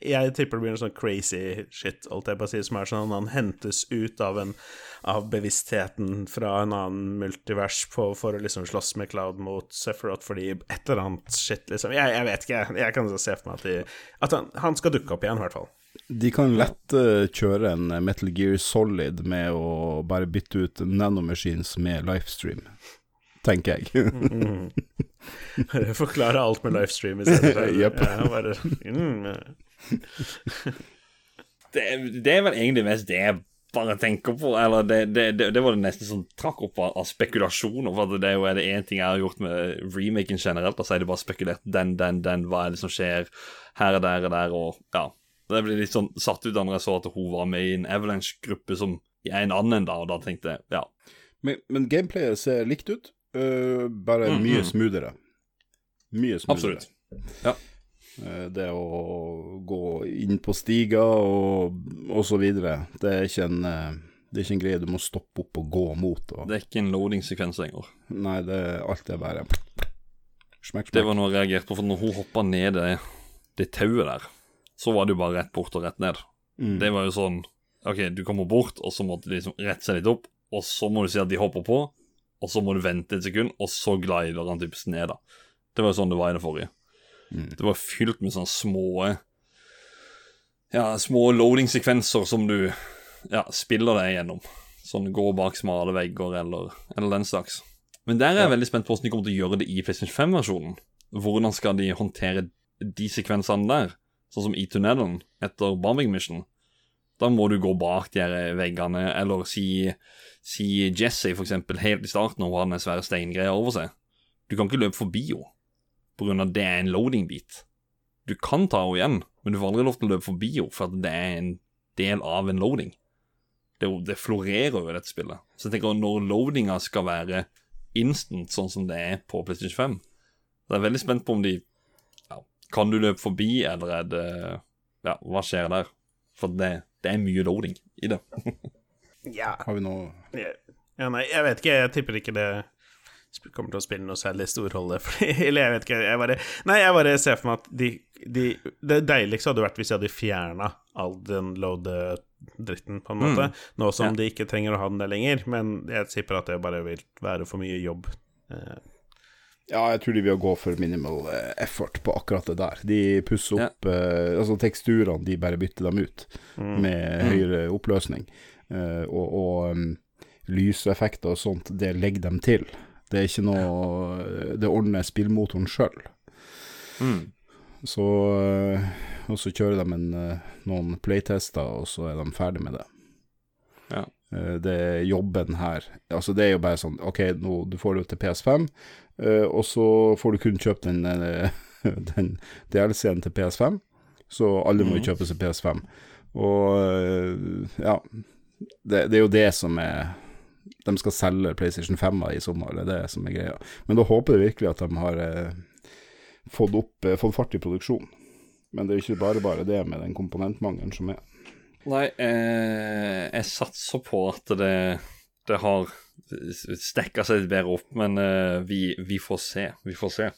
Jeg 0.00 0.34
tipper 0.34 0.58
det 0.58 0.62
blir 0.64 0.74
noe 0.74 0.82
sånn 0.82 0.96
crazy 0.96 1.66
shit, 1.70 2.08
holdt 2.10 2.32
jeg 2.32 2.40
på 2.40 2.48
å 2.48 2.50
si, 2.50 2.62
som 2.66 2.80
er 2.80 2.90
sånn 2.90 3.12
at 3.12 3.18
han 3.20 3.30
hentes 3.34 3.84
ut 3.92 4.20
av 4.24 4.40
en 4.42 4.56
av 5.04 5.28
bevisstheten 5.30 6.24
fra 6.32 6.62
en 6.62 6.72
annen 6.72 7.18
multivers 7.20 7.84
på, 7.92 8.08
for 8.16 8.34
å 8.34 8.40
liksom 8.40 8.64
slåss 8.66 8.94
med 8.96 9.10
Cloud 9.12 9.38
mot 9.42 9.68
Sephiroth 9.74 10.24
fordi 10.24 10.50
et 10.56 10.88
eller 10.88 11.02
annet 11.02 11.36
shit, 11.36 11.66
liksom. 11.70 11.92
Jeg, 11.92 12.14
jeg 12.16 12.28
vet 12.30 12.46
ikke, 12.48 12.66
jeg 12.80 12.96
kan 12.96 13.12
se 13.18 13.36
for 13.36 13.50
meg 13.50 13.58
at, 13.60 13.66
de, 13.68 13.96
at 14.24 14.36
han, 14.38 14.48
han 14.64 14.78
skal 14.80 14.94
dukke 14.96 15.14
opp 15.14 15.26
igjen, 15.26 15.42
i 15.42 15.44
hvert 15.44 15.58
fall. 15.60 15.68
De 16.08 16.30
kan 16.34 16.56
lett 16.58 16.92
eh, 16.96 17.26
kjøre 17.30 17.70
en 17.74 17.92
Metal 18.04 18.30
Gear 18.34 18.58
Solid 18.60 19.22
med 19.26 19.54
å 19.54 20.02
bare 20.06 20.26
bytte 20.26 20.66
ut 20.66 20.82
nanomachines 20.84 21.76
med 21.78 22.08
livestream, 22.08 22.64
tenker 23.46 23.78
jeg. 23.78 24.72
Forklare 26.00 26.40
alt 26.40 26.64
med 26.64 26.76
livestream 26.76 27.22
i 27.22 27.28
stedet. 27.28 27.70
Jepp. 27.78 28.00
Ja, 28.02 28.28
bare, 28.28 28.54
mm, 28.84 29.34
Det, 31.74 31.84
det 32.22 32.30
er 32.30 32.44
vel 32.46 32.54
egentlig 32.54 32.84
mest 32.86 33.08
det 33.08 33.18
jeg 33.18 33.40
bare 33.74 33.96
tenker 33.98 34.36
på. 34.38 34.54
Eller 34.58 34.86
det, 34.86 35.00
det, 35.14 35.24
det, 35.38 35.50
det 35.54 35.62
var 35.64 35.74
det 35.74 35.82
nesten 35.82 36.06
som 36.06 36.22
trakk 36.38 36.62
opp 36.68 36.78
av, 36.78 36.92
av 37.00 37.08
spekulasjoner. 37.08 37.94
For 37.96 38.20
det 38.22 38.30
er 38.30 38.38
jo 38.38 38.46
er 38.50 38.58
det 38.58 38.68
én 38.70 38.86
ting 38.86 39.00
jeg 39.00 39.08
har 39.08 39.22
gjort 39.22 39.42
med 39.42 39.82
remaken 39.96 40.40
generelt, 40.40 40.78
og 40.78 40.86
så 40.86 40.96
er 40.96 41.02
det 41.02 41.10
bare 41.10 41.24
spekulert 41.24 41.64
den, 41.66 41.96
den, 42.00 42.22
den, 42.24 42.46
hva 42.50 42.66
er 42.66 42.74
det 42.74 42.82
som 42.82 42.92
skjer 42.92 43.30
her 43.80 43.98
og 43.98 44.04
der 44.06 44.28
og 44.28 44.34
der, 44.36 44.54
og 44.54 44.80
ja. 44.94 45.08
Det 45.50 45.60
ble 45.66 45.76
litt 45.76 45.92
sånn 45.92 46.08
satt 46.20 46.46
ut 46.46 46.54
da 46.56 46.64
når 46.64 46.78
jeg 46.78 46.84
så 46.86 46.94
at 47.00 47.10
hun 47.12 47.28
var 47.34 47.50
med 47.50 47.66
i 47.66 47.74
en 47.76 47.88
Avalanche-gruppe 47.90 48.78
som 48.80 48.96
i 49.24 49.32
en 49.32 49.52
annen, 49.52 49.86
da, 49.88 49.98
og 50.00 50.08
da 50.10 50.18
tenkte 50.22 50.54
jeg 50.54 50.64
ja. 50.72 50.82
Men, 51.44 51.60
men 51.72 51.88
gameplayet 51.92 52.40
ser 52.40 52.64
likt 52.68 52.88
ut, 52.88 53.12
uh, 53.36 53.86
bare 53.88 54.30
mm, 54.32 54.40
mye 54.44 54.64
smoothere. 54.64 55.12
Mye 56.16 56.40
smoothere. 56.40 56.80
Absolutt. 56.80 56.88
Ja. 57.44 57.54
Uh, 58.22 58.46
Det 58.54 58.70
å 58.72 59.60
gå 59.68 59.84
inn 60.08 60.40
på 60.44 60.54
stiger 60.56 61.04
og, 61.04 61.76
og 62.08 62.24
så 62.24 62.40
videre, 62.40 62.84
det 63.02 63.12
er 63.12 63.28
ikke 63.28 63.48
en 63.50 63.68
uh, 63.68 64.02
det 64.34 64.40
er 64.40 64.46
ikke 64.48 64.56
en 64.56 64.62
greie 64.64 64.78
du 64.82 64.88
må 64.90 64.98
stoppe 64.98 65.44
opp 65.44 65.60
og 65.60 65.66
gå 65.70 65.84
mot. 65.94 66.32
Og, 66.34 66.48
Det 66.50 66.56
er 66.56 66.64
ikke 66.64 66.80
en 66.80 66.90
loading-sekvens 66.90 67.60
lenger. 67.62 67.86
Nei, 68.10 68.40
det 68.42 68.56
er 68.56 68.80
alt 68.82 69.12
er 69.12 69.20
bare 69.20 69.44
smekk, 70.64 70.90
Det 70.90 71.04
var 71.06 71.14
noe 71.14 71.28
jeg 71.28 71.36
reagerte 71.36 71.68
på, 71.68 71.76
for 71.78 71.86
når 71.86 72.00
hun 72.00 72.16
hoppa 72.16 72.42
ned 72.42 72.74
det, 72.74 72.96
det 73.60 73.68
tauet 73.76 74.08
der, 74.08 74.26
så 74.84 74.92
var 74.92 75.06
det 75.06 75.14
jo 75.14 75.22
bare 75.22 75.38
rett 75.38 75.52
bort 75.56 75.74
og 75.78 75.84
rett 75.86 76.00
ned. 76.02 76.20
Mm. 76.60 76.76
Det 76.82 76.90
var 76.92 77.06
jo 77.08 77.16
sånn 77.16 77.42
OK, 77.88 78.00
du 78.16 78.22
kommer 78.24 78.48
bort, 78.48 78.80
og 78.80 78.92
så 78.96 79.04
måtte 79.04 79.28
de 79.28 79.38
liksom 79.38 79.56
rette 79.60 79.84
seg 79.84 79.98
litt 79.98 80.08
opp, 80.08 80.28
og 80.54 80.64
så 80.64 80.88
må 80.92 81.04
du 81.04 81.12
si 81.12 81.20
at 81.20 81.28
de 81.28 81.40
hopper 81.40 81.64
på, 81.66 81.78
og 82.44 82.50
så 82.50 82.62
må 82.64 82.74
du 82.76 82.80
vente 82.84 83.18
et 83.18 83.26
sekund, 83.26 83.52
og 83.60 83.68
så 83.72 83.96
glider 84.00 84.48
han 84.48 84.60
typisk 84.60 84.88
ned, 84.92 85.12
da. 85.12 85.18
Det 85.74 85.84
var 85.84 85.92
jo 85.92 85.98
sånn 85.98 86.12
det 86.12 86.18
var 86.20 86.32
i 86.32 86.36
det 86.36 86.42
forrige. 86.44 86.70
Mm. 87.34 87.48
Det 87.56 87.66
var 87.66 87.78
fylt 87.80 88.20
med 88.22 88.34
sånne 88.34 88.50
små 88.50 88.88
Ja, 90.74 90.84
små 90.98 91.28
loading-sekvenser 91.34 92.26
som 92.28 92.48
du 92.48 92.58
ja, 93.30 93.44
spiller 93.54 94.00
deg 94.00 94.16
gjennom. 94.16 94.40
Sånn 94.84 95.12
gå 95.14 95.28
bak 95.36 95.56
smale 95.58 95.94
vegger 95.96 96.36
eller, 96.42 96.74
eller 96.96 97.14
den 97.14 97.26
slags. 97.28 97.60
Men 98.04 98.18
der 98.20 98.34
er 98.34 98.44
jeg 98.44 98.52
veldig 98.52 98.68
spent 98.68 98.86
på 98.86 98.94
hvordan 98.94 99.06
de 99.06 99.12
kommer 99.12 99.28
til 99.28 99.34
å 99.34 99.38
gjøre 99.42 99.58
det 99.62 99.68
i 99.70 99.84
PlayStation 99.84 100.12
5-versjonen. 100.12 100.74
Hvordan 101.14 101.54
skal 101.56 101.78
de 101.78 101.92
håndtere 101.96 102.48
de 102.82 103.06
sekvensene 103.08 103.70
der? 103.70 103.94
Sånn 104.34 104.48
som 104.48 104.54
i 104.58 104.66
tunnelen 104.66 105.20
etter 105.44 105.76
Bombing 105.78 106.10
Mission. 106.10 106.42
Da 107.22 107.28
må 107.30 107.46
du 107.46 107.60
gå 107.62 107.70
bak 107.78 108.08
de 108.10 108.24
her 108.24 108.56
veggene, 108.58 109.04
eller 109.14 109.44
si, 109.46 109.92
si 110.42 110.88
Jesse, 110.90 111.36
for 111.36 111.44
eksempel, 111.44 111.78
helt 111.78 112.02
i 112.02 112.10
starten, 112.10 112.42
når 112.42 112.50
hun 112.50 112.58
har 112.58 112.72
den 112.72 112.82
svære 112.82 113.04
steingreia 113.06 113.52
over 113.54 113.76
seg. 113.76 113.92
Du 114.50 114.56
kan 114.58 114.66
ikke 114.66 114.80
løpe 114.82 114.98
forbi 114.98 115.28
henne, 115.28 115.52
på 116.18 116.26
grunn 116.26 116.42
av 116.42 116.50
at 116.50 116.56
det 116.56 116.64
er 116.66 116.82
en 116.82 116.90
loading-bit. 116.94 117.60
Du 118.26 118.34
kan 118.34 118.66
ta 118.70 118.82
henne 118.82 118.98
igjen, 118.98 119.20
men 119.44 119.54
du 119.54 119.60
får 119.60 119.70
aldri 119.70 119.86
lov 119.86 120.00
til 120.00 120.08
å 120.08 120.12
løpe 120.16 120.26
forbi 120.26 120.50
henne, 120.56 120.74
for 120.74 120.98
det 121.04 121.14
er 121.14 121.36
en 121.38 121.52
del 122.00 122.24
av 122.26 122.50
en 122.50 122.62
loading. 122.64 122.90
Det, 123.78 123.90
det 124.08 124.18
florerer 124.18 124.74
jo 124.74 124.88
i 124.88 124.96
dette 124.96 125.10
spillet. 125.10 125.46
Så 125.54 125.68
jeg 125.68 125.76
tenker 125.76 125.94
når 125.98 126.26
loadinga 126.26 126.80
skal 126.82 127.06
være 127.06 127.44
instant, 127.94 128.50
sånn 128.50 128.72
som 128.72 128.90
det 128.90 128.98
er 128.98 129.22
på 129.30 129.44
PlayStation 129.46 129.94
5, 129.94 129.96
så 130.64 130.74
jeg 130.74 130.80
er 130.80 130.86
veldig 130.88 131.02
spent 131.02 131.26
på 131.26 131.36
om 131.36 131.42
de 131.44 131.58
Kan 132.74 132.90
du 132.90 132.98
løpe 132.98 133.22
forbi, 133.22 133.62
eller 133.70 133.92
er 134.00 134.08
det 134.10 134.24
Ja, 135.04 135.18
hva 135.22 135.42
skjer 135.44 135.68
der? 135.70 135.90
For 136.34 136.50
det, 136.50 136.72
det 137.04 137.12
er 137.12 137.20
mye 137.22 137.44
loading 137.46 137.76
i 138.02 138.08
det. 138.10 138.18
ja. 139.38 139.54
Har 139.60 139.76
vi 139.76 139.82
noe 139.84 140.10
ja, 140.94 141.08
nei, 141.10 141.24
jeg 141.26 141.42
vet 141.42 141.60
ikke. 141.60 141.74
Jeg 141.82 141.92
tipper 141.94 142.18
ikke 142.20 142.34
det 142.36 142.48
kommer 143.54 143.72
til 143.72 143.80
å 143.80 143.82
spille 143.82 144.06
noe 144.06 144.18
særlig 144.18 144.46
stor 144.50 144.70
rolle. 144.76 145.00
Eller 145.46 145.64
jeg 145.66 145.72
vet 145.74 145.86
ikke. 145.88 146.00
Jeg 146.06 146.20
bare 146.22 146.36
Nei, 146.70 146.76
jeg 146.82 146.94
bare 146.94 147.14
ser 147.18 147.38
for 147.40 147.50
meg 147.50 147.62
at 147.64 147.70
de 147.82 147.88
de, 148.24 148.44
Det 148.80 149.00
deiligste 149.04 149.50
hadde 149.50 149.64
vært 149.64 149.76
hvis 149.80 149.90
de 149.90 149.96
hadde 149.98 150.08
fjerna 150.14 150.68
all 150.96 151.16
den 151.26 151.50
load-dritten, 151.58 153.00
på 153.04 153.12
en 153.16 153.18
måte. 153.24 153.48
Nå 153.82 153.88
som 153.92 154.12
Ja. 154.12 154.18
de 154.20 154.28
ikke 154.30 154.46
trenger 154.48 154.76
å 154.76 154.78
ha 154.80 154.88
den 154.88 155.02
der 155.02 155.10
lenger. 155.10 155.42
Men 155.50 155.74
jeg 155.90 156.10
tipper 156.12 156.38
at 156.38 156.46
det 156.52 156.60
bare 156.62 156.84
vil 156.86 157.02
være 157.24 157.46
for 157.50 157.58
mye 157.62 157.80
jobb. 157.82 158.06
Eh, 158.54 158.78
Ja, 159.72 159.86
jeg 159.94 160.02
tror 160.04 160.16
de 160.16 160.22
vil 160.26 160.40
gå 160.40 160.50
for 160.60 160.80
minimal 160.80 161.28
eh, 161.32 161.52
effort 161.64 162.02
på 162.04 162.12
akkurat 162.12 162.50
det 162.50 162.58
der. 162.60 162.80
De 162.84 163.00
pusser 163.24 163.62
opp 163.64 163.86
eh, 163.88 164.34
Altså 164.36 164.58
teksturene, 164.60 165.24
de 165.24 165.38
bare 165.40 165.60
bytter 165.60 165.88
dem 165.88 166.02
ut 166.04 166.26
med 166.60 167.24
høyere 167.30 167.62
oppløsning. 167.72 168.26
Uh, 168.72 169.04
og 169.12 169.32
og 169.36 169.76
um, 169.76 169.88
lyseffekter 170.48 171.34
og 171.34 171.38
sånt, 171.38 171.68
det 171.72 171.92
legger 171.96 172.26
dem 172.26 172.38
til. 172.44 172.64
Det 173.12 173.20
er 173.20 173.28
ikke 173.28 173.44
noe 173.44 174.54
Det 174.60 174.68
ordner 174.68 175.04
spillmotoren 175.04 175.68
sjøl. 175.68 175.96
Mm. 177.00 177.32
Så 177.84 178.04
Og 179.28 179.38
så 179.40 179.52
kjører 179.52 179.80
de 179.80 179.96
en, 179.96 180.08
noen 180.68 180.96
playtester, 181.00 181.64
og 181.64 181.88
så 181.88 182.10
er 182.10 182.20
de 182.20 182.26
ferdig 182.36 182.64
med 182.64 182.76
det. 182.76 182.84
Ja. 183.92 184.04
Eh, 184.34 184.54
Det 184.60 185.02
jobben 185.02 185.54
her. 185.54 185.84
Altså 186.10 186.32
Det 186.34 186.44
er 186.44 186.50
jo 186.54 186.62
bare 186.62 186.80
sånn 186.80 186.98
OK, 187.00 187.20
nå, 187.40 187.64
du 187.70 187.78
får 187.78 187.94
det 188.00 188.08
til 188.08 188.18
PS5, 188.24 188.66
eh, 189.22 189.44
og 189.46 189.64
så 189.64 189.86
får 190.18 190.32
du 190.32 190.38
kun 190.42 190.58
kjøpt 190.58 190.88
den, 190.88 191.04
eh, 191.06 191.50
den 192.14 192.36
DLC-en 192.74 193.22
til 193.22 193.32
PS5. 193.32 193.80
Så 194.28 194.50
alle 194.66 194.86
må 194.86 194.98
jo 194.98 195.04
kjøpe 195.12 195.26
seg 195.28 195.38
PS5. 195.38 195.84
Og 196.34 197.38
ja 197.78 197.92
det, 198.82 199.04
det 199.12 199.14
er 199.14 199.20
jo 199.20 199.28
det 199.30 199.44
som 199.54 199.76
er 199.78 200.16
De 200.82 200.94
skal 200.98 201.14
selge 201.14 201.52
PlayStation 201.54 201.94
5 202.00 202.24
i 202.32 202.40
sommer, 202.42 202.72
det 202.74 202.82
er 202.82 202.88
det 202.88 203.10
som 203.12 203.28
er 203.28 203.36
greia. 203.36 203.54
Men 203.86 204.00
da 204.00 204.06
håper 204.08 204.34
jeg 204.34 204.48
virkelig 204.48 204.70
at 204.72 204.82
de 204.82 204.98
har 204.98 205.20
fått, 206.50 206.74
opp, 206.74 207.06
fått 207.20 207.36
fart 207.36 207.54
i 207.54 207.60
produksjonen. 207.62 208.08
Men 208.74 208.88
det 208.88 208.94
er 208.96 208.98
jo 208.98 209.04
ikke 209.04 209.20
bare 209.20 209.44
bare 209.44 209.68
det 209.68 209.84
med 209.86 210.02
den 210.02 210.16
komponentmangelen 210.16 210.90
som 210.92 211.12
er. 211.14 211.20
Nei, 211.90 212.06
eh, 212.16 213.24
jeg 213.28 213.48
satser 213.48 214.00
på 214.04 214.22
at 214.30 214.54
det, 214.58 214.76
det 215.48 215.58
har 215.60 215.90
stekka 216.80 217.24
seg 217.26 217.42
litt 217.42 217.50
bedre 217.50 217.74
opp, 217.76 217.88
men 217.98 218.16
eh, 218.20 218.60
vi, 218.66 218.94
vi 219.04 219.18
får 219.20 219.40
se. 219.42 219.66
Vi 219.84 219.96
får 219.98 220.14
se. 220.14 220.30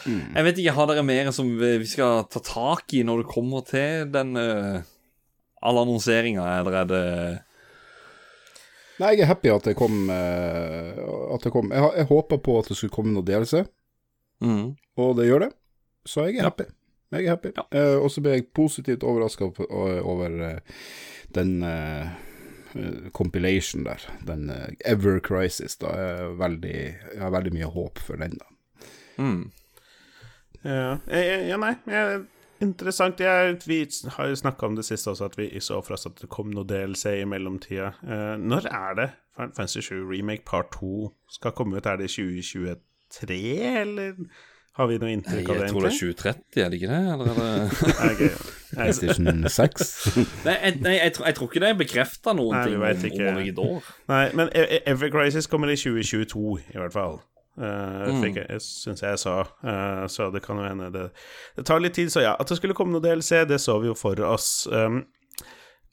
Jeg 0.00 0.44
vet 0.46 0.58
ikke, 0.58 0.74
har 0.74 0.88
dere 0.90 1.04
mer 1.06 1.30
som 1.34 1.50
vi 1.60 1.86
skal 1.88 2.24
ta 2.32 2.40
tak 2.44 2.92
i 2.96 3.04
når 3.06 3.22
det 3.22 3.30
kommer 3.30 3.62
til 3.68 4.08
den 4.10 4.32
uh, 4.34 4.80
all 5.60 5.80
annonseringa, 5.82 6.46
eller 6.58 6.78
er 6.80 6.90
det 6.90 7.04
Nei, 9.00 9.14
jeg 9.14 9.24
er 9.24 9.30
happy 9.30 9.48
at 9.48 9.64
det 9.64 9.76
kom, 9.78 10.10
eh, 10.12 10.98
at 11.32 11.44
det 11.46 11.52
kom. 11.54 11.70
Jeg, 11.72 11.92
jeg 11.96 12.08
håpa 12.10 12.36
på 12.36 12.58
at 12.60 12.66
det 12.68 12.74
skulle 12.76 12.92
komme 12.92 13.14
noe 13.14 13.24
delelse, 13.24 13.62
mm. 14.44 14.66
og 15.00 15.14
det 15.16 15.24
gjør 15.30 15.46
det. 15.46 15.48
Så 16.04 16.26
jeg 16.26 16.36
er 16.36 16.50
happy. 16.50 16.66
Jeg 17.10 17.24
er 17.24 17.34
happy. 17.34 17.52
Ja. 17.56 17.66
Uh, 17.74 18.02
og 18.04 18.10
så 18.14 18.22
ble 18.22 18.36
jeg 18.36 18.50
positivt 18.54 19.06
overraska 19.06 19.50
over 19.50 20.36
uh, 20.40 20.82
den 21.34 21.62
eh, 21.62 22.08
compilation 23.14 23.84
der. 23.86 24.02
Den 24.26 24.50
Ever 24.86 25.20
Crisis. 25.20 25.76
Da 25.76 25.94
jeg, 25.94 26.18
er 26.18 26.36
veldig, 26.38 26.74
jeg 27.14 27.22
har 27.22 27.30
veldig 27.34 27.52
mye 27.54 27.70
håp 27.70 27.98
for 28.02 28.18
den, 28.18 28.34
da. 28.38 28.88
Mm. 29.18 29.50
Ja, 30.64 30.98
ja, 31.06 31.56
nei. 31.56 31.74
Jeg, 31.86 32.20
interessant. 32.60 33.20
Jeg, 33.20 33.56
vi 33.66 33.80
har 34.16 34.28
jo 34.28 34.36
snakka 34.36 34.66
om 34.66 34.76
det 34.76 34.84
siste 34.84 35.10
også, 35.10 35.30
at 35.30 35.38
vi 35.38 35.48
så 35.60 35.80
for 35.84 35.96
oss 35.96 36.06
at 36.08 36.20
det 36.20 36.30
kom 36.32 36.52
noe 36.54 36.68
DLC 36.68 37.20
i 37.20 37.28
mellomtida. 37.28 37.92
Eh, 38.04 38.36
når 38.40 38.68
er 38.70 38.94
det 38.98 39.08
Fancy 39.36 39.56
Fantasy 39.56 39.80
7 39.88 39.94
Remake 40.10 40.44
Part 40.46 40.72
2 40.76 41.10
skal 41.38 41.54
komme 41.56 41.78
ut? 41.78 41.86
Er 41.86 42.00
det 42.00 42.10
2023, 42.12 43.40
eller 43.80 44.24
har 44.80 44.88
vi 44.90 44.98
noe 45.02 45.12
inntrykk 45.14 45.48
av 45.52 45.58
det? 45.60 45.66
Jeg 45.66 45.72
tror 45.74 45.84
det 45.86 45.90
er 45.92 45.98
2030, 46.00 46.64
er 46.64 46.72
det 46.72 46.80
ikke 46.80 46.90
det? 46.90 47.00
Eller 47.14 47.30
er 47.30 48.14
det 48.18 48.30
PlayStation 48.74 49.42
6. 49.56 49.88
Nei, 50.46 50.54
jeg, 50.56 50.76
nei 50.84 50.94
jeg, 50.96 51.12
tror, 51.16 51.26
jeg 51.30 51.36
tror 51.38 51.50
ikke 51.50 51.62
det 51.64 51.70
er 51.72 51.78
bekrefta 51.80 52.34
noen 52.38 52.56
Nei, 52.56 52.62
ting 52.66 52.76
om, 52.78 52.86
ikke. 53.10 53.26
om 53.32 53.40
hvilket 53.40 53.60
år. 53.64 53.90
Nei, 54.12 54.22
men 54.40 54.52
E- 54.56 54.68
E- 54.78 54.82
Ever 54.94 55.12
Crisis 55.14 55.50
kommer 55.50 55.72
i 55.72 55.76
2022, 55.80 56.44
i 56.74 56.78
hvert 56.80 56.94
fall. 56.96 57.20
Uh, 57.60 58.06
fikk 58.22 58.38
jeg, 58.38 58.46
jeg 58.54 58.62
syns 58.64 59.02
jeg 59.04 59.18
sa. 59.20 59.32
uh, 59.66 60.04
så 60.08 60.30
det 60.32 60.40
kan 60.44 60.56
jo 60.56 60.64
hende 60.64 60.86
det 60.94 61.08
Det 61.58 61.64
tar 61.68 61.82
litt 61.82 61.92
tid, 61.98 62.08
så 62.14 62.22
ja. 62.24 62.36
At 62.40 62.48
det 62.48 62.56
skulle 62.60 62.76
komme 62.78 62.94
noe 62.94 63.02
DLC, 63.04 63.42
det 63.50 63.58
så 63.60 63.74
vi 63.82 63.90
jo 63.90 63.96
for 63.98 64.16
oss. 64.24 64.64
Um, 64.70 65.02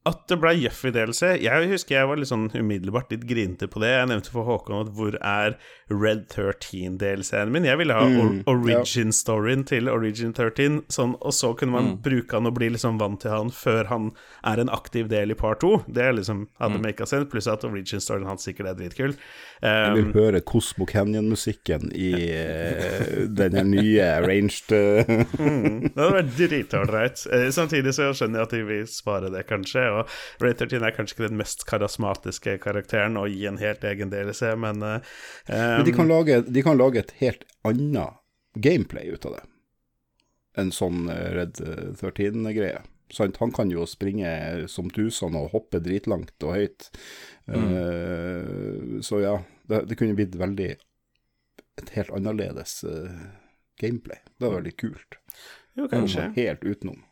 at 0.07 0.23
det 0.31 0.37
ble 0.41 0.53
Jeffy-DLC 0.61 1.37
Jeg 1.43 1.69
husker 1.71 1.97
jeg 1.97 2.09
var 2.09 2.19
litt 2.19 2.29
sånn 2.31 2.47
umiddelbart 2.53 3.11
litt 3.13 3.25
grinete 3.27 3.69
på 3.71 3.81
det. 3.83 3.91
Jeg 3.93 4.09
nevnte 4.11 4.33
for 4.33 4.47
Håkon 4.47 4.81
at 4.81 4.91
hvor 4.97 5.17
er 5.19 5.57
Red 5.91 6.25
13-DLC-en 6.33 7.51
min? 7.53 7.67
Jeg 7.67 7.79
ville 7.79 7.95
ha 7.95 8.07
mm, 8.07 8.41
origin-storyen 8.51 9.63
til 9.67 9.87
Origin 9.91 10.33
13, 10.33 10.81
sånn, 10.91 11.15
og 11.21 11.35
så 11.35 11.53
kunne 11.57 11.75
man 11.75 11.93
bruke 12.03 12.35
han 12.35 12.49
og 12.49 12.57
bli 12.57 12.71
liksom 12.73 12.99
vant 12.99 13.21
til 13.23 13.31
han 13.31 13.51
før 13.55 13.87
han 13.91 14.09
er 14.47 14.61
en 14.63 14.71
aktiv 14.73 15.07
del 15.11 15.31
i 15.31 15.37
part 15.39 15.61
2. 15.63 15.85
Det 15.87 16.03
er 16.03 16.17
liksom 16.17 16.47
hadde 16.59 16.81
make 16.83 17.07
sense, 17.07 17.29
pluss 17.31 17.47
at 17.51 17.65
origin-storyen 17.67 18.27
hans 18.27 18.47
sikkert 18.47 18.73
er 18.73 18.79
dritkul. 18.81 19.15
Jeg 19.63 19.95
vil 19.95 20.07
Um, 20.07 20.13
høre 20.13 20.39
Cosmo 20.45 20.85
Canyon-musikken 20.85 21.89
i 21.97 22.11
eh, 22.29 23.23
den 23.33 23.55
nye 23.71 24.05
arranged 24.19 24.69
mm, 25.41 25.87
det 25.87 25.97
hadde 25.97 26.13
vært 26.13 26.35
dritålreit. 26.37 27.23
Eh, 27.33 27.47
Samtidig 27.55 27.95
så 27.97 28.11
skjønner 28.13 28.43
jeg 28.43 28.47
at 28.47 28.53
de 28.53 28.61
vil 28.67 28.85
spare 28.91 29.31
det, 29.33 29.43
kanskje. 29.49 29.87
Og 29.95 29.96
Ray 30.43 30.53
13 30.53 30.83
er 30.83 30.95
kanskje 30.95 31.17
ikke 31.17 31.29
den 31.29 31.41
mest 31.41 31.65
karismatiske 31.69 32.57
karakteren 32.63 33.19
å 33.19 33.27
gi 33.31 33.45
en 33.49 33.59
helt 33.61 33.85
egen 33.87 34.13
DLC, 34.13 34.53
men 34.59 34.83
eh, 34.85 35.15
Men 35.49 35.85
de 35.87 35.95
kan, 35.95 36.09
lage, 36.11 36.41
de 36.47 36.65
kan 36.65 36.79
lage 36.79 37.05
et 37.05 37.15
helt 37.21 37.47
annet 37.67 38.19
gameplay 38.57 39.09
ut 39.13 39.25
av 39.29 39.37
det. 39.37 39.43
En 40.57 40.73
sånn 40.73 41.09
eh, 41.13 41.31
Red 41.37 41.61
13-greie. 42.01 42.83
Sant? 43.13 43.37
Han 43.37 43.53
kan 43.55 43.71
jo 43.71 43.85
springe 43.87 44.67
som 44.67 44.89
tusen 44.91 45.37
og 45.39 45.53
hoppe 45.53 45.79
dritlangt 45.83 46.43
og 46.43 46.57
høyt. 46.57 46.89
Eh, 47.47 48.99
så 49.05 49.21
ja, 49.23 49.37
det, 49.69 49.85
det 49.87 49.99
kunne 49.99 50.17
blitt 50.17 50.35
veldig 50.35 50.73
Et 51.77 51.89
helt 51.93 52.09
annerledes 52.09 52.79
uh, 52.89 53.37
gameplay. 53.77 54.17
Det 54.37 54.47
var 54.47 54.55
veldig 54.55 54.71
kult. 54.81 55.19
Jo, 55.77 55.85
kanskje. 55.91 56.31
Helt 56.33 56.63
utenom. 56.65 57.03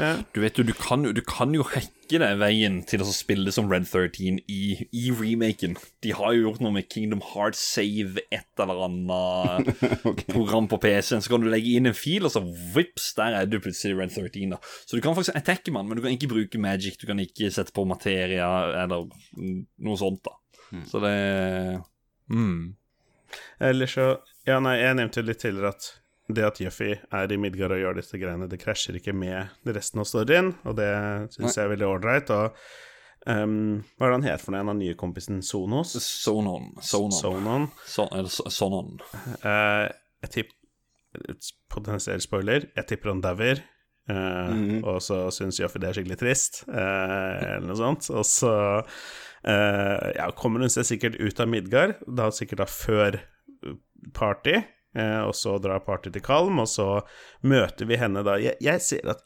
Ja. 0.00 0.16
Du 0.34 0.40
vet 0.42 0.56
jo, 0.58 0.64
du 0.66 0.72
kan 0.74 1.04
du 1.06 1.20
kan 1.22 1.52
jo 1.54 1.62
hacke 1.68 2.18
deg 2.18 2.38
veien 2.40 2.80
til 2.88 3.02
å 3.04 3.06
spille 3.14 3.52
som 3.54 3.68
Red 3.70 3.86
13 3.86 4.40
i, 4.50 4.64
i 4.90 5.04
remaken. 5.14 5.76
De 6.02 6.14
har 6.18 6.34
jo 6.34 6.48
gjort 6.48 6.64
noe 6.64 6.74
med 6.74 6.88
Kingdom 6.90 7.22
Heart 7.30 7.56
Save 7.58 8.24
et 8.34 8.62
eller 8.64 8.82
annet 8.88 9.70
program 10.34 10.66
på 10.70 10.80
PC-en. 10.82 11.22
Så 11.22 11.30
kan 11.30 11.44
du 11.44 11.50
legge 11.52 11.76
inn 11.78 11.86
en 11.90 11.96
fil, 11.96 12.26
og 12.26 12.34
så 12.34 12.42
vips, 12.74 13.12
der 13.18 13.38
er 13.38 13.50
du 13.50 13.60
plutselig 13.62 13.96
Red 14.00 14.14
13. 14.16 14.56
da. 14.56 14.60
Så 14.82 14.98
du 14.98 15.04
kan 15.04 15.14
faktisk 15.14 15.38
attacke 15.38 15.74
man, 15.74 15.86
men 15.86 15.98
du 15.98 16.04
kan 16.04 16.14
ikke 16.16 16.32
bruke 16.34 16.62
magic, 16.62 16.98
du 16.98 17.06
kan 17.10 17.22
ikke 17.22 17.52
sette 17.54 17.74
på 17.74 17.86
materia 17.88 18.50
eller 18.82 19.06
mm, 19.38 19.60
noe 19.86 20.00
sånt, 20.00 20.24
da. 20.26 20.38
Så 20.90 20.98
det 20.98 21.14
mm. 22.34 22.74
Eller 23.62 23.86
så 23.86 24.16
Ja, 24.44 24.58
nei, 24.60 24.80
jeg 24.80 24.96
nevnte 24.98 25.22
jo 25.22 25.28
litt 25.28 25.40
tidligere 25.40 25.70
at 25.70 25.86
det 26.28 26.44
at 26.46 26.60
Juffy 26.62 26.94
er 27.12 27.32
i 27.32 27.36
Midgard 27.36 27.74
og 27.76 27.82
gjør 27.82 27.98
disse 27.98 28.16
greiene, 28.20 28.48
det 28.48 28.60
krasjer 28.62 28.96
ikke 28.96 29.12
med 29.12 29.50
resten 29.76 30.00
av 30.00 30.06
storyen, 30.08 30.54
og 30.64 30.76
det 30.78 30.88
syns 31.34 31.58
jeg 31.58 31.66
er 31.66 31.72
veldig 31.74 31.88
ålreit. 31.90 32.30
Og 32.32 32.56
um, 33.28 33.82
hva 33.98 34.06
er 34.06 34.14
det 34.14 34.18
han 34.20 34.26
het 34.30 34.44
for 34.44 34.54
noe, 34.54 34.62
en 34.64 34.72
av 34.72 34.78
nye 34.78 34.96
kompisen? 34.96 35.42
Sonos? 35.44 35.92
Sonon. 36.00 36.70
Sonon. 36.80 37.12
Sonon. 37.18 37.68
Sonon. 37.84 38.30
Sonon. 38.48 38.94
Uh, 39.44 39.88
jeg 40.24 40.36
tipper 40.38 40.60
Potensiell 41.70 42.18
spoiler. 42.24 42.64
Jeg 42.74 42.88
tipper 42.90 43.12
han 43.12 43.20
dauer. 43.22 43.60
eh, 44.10 44.54
Og 44.82 44.96
så 45.04 45.20
syns 45.30 45.60
Joffi 45.60 45.78
det 45.78 45.86
er 45.92 45.94
skikkelig 46.00 46.16
trist, 46.18 46.64
uh, 46.66 46.74
eller 47.54 47.68
noe 47.68 47.76
sånt. 47.78 48.08
Og 48.10 48.26
så 48.26 48.50
eh, 49.46 50.08
ja, 50.16 50.26
kommer 50.34 50.64
hun 50.64 50.72
seg 50.74 50.88
sikkert 50.88 51.20
ut 51.22 51.38
av 51.38 51.52
Midgard, 51.52 52.00
da 52.06 52.26
sikkert 52.34 52.64
da 52.64 52.66
før 52.66 53.20
party. 54.16 54.56
Eh, 54.94 55.20
og 55.24 55.34
så 55.36 55.58
drar 55.62 55.84
party 55.86 56.12
til 56.14 56.24
Kalm, 56.24 56.62
og 56.62 56.70
så 56.70 56.88
møter 57.42 57.90
vi 57.90 57.98
henne 58.00 58.24
da 58.26 58.38
Jeg, 58.42 58.58
jeg 58.64 58.82
ser 58.82 59.12
at 59.14 59.24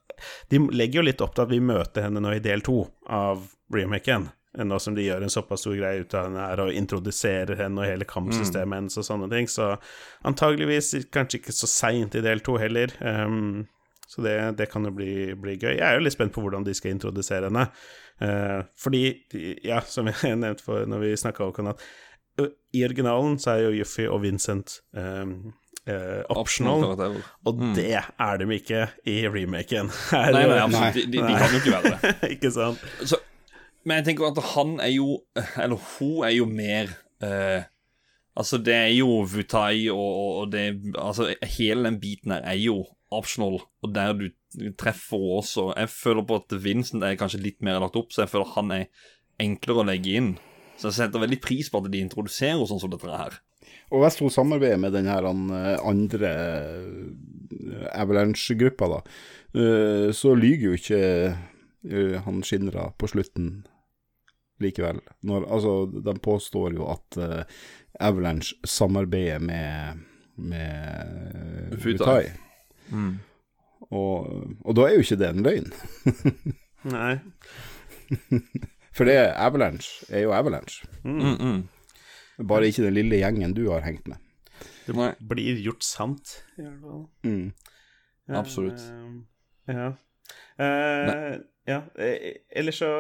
De 0.51 0.59
legger 0.75 1.01
jo 1.01 1.07
litt 1.07 1.23
opp 1.23 1.37
til 1.37 1.47
at 1.47 1.53
vi 1.53 1.61
møter 1.63 2.09
henne 2.09 2.21
nå 2.25 2.35
i 2.35 2.43
del 2.43 2.65
to 2.67 2.83
av 3.07 3.47
remaken. 3.75 4.31
Nå 4.65 4.79
som 4.83 4.95
de 4.97 5.05
gjør 5.05 5.23
en 5.23 5.31
såpass 5.31 5.61
stor 5.63 5.77
greie 5.77 6.03
ut 6.03 6.15
av 6.17 6.27
henne 6.27 6.43
her 6.43 6.63
og 6.65 6.75
introduserer 6.75 7.61
henne 7.61 7.83
og 7.83 7.87
hele 7.87 8.07
kampsystemet 8.09 8.81
hennes 8.81 8.99
og 8.99 9.07
sånne 9.07 9.29
ting. 9.31 9.47
Så 9.51 9.75
antageligvis 10.27 10.95
kanskje 11.15 11.43
ikke 11.43 11.55
så 11.55 11.69
seint 11.71 12.17
i 12.19 12.25
del 12.25 12.43
to 12.43 12.57
heller. 12.59 12.91
Um, 12.99 13.69
så 14.09 14.25
det, 14.25 14.35
det 14.59 14.71
kan 14.73 14.89
jo 14.89 14.95
bli, 14.97 15.35
bli 15.37 15.59
gøy. 15.61 15.77
Jeg 15.77 15.85
er 15.85 15.99
jo 15.99 16.05
litt 16.07 16.17
spent 16.17 16.33
på 16.35 16.43
hvordan 16.43 16.65
de 16.67 16.75
skal 16.75 16.95
introdusere 16.97 17.51
henne. 17.51 17.67
Uh, 18.19 18.65
fordi, 18.81 19.03
ja, 19.69 19.83
som 19.87 20.09
jeg 20.11 20.39
nevnte 20.43 20.65
for 20.65 20.89
når 20.89 21.05
vi 21.05 21.15
snakka 21.21 21.51
om 21.53 21.73
at 21.75 21.85
i 22.73 22.85
originalen 22.87 23.39
så 23.43 23.55
er 23.57 23.65
jo 23.67 23.71
Yuffie 23.81 24.11
og 24.13 24.23
Vincent 24.23 24.79
um, 24.93 25.33
uh, 25.89 26.21
optional, 26.35 26.83
karakterer. 26.85 27.31
og 27.49 27.63
det 27.77 27.87
er 27.97 28.37
de 28.43 28.49
ikke 28.59 28.83
i 29.09 29.17
remaken. 29.29 29.89
Her- 30.11 30.33
Nei, 30.37 30.45
nei, 30.51 30.59
absolutt. 30.67 30.99
De, 31.01 31.07
de, 31.17 31.25
de 31.25 31.39
kan 31.41 31.55
jo 31.57 31.63
ikke 31.63 31.75
være 31.77 31.95
det. 31.95 32.15
ikke 32.37 32.53
sant? 32.55 32.85
Så, 33.09 33.21
men 33.89 34.01
jeg 34.01 34.09
tenker 34.11 34.29
at 34.29 34.39
han 34.53 34.77
er 34.85 34.91
jo 34.93 35.21
Eller 35.57 35.79
hun 35.99 36.25
er 36.27 36.35
jo 36.37 36.47
mer 36.51 36.91
uh, 37.25 37.63
Altså, 38.39 38.59
det 38.63 38.75
er 38.75 38.91
jo 38.99 39.23
Vutai, 39.27 39.89
og, 39.91 39.99
og, 39.99 40.33
og 40.43 40.51
det 40.53 40.67
Altså, 40.99 41.31
hele 41.57 41.89
den 41.89 41.97
biten 42.03 42.35
her 42.37 42.45
er 42.47 42.59
jo 42.61 42.83
optional, 43.11 43.57
og 43.83 43.95
der 43.95 44.13
du 44.19 44.27
treffer 44.79 45.17
også 45.39 45.71
Jeg 45.79 45.89
føler 45.89 46.27
på 46.29 46.37
at 46.43 46.59
Vincent 46.63 47.03
er 47.07 47.17
kanskje 47.19 47.41
litt 47.41 47.63
mer 47.65 47.81
lagt 47.81 47.97
opp, 47.97 48.13
så 48.13 48.27
jeg 48.27 48.33
føler 48.35 48.53
han 48.59 48.75
er 48.77 48.85
enklere 49.41 49.81
å 49.85 49.87
legge 49.89 50.15
inn. 50.19 50.31
Så 50.79 50.89
jeg 50.89 50.97
setter 51.01 51.23
veldig 51.23 51.41
pris 51.43 51.71
på 51.71 51.81
at 51.81 51.91
de 51.91 52.01
introduserer 52.03 52.67
sånn 52.71 52.81
som 52.81 52.93
dette 52.93 53.11
her. 53.11 53.39
Og 53.91 54.05
hun 54.21 54.31
samarbeider 54.31 54.81
med 54.81 54.93
den 54.93 55.09
her 55.09 55.25
eh, 55.25 55.79
andre 55.83 56.31
eh, 56.31 57.89
Avalanche-gruppa, 57.97 58.89
da, 58.93 58.99
eh, 59.57 60.09
så 60.13 60.35
lyger 60.37 60.69
jo 60.69 60.79
ikke 60.79 62.19
han 62.25 62.41
Shinra 62.45 62.89
på 62.99 63.09
slutten 63.09 63.63
likevel. 64.61 64.99
Når, 65.25 65.47
altså, 65.47 65.73
de 65.87 66.15
påstår 66.21 66.75
jo 66.75 66.89
at 66.91 67.19
Avalanche 68.03 68.59
samarbeider 68.67 69.39
med, 69.39 70.03
med 70.35 71.79
Futai. 71.81 72.33
Mm. 72.91 73.21
Og, 73.95 74.27
og 74.67 74.77
da 74.77 74.89
er 74.89 74.99
jo 74.99 75.07
ikke 75.07 75.21
det 75.23 75.31
en 75.31 75.47
løgn. 75.47 75.71
Nei. 76.97 77.15
For 78.99 79.07
det 79.07 79.19
Avalanche 79.39 80.09
er 80.11 80.25
jo 80.25 80.33
Avalanche. 80.35 80.89
Mm, 81.05 81.37
mm. 81.39 82.49
Bare 82.51 82.67
ikke 82.67 82.89
den 82.89 82.97
lille 82.97 83.21
gjengen 83.21 83.55
du 83.55 83.69
har 83.71 83.87
hengt 83.87 84.09
med. 84.11 84.19
Nei. 84.91 85.13
Blir 85.31 85.61
gjort 85.63 85.85
sant, 85.87 86.39
i 86.57 86.65
hvert 86.65 86.81
fall. 86.83 87.05
Mm. 87.23 87.53
Absolutt. 88.39 88.83
Uh, 88.83 89.21
ja. 89.71 89.93
Uh, 90.59 91.39
ja. 91.69 91.81
Eller 92.51 92.75
så 92.75 92.91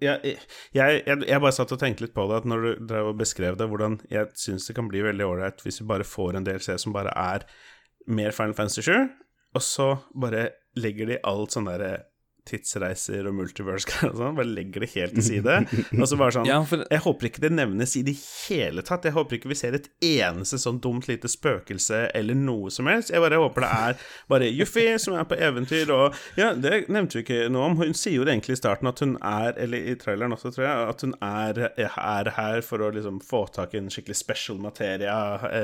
ja, 0.00 0.16
jeg, 0.24 0.38
jeg, 0.72 1.22
jeg 1.28 1.42
bare 1.44 1.52
satt 1.52 1.72
og 1.74 1.80
tenkte 1.80 2.06
litt 2.06 2.14
på 2.16 2.24
det, 2.30 2.40
at 2.40 2.46
når 2.48 2.64
du 2.64 2.84
drev 2.88 3.10
og 3.12 3.18
beskrev 3.20 3.58
det, 3.60 3.68
hvordan 3.68 3.98
jeg 4.10 4.30
syns 4.40 4.66
det 4.68 4.76
kan 4.78 4.88
bli 4.88 5.02
veldig 5.04 5.26
ålreit 5.26 5.60
hvis 5.64 5.82
vi 5.82 5.90
bare 5.90 6.08
får 6.08 6.38
en 6.38 6.46
DLC 6.46 6.78
som 6.80 6.94
bare 6.96 7.12
er 7.12 7.44
mer 8.08 8.32
Final 8.32 8.56
Fantasy 8.56 8.86
7, 8.88 8.94
og 9.54 9.64
så 9.64 9.90
bare 10.16 10.48
legger 10.80 11.10
de 11.10 11.20
alt 11.28 11.52
sånn 11.52 11.68
derre 11.68 11.92
tidsreiser 12.50 13.28
og 13.30 13.36
multiverse 13.38 14.08
og 14.10 14.16
sånn, 14.18 14.36
bare 14.38 14.50
legger 14.50 14.84
det 14.84 14.90
helt 14.96 15.14
til 15.16 15.24
side. 15.26 15.56
Og 16.00 16.04
så 16.10 16.18
bare 16.20 16.34
sånn 16.34 16.48
Ja, 16.48 16.58
for 16.66 16.82
Jeg 16.90 17.02
håper 17.04 17.28
ikke 17.30 17.42
det 17.44 17.52
nevnes 17.54 17.94
i 17.96 18.02
det 18.06 18.16
hele 18.18 18.82
tatt. 18.86 19.06
Jeg 19.08 19.14
håper 19.16 19.38
ikke 19.38 19.50
vi 19.52 19.58
ser 19.58 19.76
et 19.78 19.88
eneste 20.04 20.58
sånn 20.60 20.80
dumt 20.82 21.06
lite 21.08 21.30
spøkelse 21.30 22.02
eller 22.16 22.36
noe 22.38 22.70
som 22.74 22.88
helst. 22.90 23.12
Jeg 23.14 23.22
bare 23.22 23.38
håper 23.42 23.64
det 23.66 23.70
er 23.90 24.04
bare 24.30 24.50
Juffi 24.50 24.86
som 25.02 25.16
er 25.18 25.26
på 25.30 25.38
eventyr, 25.38 25.90
og 25.94 26.18
Ja, 26.38 26.52
det 26.54 26.84
nevnte 26.92 27.18
vi 27.20 27.24
ikke 27.24 27.40
noe 27.52 27.70
om. 27.70 27.78
Hun 27.80 27.94
sier 27.96 28.18
jo 28.20 28.26
det 28.26 28.34
egentlig 28.36 28.58
i 28.58 28.60
starten 28.62 28.90
at 28.90 29.00
hun 29.04 29.16
er, 29.22 29.54
eller 29.60 29.90
i 29.92 29.96
traileren 30.00 30.34
også, 30.36 30.52
tror 30.54 30.66
jeg, 30.66 30.88
at 30.94 31.04
hun 31.06 31.14
er, 31.24 31.62
er 31.86 32.32
her 32.36 32.60
for 32.66 32.82
å 32.86 32.90
liksom 32.94 33.20
få 33.24 33.44
tak 33.54 33.74
i 33.76 33.80
en 33.82 33.90
skikkelig 33.92 34.18
special 34.18 34.58
materia. 34.62 35.16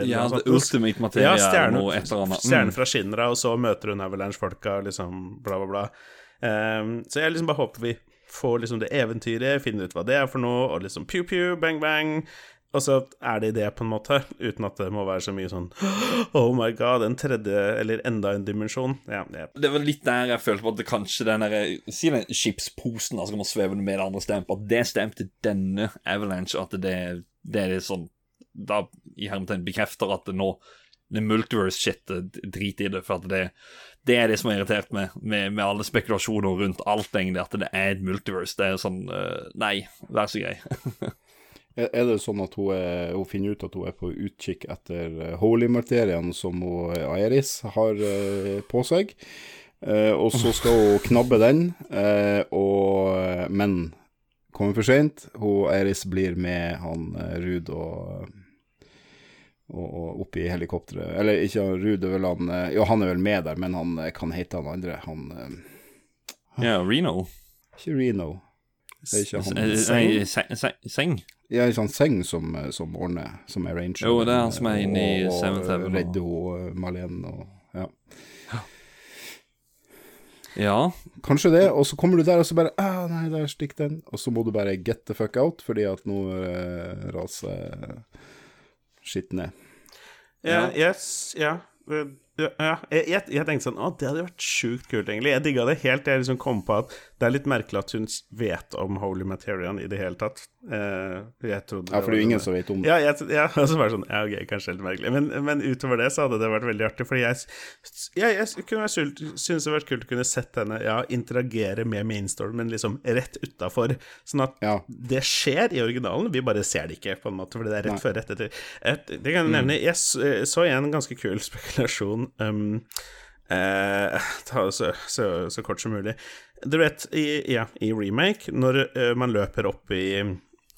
Ja, 0.07 0.25
noe 0.27 0.37
the 0.39 0.45
sånt. 0.45 0.53
ultimate 0.57 1.03
materia 1.03 1.33
Ja, 1.35 1.39
stjerne, 1.41 1.81
noe 1.81 1.95
et 1.97 2.07
eller 2.11 2.27
annet. 2.27 2.41
Mm. 2.43 2.47
stjerne 2.51 2.77
fra 2.77 2.87
Shinra, 2.89 3.31
og 3.33 3.41
så 3.41 3.55
møter 3.61 3.93
hun 3.95 4.05
Avalanche-folka, 4.07 4.79
liksom, 4.87 5.21
bla, 5.45 5.59
bla, 5.63 5.67
bla. 5.73 5.85
Ehm, 6.45 6.99
så 7.09 7.23
jeg 7.23 7.35
liksom 7.35 7.49
bare 7.51 7.63
håper 7.63 7.85
vi 7.85 7.95
får 8.37 8.59
liksom 8.59 8.83
det 8.83 8.93
eventyret, 8.93 9.63
finner 9.63 9.89
ut 9.89 9.97
hva 9.97 10.05
det 10.07 10.19
er 10.19 10.29
for 10.29 10.43
noe, 10.43 10.69
og 10.75 10.85
liksom 10.85 11.07
pew-pew, 11.09 11.57
bang-bang. 11.61 12.21
Og 12.75 12.83
så 12.83 12.97
er 13.25 13.41
det 13.41 13.53
det, 13.57 13.69
på 13.79 13.85
en 13.87 13.93
måte, 13.95 14.19
uten 14.49 14.67
at 14.69 14.81
det 14.81 14.89
må 14.93 15.07
være 15.09 15.25
så 15.29 15.33
mye 15.33 15.49
sånn 15.49 15.69
Oh 16.37 16.51
my 16.57 16.73
god, 16.77 17.07
en 17.07 17.17
tredje, 17.19 17.63
eller 17.81 18.03
enda 18.09 18.35
en 18.37 18.45
dimensjon. 18.45 18.99
Ja, 19.09 19.23
ja. 19.33 19.47
Det 19.55 19.71
var 19.73 19.87
litt 19.87 20.05
der 20.05 20.35
jeg 20.35 20.45
følte 20.45 20.67
på 20.67 20.75
at 20.75 20.83
det 20.83 20.89
kanskje 20.91 21.29
den 21.31 21.47
der, 21.47 21.57
Si 21.89 22.13
den 22.13 22.27
skipsposen, 22.29 23.17
da, 23.17 23.25
så 23.25 23.33
kan 23.33 23.43
man 23.45 23.49
sveve 23.49 23.79
med 23.79 23.95
det 23.95 24.05
andre 24.09 24.25
stemp, 24.25 24.53
at 24.53 24.67
det 24.69 24.83
stemte 24.91 25.31
denne 25.47 25.89
Avalanche, 26.05 26.61
at 26.61 26.77
det, 26.83 26.99
det 27.47 27.65
er 27.65 27.77
det 27.77 27.83
som 27.87 28.09
da 28.57 28.87
i 29.17 29.29
hermetegn 29.29 29.65
bekrefter 29.67 30.13
at 30.15 30.29
det 30.29 30.37
nå 30.37 30.55
det 31.13 31.23
multiverse-shit, 31.23 32.11
drit 32.43 32.81
i 32.81 32.89
det, 32.93 33.03
for 33.07 33.21
at 33.21 33.29
det, 33.31 33.43
det 34.09 34.17
er 34.19 34.31
det 34.31 34.39
som 34.41 34.51
har 34.51 34.61
irritert 34.61 34.91
meg 34.95 35.15
med, 35.21 35.53
med 35.55 35.65
alle 35.65 35.87
spekulasjoner 35.87 36.63
rundt 36.63 36.83
alt, 36.87 37.13
egentlig, 37.15 37.45
at 37.45 37.59
det 37.63 37.71
er 37.73 37.95
et 37.95 38.03
multiverse. 38.07 38.57
Det 38.59 38.73
er 38.73 38.81
sånn 38.83 39.05
eh, 39.13 39.47
Nei, 39.59 39.77
vær 40.09 40.31
så 40.31 40.43
grei. 40.43 40.59
Er 41.77 42.07
det 42.09 42.23
sånn 42.23 42.39
at 42.41 42.55
hun, 42.57 42.71
er, 42.73 43.11
hun 43.13 43.27
finner 43.29 43.53
ut 43.53 43.65
at 43.67 43.75
hun 43.77 43.85
er 43.85 43.93
på 43.93 44.09
utkikk 44.09 44.63
etter 44.73 45.19
eh, 45.21 45.35
holy-materien 45.37 46.31
som 46.33 46.63
hun, 46.65 46.95
eh, 46.97 47.37
har 47.75 48.01
eh, 48.01 48.63
på 48.65 48.85
seg, 48.89 49.13
eh, 49.85 50.15
og 50.17 50.33
så 50.33 50.55
skal 50.57 50.79
hun 50.81 51.05
knabbe 51.05 51.37
den, 51.43 51.61
eh, 51.91 52.49
og, 52.49 53.53
men 53.53 53.93
kommer 54.57 54.79
for 54.79 54.89
seint. 54.89 55.27
Airis 55.37 56.07
blir 56.09 56.41
med 56.41 56.81
han 56.81 57.11
eh, 57.21 57.37
Ruud 57.45 57.69
og, 57.77 58.33
og, 59.69 59.87
og 59.99 60.21
opp 60.23 60.37
i 60.39 60.45
helikopteret 60.49 61.17
Eller 61.19 61.41
ikke 61.43 61.63
Ruud, 61.75 62.05
Øverland 62.07 62.47
Jo, 62.47 62.53
han 62.53 62.67
eh, 62.69 62.75
Ja, 62.77 62.85
han 62.87 63.03
er 63.03 63.09
vel 63.15 63.19
med 63.25 63.45
der, 63.49 63.57
men 63.59 63.75
han 63.75 63.97
eh, 63.99 64.13
kan 64.15 64.31
hete 64.33 64.61
han 64.61 64.69
andre. 64.77 65.01
Han 65.07 65.25
eh, 65.37 65.57
Ja, 66.63 66.77
Reno. 66.87 67.27
Ikke 67.77 67.97
Reno. 67.99 68.29
Det 69.03 69.19
er 69.19 69.25
ikke 69.27 69.41
han. 69.43 69.59
Eh, 69.59 69.75
Nei, 69.91 70.25
Se- 70.25 70.47
Se- 70.57 70.89
Seng. 70.89 71.19
Ja, 71.51 71.67
ikke 71.69 71.83
han 71.85 71.91
Seng 71.93 72.23
som, 72.25 72.55
som 72.75 72.95
ordner, 72.97 73.41
som 73.47 73.67
er 73.69 73.75
ranger. 73.77 74.07
Jo, 74.07 74.23
det 74.25 74.33
er 74.35 74.41
han 74.47 74.55
som 74.57 74.67
er 74.71 74.81
inne 74.87 75.03
i 75.03 75.19
Og- 75.27 75.35
og 75.35 75.37
Seventh 75.41 75.69
Heaven, 75.71 75.99
og- 75.99 76.23
hun, 76.23 76.71
eh, 76.71 76.81
Malene 76.87 77.35
og 77.35 77.47
ja. 77.77 77.87
Ja. 80.57 80.91
Kanskje 81.27 81.51
det, 81.53 81.65
og 81.71 81.85
så 81.87 81.97
kommer 82.01 82.17
du 82.17 82.25
der 82.25 82.41
og 82.41 82.47
så 82.49 82.57
bare 82.57 82.71
ah, 82.81 83.05
Nei, 83.11 83.27
der 83.29 83.45
stikker 83.51 83.83
den. 83.89 83.99
Og 84.09 84.19
så 84.23 84.33
må 84.33 84.43
du 84.47 84.51
bare 84.55 84.77
get 84.81 85.05
the 85.07 85.15
fuck 85.15 85.37
out, 85.37 85.61
fordi 85.65 85.85
at 85.85 86.07
nå 86.09 86.23
eh, 86.41 87.11
raser 87.13 87.99
skitt 89.07 89.33
Ja. 89.33 89.53
Ja, 90.43 90.71
yes, 90.75 91.35
ja. 91.39 91.61
eh, 91.91 92.07
ja, 92.37 92.51
ja. 92.61 92.75
Jeg, 92.93 93.05
jeg, 93.09 93.23
jeg 93.33 93.47
tenkte 93.49 93.65
sånn 93.71 93.79
Å, 93.81 93.91
det 93.97 94.09
hadde 94.11 94.25
vært 94.27 94.43
sjukt 94.45 94.89
kult, 94.91 95.09
egentlig. 95.09 95.33
Jeg 95.33 95.45
digga 95.47 95.65
det 95.69 95.79
helt 95.85 96.05
til 96.05 96.13
jeg 96.17 96.23
liksom 96.25 96.39
kom 96.43 96.59
på 96.67 96.75
at 96.83 96.93
det 97.17 97.25
er 97.25 97.33
litt 97.33 97.47
merkelig 97.49 97.81
at 97.81 97.95
hun 97.97 98.05
vet 98.37 98.75
om 98.77 98.99
Holy 99.01 99.25
Materian 99.25 99.79
i 99.81 99.87
det 99.89 99.97
hele 100.01 100.19
tatt. 100.21 100.43
Eh, 100.67 101.23
jeg 101.49 101.63
trodde 101.71 101.95
Ja, 101.95 102.01
for 102.03 102.11
det 102.13 102.19
er 102.19 102.21
jo 102.21 102.27
ingen 102.27 102.43
som 102.43 102.53
vet 102.57 102.69
om 102.75 102.83
det. 102.83 102.91
Ja, 102.91 102.99
jeg, 103.01 103.29
ja 103.33 103.47
og 103.63 103.69
så 103.71 103.79
var 103.79 103.89
det 103.89 103.95
sånn 103.97 104.05
Ja, 104.11 104.21
ok, 104.27 104.35
kanskje 104.51 104.75
helt 104.75 104.85
merkelig. 104.85 105.13
Men, 105.17 105.31
men 105.49 105.63
utover 105.65 106.03
det 106.03 106.11
så 106.13 106.27
hadde 106.27 106.41
det 106.43 106.51
vært 106.53 106.69
veldig 106.69 106.87
artig, 106.91 107.07
fordi 107.09 107.23
jeg, 107.25 107.41
jeg, 108.21 108.37
jeg 108.43 108.67
kunne 108.69 108.91
synes 108.93 109.47
det 109.47 109.57
hadde 109.57 109.77
vært 109.79 109.89
kult 109.93 110.05
å 110.05 110.11
kunne 110.13 110.27
sett 110.29 110.61
henne 110.61 110.81
ja, 110.85 110.99
interagere 111.17 111.87
med 111.89 112.05
mainstormen, 112.11 112.57
men 112.67 112.73
liksom 112.75 112.99
rett 113.17 113.41
utafor. 113.45 113.97
Sånn 114.29 114.45
at 114.47 114.61
Ja. 114.65 114.77
det 114.89 115.23
skjer 115.27 115.73
i 115.77 115.81
originalen, 115.85 116.29
vi 116.35 116.45
bare 116.45 116.63
ser 116.67 116.89
det 116.91 116.99
ikke, 117.01 117.17
på 117.23 117.33
en 117.33 117.41
måte, 117.41 117.57
fordi 117.61 117.73
det 117.73 117.81
er 117.81 117.89
rett 117.89 117.97
Nei. 117.97 118.03
før 118.05 118.17
rett 118.21 118.31
etter. 118.37 118.53
Et, 118.83 119.07
det 119.17 119.33
kan 119.33 119.41
jeg 119.41 119.47
Mm. 119.47 119.53
nevne. 119.57 119.77
Jeg 119.81 119.97
eh, 120.27 120.45
så 120.49 120.65
en 120.67 120.91
ganske 120.93 121.17
kul 121.17 121.39
spekulasjon 121.49 122.26
um, 122.43 122.81
eh, 123.51 124.31
Ta 124.49 124.65
det 124.65 124.75
så, 124.77 124.93
så, 125.09 125.51
så 125.51 125.63
kort 125.63 125.81
som 125.81 125.95
mulig. 125.97 126.17
Du 126.65 126.79
vet, 126.79 127.07
i, 127.13 127.55
ja, 127.55 127.67
i 127.81 127.93
remake, 127.93 128.53
når 128.53 128.83
uh, 128.97 129.13
man 129.19 129.35
løper 129.35 129.69
opp 129.73 129.93
i 129.95 130.07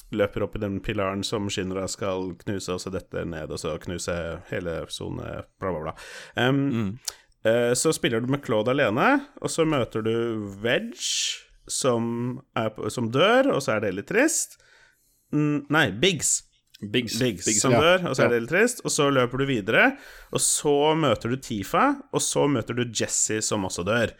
Løper 0.08 0.46
opp 0.46 0.54
i 0.56 0.60
den 0.62 0.78
pilaren 0.80 1.20
som 1.20 1.50
Shinra 1.52 1.82
skal 1.92 2.30
knuse, 2.40 2.72
og 2.72 2.80
så 2.80 2.88
detter 2.94 3.26
ned, 3.28 3.50
og 3.52 3.60
så 3.60 3.74
knuse 3.76 4.14
hele 4.48 4.78
sone, 4.88 5.42
bla, 5.60 5.68
bla, 5.68 5.82
bla. 5.82 5.92
Um, 6.32 6.94
eh, 7.44 7.74
så 7.76 7.92
spiller 7.92 8.24
du 8.24 8.30
med 8.32 8.40
Claude 8.46 8.72
alene, 8.72 9.10
og 9.42 9.52
så 9.52 9.66
møter 9.68 10.06
du 10.06 10.14
Veg, 10.64 10.96
som, 11.68 12.40
som 12.88 13.10
dør, 13.12 13.50
og 13.52 13.60
så 13.60 13.74
er 13.74 13.84
det 13.84 13.92
litt 13.98 14.08
trist. 14.08 14.56
Mm, 15.36 15.68
nei, 15.76 15.90
Biggs. 15.92 16.38
Biggs. 16.78 17.18
Biggs, 17.18 17.44
Biggs, 17.44 17.60
som 17.60 17.74
ja. 17.74 17.80
dør, 17.82 18.04
og 18.10 18.14
så 18.14 18.24
er 18.24 18.32
det 18.32 18.42
litt 18.44 18.52
trist. 18.52 18.84
Og 18.86 18.92
så 18.94 19.08
løper 19.10 19.42
du 19.42 19.48
videre, 19.48 19.86
og 20.30 20.42
så 20.42 20.94
møter 20.94 21.34
du 21.34 21.40
Tifa, 21.42 21.88
og 22.14 22.22
så 22.22 22.46
møter 22.50 22.78
du 22.78 22.84
Jesse, 22.86 23.40
som 23.42 23.66
også 23.66 23.84
dør. 23.88 24.14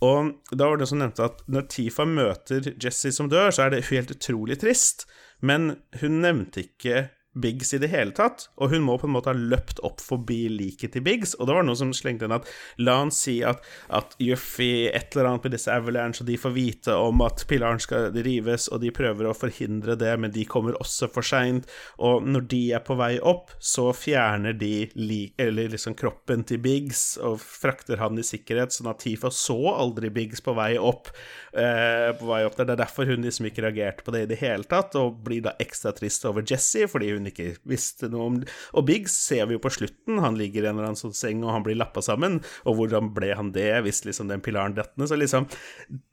Og 0.00 0.32
da 0.56 0.70
var 0.70 0.80
det 0.80 0.88
som 0.88 1.00
nevnte 1.02 1.26
at 1.28 1.42
når 1.52 1.66
Tifa 1.72 2.06
møter 2.08 2.72
Jesse 2.80 3.12
som 3.12 3.28
dør, 3.28 3.52
så 3.52 3.66
er 3.66 3.74
det 3.74 3.86
helt 3.90 4.14
utrolig 4.14 4.56
trist, 4.62 5.04
men 5.44 5.74
hun 6.00 6.22
nevnte 6.24 6.64
ikke 6.64 7.10
Biggs 7.38 7.74
i 7.74 7.78
det 7.78 7.92
hele 7.92 8.10
tatt, 8.16 8.48
og 8.58 8.72
hun 8.72 8.82
må 8.82 8.96
på 8.98 9.06
en 9.06 9.14
måte 9.14 9.30
ha 9.30 9.36
løpt 9.36 9.78
opp 9.86 10.02
forbi 10.02 10.48
liket 10.50 10.96
til 10.96 11.04
Biggs, 11.06 11.36
og 11.38 11.46
det 11.46 11.54
var 11.54 11.66
noe 11.66 11.78
som 11.78 11.92
slengte 11.94 12.26
inn 12.26 12.34
at 12.34 12.48
la 12.82 12.96
han 13.04 13.12
si 13.14 13.36
at, 13.46 13.62
at 13.94 14.16
Juffy 14.18 14.88
et 14.90 15.14
eller 15.14 15.30
annet 15.30 15.46
med 15.46 15.54
disse 15.54 15.70
Avalanche, 15.70 16.24
og 16.24 16.30
de 16.30 16.38
får 16.40 16.54
vite 16.56 16.96
om 16.98 17.22
at 17.22 17.44
pilaren 17.50 17.78
skal 17.82 18.10
rives, 18.26 18.66
og 18.74 18.82
de 18.82 18.90
prøver 18.94 19.30
å 19.30 19.36
forhindre 19.36 19.94
det, 20.00 20.12
men 20.18 20.34
de 20.34 20.46
kommer 20.48 20.78
også 20.82 21.10
for 21.14 21.26
seint, 21.26 21.70
og 22.02 22.26
når 22.26 22.48
de 22.50 22.62
er 22.74 22.84
på 22.86 22.98
vei 22.98 23.12
opp, 23.22 23.54
så 23.62 23.90
fjerner 23.94 24.58
de 24.58 24.88
li, 24.98 25.22
eller 25.38 25.70
liksom 25.70 25.94
kroppen 25.98 26.42
til 26.48 26.58
Biggs 26.64 27.14
og 27.22 27.38
frakter 27.40 28.02
han 28.02 28.18
i 28.18 28.26
sikkerhet, 28.26 28.74
sånn 28.74 28.90
at 28.90 29.04
Tifa 29.04 29.30
så 29.34 29.58
aldri 29.76 30.10
Biggs 30.12 30.42
på 30.44 30.54
vei 30.58 30.72
opp. 30.80 31.12
Eh, 31.52 32.10
på 32.18 32.28
vei 32.28 32.42
opp 32.46 32.56
der. 32.58 32.68
Det 32.68 32.76
er 32.76 32.82
derfor 32.84 33.08
hun 33.10 33.24
liksom 33.26 33.48
ikke 33.48 33.64
reagerte 33.64 34.04
på 34.06 34.14
det 34.14 34.24
i 34.24 34.28
det 34.30 34.38
hele 34.42 34.66
tatt, 34.70 34.94
og 34.98 35.22
blir 35.26 35.42
da 35.46 35.56
ekstra 35.62 35.92
trist 35.96 36.26
over 36.28 36.44
Jesse 36.46 36.86
fordi 36.90 37.10
hun 37.14 37.19
ikke 37.28 37.56
visste 37.68 38.08
noe 38.08 38.26
om 38.30 38.36
Og 38.74 38.86
Biggs 38.88 39.12
ser 39.26 39.46
vi 39.46 39.54
jo 39.56 39.60
på 39.62 39.72
slutten, 39.74 40.18
han 40.22 40.38
ligger 40.38 40.62
i 40.64 40.68
en 40.70 40.76
eller 40.78 40.90
annen 40.92 41.00
sånn 41.00 41.14
seng, 41.16 41.42
og 41.44 41.52
han 41.52 41.62
blir 41.66 41.76
lappa 41.76 42.00
sammen, 42.02 42.38
og 42.64 42.76
hvordan 42.78 43.12
ble 43.16 43.34
han 43.36 43.52
det 43.52 43.82
hvis 43.84 44.04
liksom 44.06 44.28
den 44.30 44.40
pilaren 44.40 44.74
datt 44.74 44.96
ned? 44.96 45.08
Så 45.10 45.18
liksom 45.20 45.48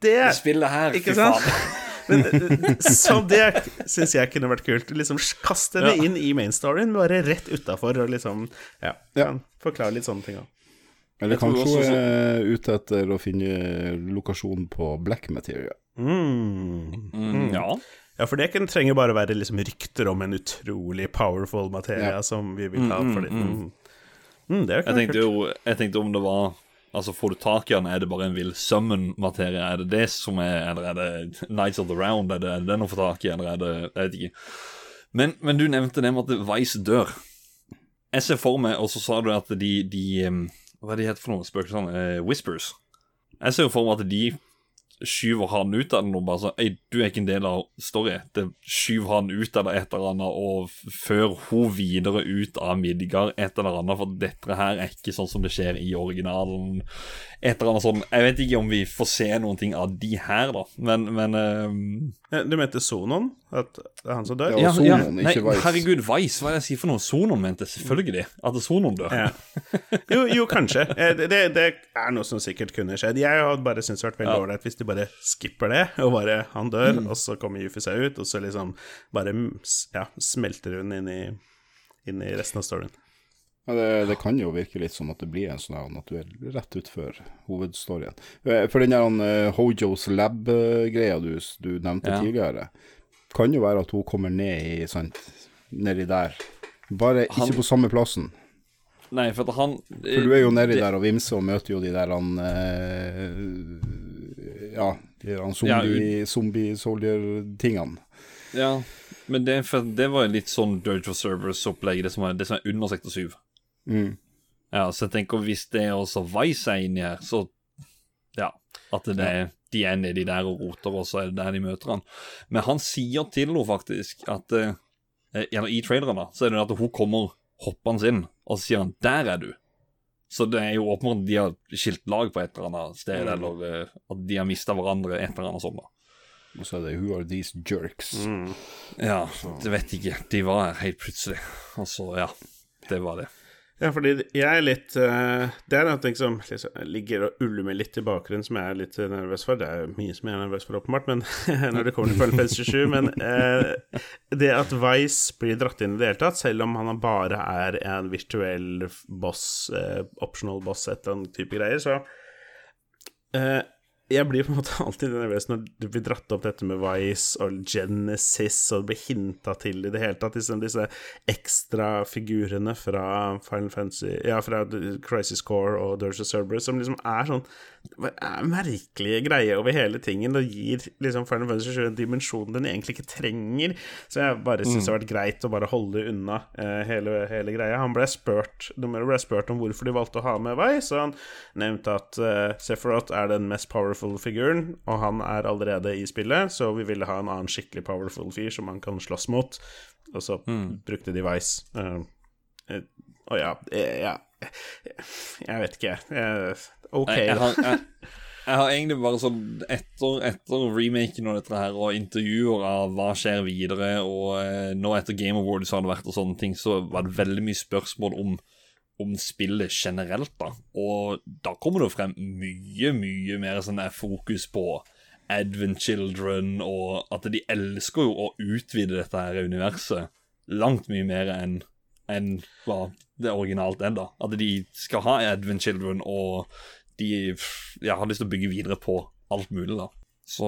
Det 0.03 0.33
Spillet 0.35 0.69
her, 0.69 0.91
Ikke 0.99 1.13
fy 1.13 1.19
sant? 1.21 1.39
faen. 1.45 1.83
Men 2.07 2.21
eh, 2.23 2.75
Så 2.79 3.17
det 3.27 3.63
syns 3.85 4.13
jeg 4.15 4.29
kunne 4.31 4.47
vært 4.47 4.63
kult. 4.63 4.91
Liksom 4.95 5.17
Kaste 5.43 5.81
det 5.83 5.97
inn 6.05 6.15
i 6.15 6.29
mainstoryen, 6.37 6.93
bare 6.95 7.21
rett 7.27 7.49
utafor, 7.51 7.99
og 8.03 8.09
liksom 8.13 8.45
Ja. 8.81 8.93
ja. 9.19 9.33
Forklare 9.63 9.91
litt 9.97 10.07
sånne 10.07 10.23
ting 10.23 10.37
òg. 10.39 10.47
Eller 11.19 11.35
kanskje 11.41 11.63
også 11.65 11.77
hun 11.81 11.83
så- 11.83 11.97
er 11.97 12.43
ute 12.45 12.73
etter 12.77 13.09
å 13.09 13.17
finne 13.19 13.97
lokasjon 14.13 14.67
på 14.69 14.91
black 15.03 15.29
material. 15.33 15.73
Mm. 15.97 17.11
Mm, 17.11 17.53
ja. 17.53 17.75
Ja, 18.17 18.25
for 18.25 18.39
det 18.39 18.49
trenger 18.69 18.97
bare 18.97 19.13
være 19.13 19.35
liksom 19.37 19.59
rykter 19.61 20.09
om 20.09 20.21
en 20.25 20.33
utrolig 20.33 21.11
powerful 21.13 21.69
materie 21.69 22.15
Ja. 22.15 22.21
som 22.25 22.55
vi 22.57 22.67
vil 22.67 22.89
ha. 22.89 22.97
Fordi, 22.97 23.29
mm. 23.29 23.71
Mm, 24.49 24.65
det 24.65 24.75
er 24.75 24.83
Jeg 24.87 24.95
tenkte 24.95 25.19
jo 25.21 25.53
jeg 25.65 25.77
tenkte 25.77 25.99
om 25.99 26.13
det 26.13 26.21
var 26.23 26.55
Altså, 26.95 27.11
får 27.13 27.29
du 27.29 27.35
tak 27.35 27.69
i 27.69 27.73
den, 27.75 27.85
er 27.85 27.99
det 27.99 28.07
bare 28.09 28.25
en 28.25 28.33
vill 28.33 28.53
summon-materie? 28.55 29.59
Er 29.59 29.77
det 29.77 29.89
det 29.91 30.09
som 30.09 30.39
er 30.39 30.71
Eller 30.71 30.83
er 30.89 30.93
det 30.97 31.49
Nights 31.49 31.79
of 31.79 31.87
the 31.87 31.93
Round? 31.93 32.31
Er 32.31 32.39
det, 32.39 32.49
er 32.49 32.59
det 32.63 32.67
den 32.71 32.81
å 32.81 32.87
få 32.89 32.95
tak 32.95 33.25
i, 33.25 33.29
eller 33.29 33.51
er 33.53 33.57
det 33.57 33.73
Jeg 33.83 33.91
vet 34.07 34.15
ikke. 34.15 34.31
Men, 35.13 35.33
men 35.41 35.57
du 35.57 35.67
nevnte 35.67 36.01
det 36.01 36.13
med 36.13 36.31
at 36.31 36.47
Vice 36.47 36.79
dør. 36.83 37.11
Jeg 38.13 38.23
ser 38.23 38.39
for 38.39 38.57
meg, 38.57 38.77
og 38.79 38.89
så 38.89 38.99
sa 39.03 39.19
du 39.21 39.29
at 39.35 39.51
de, 39.59 39.83
de 39.83 40.05
Hva 40.79 40.93
er 40.93 40.95
det 40.95 41.03
de 41.03 41.09
heter 41.11 41.21
for 41.21 41.35
noe? 41.35 41.45
Spøkelsene? 41.45 41.93
Eh, 41.93 42.19
Whispers. 42.23 42.71
Jeg 43.41 43.53
ser 43.53 43.67
jo 43.67 43.73
for 43.73 43.85
meg 43.85 43.99
at 43.99 44.09
de 44.09 44.23
skyver 45.05 45.47
han 45.51 45.73
ut 45.73 45.93
av 45.93 46.03
den 46.03 46.13
nå. 46.15 46.21
bare 46.25 46.41
sånn 46.41 46.61
Ei, 46.61 46.71
du 46.91 46.99
er 46.99 47.11
ikke 47.11 47.21
en 47.21 47.29
del 47.29 47.47
av 47.47 47.65
story. 47.81 48.15
Det 48.33 48.47
skyver 48.65 49.13
han 49.13 49.29
ut 49.29 49.59
av 49.59 49.67
det 49.67 49.75
et 49.77 49.93
eller 49.93 50.13
annet 50.13 50.39
og 50.41 50.93
fører 50.93 51.35
hun 51.49 51.73
videre 51.77 52.23
ut 52.25 52.57
av 52.57 52.79
Midgard 52.81 53.33
et 53.37 53.59
eller 53.59 53.81
annet, 53.81 53.99
for 53.99 54.17
dette 54.23 54.59
her 54.59 54.81
er 54.81 54.93
ikke 54.93 55.15
sånn 55.15 55.29
som 55.29 55.45
det 55.45 55.53
skjer 55.53 55.79
i 55.81 55.93
originalen. 55.97 56.81
Et 57.37 57.53
eller 57.61 57.69
annet 57.69 57.83
sånn 57.83 57.99
Jeg 58.09 58.23
vet 58.25 58.39
ikke 58.41 58.57
om 58.57 58.69
vi 58.71 58.79
får 58.89 59.07
se 59.11 59.25
noen 59.43 59.57
ting 59.59 59.73
av 59.77 59.91
de 60.01 60.15
her, 60.17 60.49
da, 60.55 60.63
men, 60.89 61.03
men 61.13 61.35
uh, 61.37 62.41
Du 62.49 62.55
mente 62.57 62.81
Sonon? 62.81 63.27
At 63.53 63.77
det 63.77 64.09
er 64.09 64.15
han 64.15 64.25
som 64.25 64.39
dør? 64.39 64.55
Ja. 64.57 64.71
Sonon, 64.73 65.19
nei, 65.19 65.35
ikke 65.35 65.43
Vice. 65.45 65.61
Herregud, 65.67 66.01
Vice, 66.07 66.41
hva 66.41 66.49
er 66.49 66.57
det 66.57 66.61
jeg 66.63 66.65
sier 66.71 66.81
for 66.81 66.89
noe? 66.91 67.03
Sonon 67.03 67.43
mente 67.43 67.67
selvfølgelig 67.69 68.25
at 68.49 68.59
Sonon 68.65 68.97
dør. 68.97 69.13
Ja. 69.13 69.29
Jo, 70.11 70.23
jo, 70.33 70.47
kanskje. 70.49 70.87
Eh, 70.97 71.13
Det, 71.19 71.29
det, 71.53 71.67
er 71.93 72.11
noe 72.17 72.25
som 72.27 72.41
sikkert 72.43 72.73
kunne 72.75 72.97
skjedd. 72.99 73.21
Jeg 73.21 73.45
har 73.45 73.61
bare 73.63 73.85
syntes 73.85 74.01
det 74.01 74.09
hadde 74.09 74.17
vært 74.17 74.21
veldig 74.25 74.35
Ja. 74.35 74.43
ålreit 74.47 74.65
hvis 74.67 74.79
de 74.81 74.89
bare 74.89 75.07
skipper 75.21 75.71
det, 75.73 75.83
og 76.03 76.13
bare 76.17 76.39
han 76.57 76.73
dør, 76.73 77.03
og 77.05 77.15
så 77.21 77.37
kommer 77.39 77.61
Yuffie 77.63 77.85
seg 77.85 78.01
ut, 78.01 78.19
og 78.23 78.27
så 78.29 78.41
liksom 78.43 78.73
bare 79.13 79.33
mm, 79.37 79.51
ja, 79.95 80.07
smelter 80.17 80.79
hun 80.81 80.97
inn 80.97 81.11
i, 81.13 81.21
inn 82.09 82.25
i 82.25 82.33
resten 82.39 82.63
av 82.63 82.65
storyen. 82.67 82.93
Ja, 83.67 83.73
det, 83.75 83.87
det 84.07 84.15
kan 84.21 84.37
jo 84.39 84.53
virke 84.55 84.79
litt 84.79 84.93
som 84.95 85.09
at 85.11 85.19
det 85.19 85.27
blir 85.27 85.49
en 85.51 85.59
sånn 85.59 85.75
her, 85.75 85.89
at 85.99 86.07
du 86.07 86.15
er 86.21 86.53
rett 86.55 86.77
utfor 86.79 87.17
hovedstoryen. 87.49 88.15
Eh, 88.47 88.65
For 88.71 88.79
den 88.79 88.93
der 88.95 89.03
uh, 89.03 89.51
Hojos 89.57 90.07
Lab-greia 90.07 91.17
du, 91.19 91.33
du 91.59 91.73
nevnte 91.83 92.13
Ja. 92.13 92.21
tidligere, 92.23 92.69
kan 93.35 93.51
jo 93.53 93.61
være 93.65 93.83
at 93.83 93.91
hun 93.91 94.05
kommer 94.07 94.31
ned 94.31 94.63
i, 94.81 94.87
sant, 94.87 95.19
nedi 95.75 96.05
der. 96.07 96.31
Bare 96.89 97.25
Han- 97.35 97.49
ikke 97.49 97.57
på 97.59 97.65
samme 97.67 97.89
plassen. 97.91 98.29
Nei, 99.11 99.29
for 99.35 99.43
at 99.47 99.55
han 99.55 99.77
For 100.03 100.23
du 100.27 100.31
er 100.35 100.41
jo 100.45 100.49
nedi 100.51 100.75
der 100.79 100.95
og 100.97 101.03
vimser 101.03 101.37
og 101.37 101.43
møter 101.47 101.73
jo 101.75 101.81
de 101.83 101.91
der 101.95 102.07
han 102.11 102.33
eh, 102.43 103.37
Ja, 104.75 104.89
de 105.21 105.29
der 105.33 105.41
han 105.43 105.53
Ja, 105.67 105.81
zombie, 105.81 106.25
zombie-soldier-tingene. 106.25 107.97
Ja, 108.55 108.81
men 109.27 109.45
det, 109.45 109.59
det 109.95 110.07
var 110.11 110.27
litt 110.31 110.47
sånn 110.51 110.79
Dojo 110.83 111.13
Servers-opplegg, 111.15 112.03
det, 112.03 112.11
som 112.15 112.23
er- 112.27 112.33
det 112.39 112.47
som 112.47 112.57
er 112.57 112.67
under 112.71 112.87
sektor 112.87 113.11
7. 113.11 113.29
Mm. 113.87 114.17
Ja, 114.73 114.89
så 114.91 115.05
jeg 115.07 115.11
tenker 115.13 115.39
hvis 115.45 115.69
det 115.71 115.85
er 115.87 115.93
også 115.95 116.25
Vice 116.27 116.67
er 116.73 116.83
inni 116.87 117.01
her, 117.05 117.17
så 117.23 117.45
Ja. 118.37 118.51
At 118.93 119.03
det 119.07 119.19
er, 119.19 119.47
de 119.73 119.83
er 119.83 119.95
nedi 119.99 120.23
der 120.27 120.45
og 120.47 120.59
roter, 120.61 120.91
og 120.93 121.05
så 121.07 121.21
er 121.21 121.31
det 121.31 121.35
der 121.39 121.51
de 121.55 121.59
møter 121.63 121.89
han. 121.95 122.01
Men 122.49 122.63
han 122.63 122.79
sier 122.79 123.25
til 123.31 123.47
henne 123.49 123.63
faktisk 123.65 124.27
at 124.27 124.51
eh, 124.53 124.73
Eller 125.51 125.67
i 125.69 125.81
traileren, 125.81 126.15
da, 126.15 126.27
så 126.33 126.45
er 126.47 126.49
det 126.53 126.61
at 126.63 126.77
hun 126.79 126.89
kommer 126.89 127.33
hoppende 127.61 128.07
inn, 128.07 128.21
og 128.47 128.57
så 128.57 128.63
sier 128.65 128.77
han 128.79 128.93
'Der 129.01 129.27
er 129.33 129.37
du'. 129.37 129.53
Så 130.29 130.45
det 130.49 130.59
er 130.61 130.73
jo 130.75 130.85
åpenbart 130.91 131.21
at 131.21 131.25
de 131.27 131.35
har 131.35 131.55
skilt 131.73 132.03
lag 132.07 132.31
på 132.33 132.39
et 132.41 132.57
eller 132.57 132.67
annet 132.67 132.97
sted, 132.97 133.23
Mm. 133.23 133.33
eller 133.33 133.81
eh, 133.81 133.87
at 134.11 134.27
de 134.27 134.35
har 134.37 134.45
mista 134.45 134.73
hverandre, 134.73 135.19
et 135.21 135.29
eller 135.37 135.49
annet 135.49 135.61
sånt. 135.61 135.77
da 135.77 136.59
Og 136.59 136.65
så 136.65 136.77
er 136.77 136.81
det 136.89 136.99
'Who 136.99 137.15
are 137.15 137.23
these 137.27 137.53
jerks'? 137.63 138.25
Mm. 138.27 138.53
Ja, 138.99 139.27
det 139.63 139.71
vet 139.71 139.91
jeg 139.93 139.99
ikke. 140.05 140.29
De 140.31 140.41
var 140.45 140.73
her 140.73 140.81
helt 140.81 140.97
plutselig. 140.99 141.37
Og 141.77 141.85
så, 141.87 142.15
ja. 142.17 142.27
Det 142.89 143.01
var 143.01 143.15
det. 143.17 143.27
Ja, 143.77 143.91
fordi 143.93 144.15
jeg 144.33 144.41
er 144.47 144.63
litt 144.63 144.95
eh, 144.97 145.51
Det 145.69 145.77
er 145.77 145.85
noe 145.85 145.99
ting 146.01 146.15
som 146.17 146.39
ligger 146.89 147.27
og 147.27 147.43
ulmer 147.45 147.75
litt 147.77 147.99
i 147.99 148.03
bakgrunnen, 148.05 148.45
som 148.45 148.57
jeg 148.57 148.73
er 148.73 148.79
litt 148.79 148.97
nervøs 148.97 149.45
for. 149.45 149.59
Det 149.59 149.67
er 149.69 149.91
mye 149.93 150.15
som 150.17 150.31
jeg 150.31 150.33
er 150.33 150.41
nervøs 150.41 150.65
for, 150.65 150.79
åpenbart, 150.79 151.09
men 151.11 151.21
når 151.75 151.89
det 151.89 151.93
kommer 151.93 152.13
til 152.13 152.21
Final 152.23 152.41
Fantasy 152.41 152.65
7 152.65 152.87
Men 152.95 153.11
eh, 153.21 154.01
det 154.33 154.49
at 154.55 154.73
Vice 154.73 155.37
blir 155.37 155.59
dratt 155.61 155.83
inn 155.85 155.93
i 155.93 156.01
det 156.01 156.09
hele 156.09 156.21
tatt, 156.23 156.41
selv 156.41 156.65
om 156.65 156.73
han 156.79 157.01
bare 157.03 157.37
er 157.37 157.77
en 157.85 158.09
virtuell 158.13 158.87
boss, 159.07 159.45
eh, 159.77 160.01
optional 160.25 160.63
boss, 160.65 160.87
et 160.89 161.03
eller 161.03 161.19
annet 161.19 161.37
type 161.37 161.59
greier, 161.59 161.83
så 161.83 161.99
eh, 163.37 163.61
jeg 164.07 164.27
blir 164.29 164.45
på 164.47 164.53
en 164.53 164.59
måte 164.61 164.75
alltid 164.85 165.11
nervøs 165.11 165.49
når 165.49 165.63
det 165.83 165.89
blir 165.91 166.03
dratt 166.05 166.31
opp 166.31 166.45
dette 166.45 166.67
med 166.67 166.79
Vice 166.79 167.39
og 167.43 167.57
Genesis, 167.67 168.59
og 168.71 168.83
det 168.83 168.93
blir 168.93 169.01
hinta 169.03 169.55
til 169.59 169.83
i 169.83 169.91
det 169.91 170.01
hele 170.03 170.19
tatt, 170.21 170.37
disse, 170.37 170.55
disse 170.61 170.87
ekstra 171.27 171.89
figurene 172.07 172.75
fra 172.77 173.07
Final 173.45 173.71
Fantasy 173.73 174.13
Ja, 174.27 174.39
fra 174.45 174.63
Crisis 175.03 175.43
Core 175.45 175.75
og 175.81 175.97
Dirge 176.03 176.23
of 176.23 176.29
Cerberus, 176.29 176.67
som 176.69 176.79
liksom 176.79 176.99
er 177.03 177.27
sånn 177.27 177.43
er 177.97 178.43
merkelige 178.47 179.21
greier 179.27 179.61
over 179.61 179.75
hele 179.75 179.99
tingen, 180.03 180.35
og 180.35 180.43
gir 180.43 180.83
liksom 181.03 181.27
Final 181.29 181.47
Fantasy 181.51 181.75
7 181.75 181.85
en 181.85 181.97
dimensjon 181.97 182.55
den 182.55 182.67
egentlig 182.67 182.97
ikke 182.97 183.07
trenger. 183.13 183.75
Så 184.11 184.21
jeg 184.23 184.41
bare 184.43 184.65
syns 184.67 184.85
det 184.85 184.91
har 184.91 184.97
vært 184.97 185.11
greit 185.11 185.47
å 185.47 185.51
bare 185.53 185.69
holde 185.71 186.03
unna 186.11 186.41
uh, 186.57 186.81
hele, 186.87 187.21
hele 187.31 187.55
greia. 187.55 187.79
Han 187.79 187.95
ble 187.95 188.07
spurt 188.09 188.71
ble 188.77 189.19
spurt 189.21 189.51
om 189.53 189.61
hvorfor 189.61 189.87
de 189.87 189.95
valgte 189.95 190.19
å 190.21 190.25
ha 190.25 190.35
med 190.41 190.59
Vice, 190.59 190.91
og 190.95 191.05
han 191.05 191.15
nevnte 191.63 191.95
at 191.95 192.19
uh, 192.19 192.57
Sephiroth 192.61 193.15
er 193.15 193.31
den 193.31 193.47
mest 193.51 193.69
powerful 193.71 193.96
figuren, 194.21 194.75
og 194.87 195.01
han 195.01 195.21
er 195.25 195.47
allerede 195.49 195.95
i 195.97 196.05
spillet, 196.09 196.53
så 196.53 196.71
vi 196.77 196.85
ville 196.87 197.07
ha 197.09 197.19
en 197.21 197.31
annen 197.31 197.51
skikkelig 197.51 197.85
powerful 197.87 198.31
fyr 198.35 198.53
som 198.53 198.69
man 198.69 198.81
kan 198.83 199.01
slåss 199.03 199.27
mot, 199.33 199.59
og 200.13 200.23
så 200.23 200.39
brukte 200.87 201.15
de 201.15 201.25
Vice. 201.25 201.65
Eh, 201.77 201.99
eh, 202.71 202.85
og 203.27 203.41
ja, 203.41 203.51
eh, 203.75 203.99
ja 204.05 204.15
Jeg 205.47 205.61
vet 205.63 205.75
ikke. 205.79 205.97
Eh, 206.13 206.65
ok, 206.93 207.09
Nei, 207.09 207.21
jeg, 207.25 207.35
da. 207.35 207.41
har, 207.41 207.55
jeg, 207.57 208.11
jeg 208.47 208.59
har 208.61 208.69
egentlig 208.71 208.97
bare 209.03 209.19
sånn 209.19 209.39
Etter, 209.65 210.21
etter 210.29 210.67
remaken 210.71 211.31
og 211.31 211.39
dette 211.39 211.57
her, 211.57 211.75
og 211.75 211.97
intervjuer 211.97 212.63
av 212.67 212.93
hva 212.95 213.09
skjer 213.17 213.41
videre, 213.47 213.89
og 214.05 214.37
eh, 214.39 214.75
nå 214.77 214.93
etter 214.95 215.17
Game 215.17 215.41
Awards 215.41 215.73
har 215.75 215.83
det 215.83 215.91
vært 215.91 216.07
og 216.07 216.15
sånne 216.15 216.37
ting, 216.39 216.55
så 216.55 216.79
var 216.87 217.07
det 217.07 217.17
veldig 217.17 217.43
mye 217.49 217.59
spørsmål 217.59 218.15
om 218.21 218.37
om 219.01 219.13
spillet 219.19 219.73
generelt, 219.73 220.33
da. 220.41 220.51
Og 220.77 221.23
da 221.45 221.53
kommer 221.61 221.83
det 221.83 221.93
frem 221.93 222.15
mye, 222.17 222.93
mye 222.97 223.39
mer 223.41 223.61
sånn 223.65 223.81
der 223.81 223.93
fokus 223.93 224.47
på 224.49 224.81
Advent 225.31 225.83
Children, 225.83 226.57
og 226.63 227.07
at 227.13 227.27
de 227.31 227.43
elsker 227.51 228.07
jo 228.07 228.13
å 228.25 228.29
utvide 228.39 228.95
dette 228.95 229.21
her 229.21 229.47
universet 229.47 230.13
langt 230.47 230.87
mye 230.91 231.05
mer 231.07 231.33
enn 231.33 231.59
enn 232.07 232.37
hva 232.63 232.85
det 233.19 233.33
originalt 233.35 233.81
er, 233.83 233.91
da. 233.97 234.05
At 234.23 234.37
de 234.39 234.51
skal 234.71 235.03
ha 235.03 235.17
Advent 235.33 235.65
Children, 235.65 235.99
og 236.07 236.47
de 237.01 237.09
ja, 237.83 237.97
har 237.97 238.07
lyst 238.07 238.23
til 238.23 238.29
å 238.29 238.31
bygge 238.31 238.51
videre 238.53 238.77
på 238.79 239.01
alt 239.33 239.51
mulig, 239.51 239.75
da. 239.75 239.89
Så 240.27 240.47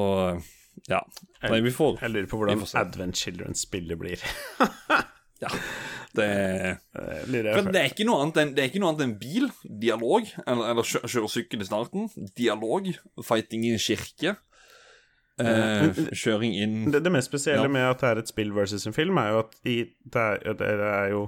ja. 0.87 1.01
Nei, 1.43 1.59
vi 1.65 1.71
får 1.75 1.99
Jeg 1.99 2.13
lurer 2.13 2.27
på 2.31 2.39
hvordan. 2.39 2.63
Advent 2.79 3.19
Children-spillet 3.19 3.99
blir. 3.99 4.23
Ja. 5.41 5.49
Det 6.17 6.25
det, 6.25 7.43
det, 7.45 7.53
For 7.53 7.67
det 7.69 7.81
er 7.83 7.91
ikke 7.91 8.05
noe 8.07 8.23
annet 8.23 8.37
enn, 8.41 8.53
det 8.57 8.63
er 8.63 8.69
ikke 8.71 8.79
noe 8.81 8.89
annet 8.95 9.03
enn 9.05 9.15
bil, 9.21 9.49
dialog, 9.83 10.25
eller, 10.45 10.71
eller 10.73 10.87
kjø, 10.89 11.03
kjøre 11.05 11.29
sykkel 11.29 11.61
i 11.61 11.67
starten, 11.67 12.07
dialog, 12.39 12.89
fighting 13.23 13.67
i 13.67 13.73
en 13.75 13.83
kirke, 13.83 14.33
eh, 15.39 16.01
kjøring 16.17 16.55
inn 16.59 16.79
Det, 16.91 17.03
det 17.05 17.13
mest 17.13 17.29
spesielle 17.31 17.67
Ja. 17.69 17.71
med 17.71 17.85
at 17.91 18.01
det 18.01 18.09
er 18.09 18.23
et 18.23 18.31
spill 18.33 18.51
versus 18.57 18.87
en 18.89 18.97
film, 18.97 19.17
er 19.21 19.29
jo 19.35 19.43
at 19.45 19.53
i, 19.69 19.77
det, 20.03 20.25
er, 20.25 20.57
det 20.59 20.71
er 20.89 21.13
jo 21.13 21.27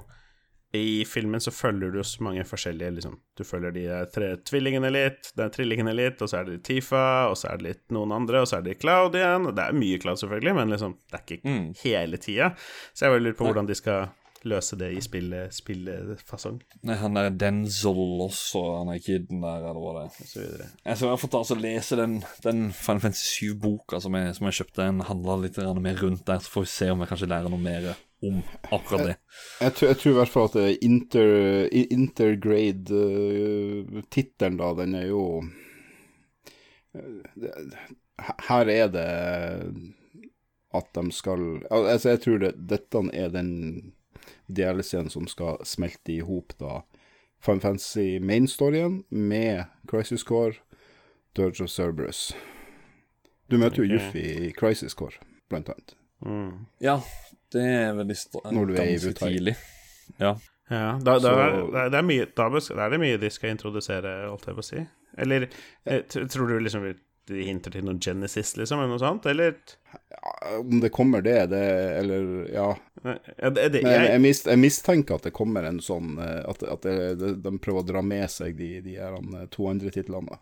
I 0.74 1.04
filmen 1.04 1.40
så 1.44 1.50
følger 1.52 1.90
du 1.92 1.98
så 2.02 2.22
mange 2.24 2.44
forskjellige 2.48 2.94
liksom. 2.96 3.18
Du 3.36 3.42
følger 3.44 3.74
de 3.76 3.82
tre 4.14 4.30
tvillingene 4.48 4.88
litt, 4.94 5.28
er 5.36 5.50
trillingene 5.52 5.92
litt, 5.92 6.22
og 6.24 6.30
så 6.32 6.38
er 6.40 6.48
det 6.48 6.62
Tifa, 6.64 7.28
og 7.28 7.36
så 7.36 7.50
er 7.52 7.60
det 7.60 7.66
litt 7.66 7.82
noen 7.92 8.14
andre, 8.16 8.40
og 8.40 8.48
så 8.48 8.56
er 8.60 8.64
det 8.70 8.78
Cloud 8.80 9.18
igjen. 9.18 9.50
Det 9.52 9.66
er 9.66 9.76
mye 9.76 9.98
Cloud, 10.00 10.16
selvfølgelig, 10.22 10.54
men 10.56 10.72
liksom, 10.72 10.96
det 11.12 11.18
er 11.20 11.26
ikke 11.26 11.40
Mm. 11.52 11.66
hele 11.82 12.16
tida. 12.16 12.54
Så 12.94 13.04
jeg 13.10 13.20
lurer 13.20 13.36
på 13.36 13.44
hvordan 13.50 13.68
de 13.68 13.74
skal 13.76 14.08
løse 14.48 14.74
det 14.80 14.88
i 14.96 15.00
spillet, 15.04 15.52
spillefasong, 15.54 16.56
Nei, 16.88 16.96
han 16.98 17.14
der 17.14 17.28
Denzel 17.30 18.00
også, 18.24 18.62
han 18.80 18.88
er 18.94 18.98
kiden 19.04 19.42
der, 19.44 19.60
eller 19.68 19.78
hva 19.78 19.92
det 19.98 20.02
er. 20.06 20.16
og 20.24 20.30
så 20.32 20.40
videre. 20.40 20.66
Jeg 20.86 20.96
skal 20.96 21.06
i 21.06 21.10
hvert 21.12 21.20
fall 21.22 21.30
ta 21.30 21.42
og 21.54 21.60
lese 21.62 21.96
den, 22.00 22.16
den 22.42 22.62
Final 22.72 23.00
Fantasy 23.04 23.44
7-boka 23.44 24.00
som, 24.02 24.16
som 24.34 24.48
jeg 24.48 24.58
kjøpte. 24.62 24.80
Den 24.88 25.00
handler 25.06 25.44
litt 25.44 25.60
mer 25.84 26.00
rundt 26.02 26.24
der, 26.26 26.40
så 26.42 26.50
får 26.56 26.66
vi 26.66 26.72
se 26.72 26.90
om 26.90 27.04
jeg 27.04 27.12
kanskje 27.12 27.28
lærer 27.30 27.52
noe 27.52 27.62
mer 27.62 27.92
om 28.22 28.42
akkurat 28.70 29.06
det. 29.06 29.16
Jeg, 29.60 29.72
tror- 29.74 29.88
jeg 29.92 29.96
tror 30.00 30.12
i 30.12 30.18
hvert 30.20 30.32
fall 30.32 30.48
at 30.50 30.56
er 30.62 30.76
inter, 30.86 31.28
intergrade-tittelen, 31.72 34.56
da, 34.60 34.68
den 34.78 34.94
er 34.94 35.06
jo 35.10 35.24
eh, 36.94 37.22
Her 38.48 38.66
er 38.70 38.88
det 38.92 39.08
at 40.72 40.88
de 40.96 41.02
skal 41.12 41.40
Altså, 41.70 42.08
jeg 42.14 42.20
tror 42.24 42.38
det, 42.38 42.52
dette 42.70 42.98
er 43.12 43.28
den 43.34 43.50
DLC-en 44.48 45.10
som 45.10 45.26
skal 45.28 45.56
smelte 45.66 46.12
i 46.14 46.20
hop 46.24 46.52
da 46.60 46.80
Fun 47.42 47.60
Fantasy 47.60 48.18
main-storyen 48.22 49.02
med 49.10 49.64
Crisis 49.90 50.22
Core, 50.22 50.54
Dirge 51.34 51.64
of 51.64 51.70
Cerberus. 51.74 52.36
Du 53.50 53.58
møter 53.58 53.82
jo 53.82 53.88
okay. 53.88 53.94
Yuffie 53.98 54.46
i 54.46 54.52
Crisis 54.54 54.94
Core, 54.94 55.18
blant 55.50 55.66
annet. 55.72 55.96
Mm. 56.22 56.66
Ja, 56.78 57.00
det 57.52 57.62
er 57.68 57.92
veldig 57.98 58.16
Når 58.52 58.66
du 58.66 58.74
er 58.74 58.82
i 58.82 58.96
ganske 58.96 59.14
tidlig. 59.20 59.56
Ja. 60.20 60.34
Ja, 60.72 60.98
da, 61.02 61.18
da, 61.18 61.20
Så- 61.20 61.70
det, 61.72 61.80
er- 61.82 61.88
det 61.92 61.98
er 61.98 62.02
mye, 62.08 62.26
da 62.36 62.48
da 62.48 62.84
er 62.86 62.90
det 62.94 63.00
mye 63.02 63.18
de 63.20 63.28
skal 63.30 63.50
introdusere, 63.52 64.12
holdt 64.30 64.46
jeg 64.48 64.54
på 64.56 64.62
å 64.62 64.68
si. 64.70 64.84
Eller 65.20 65.48
eh, 65.84 66.00
tror 66.08 66.48
du 66.48 66.60
liksom 66.64 66.86
de 67.28 67.42
hinter 67.44 67.70
til 67.70 67.84
noe 67.86 67.98
Genesis, 68.02 68.54
liksom, 68.56 68.80
eller 68.80 68.88
noe 68.96 68.98
sånt? 69.02 69.26
Eller 69.30 69.54
Ja, 70.10 70.58
Om 70.58 70.80
det 70.82 70.90
kommer 70.90 71.22
det, 71.22 71.36
det 71.52 71.60
Eller, 72.00 72.24
ja. 72.52 72.68
Nei, 73.04 73.14
ja, 73.38 73.50
det, 73.50 73.68
det, 73.76 73.82
Men 73.84 73.92
jeg, 73.92 74.08
jeg, 74.10 74.20
mist, 74.24 74.46
jeg 74.50 74.58
mistenker 74.58 75.14
at 75.20 75.22
det 75.28 75.32
kommer 75.36 75.64
en 75.68 75.78
sånn 75.84 76.16
eh, 76.18 76.40
At, 76.50 76.62
at 76.66 76.82
det, 76.82 76.96
de, 77.20 77.30
de 77.44 77.52
prøver 77.62 77.84
å 77.84 77.86
dra 77.92 78.02
med 78.02 78.26
seg 78.30 78.56
de, 78.58 78.80
de 78.82 78.96
her 78.98 79.14
eh, 79.20 79.46
to 79.54 79.68
andre 79.70 79.90
titlene. 79.94 80.38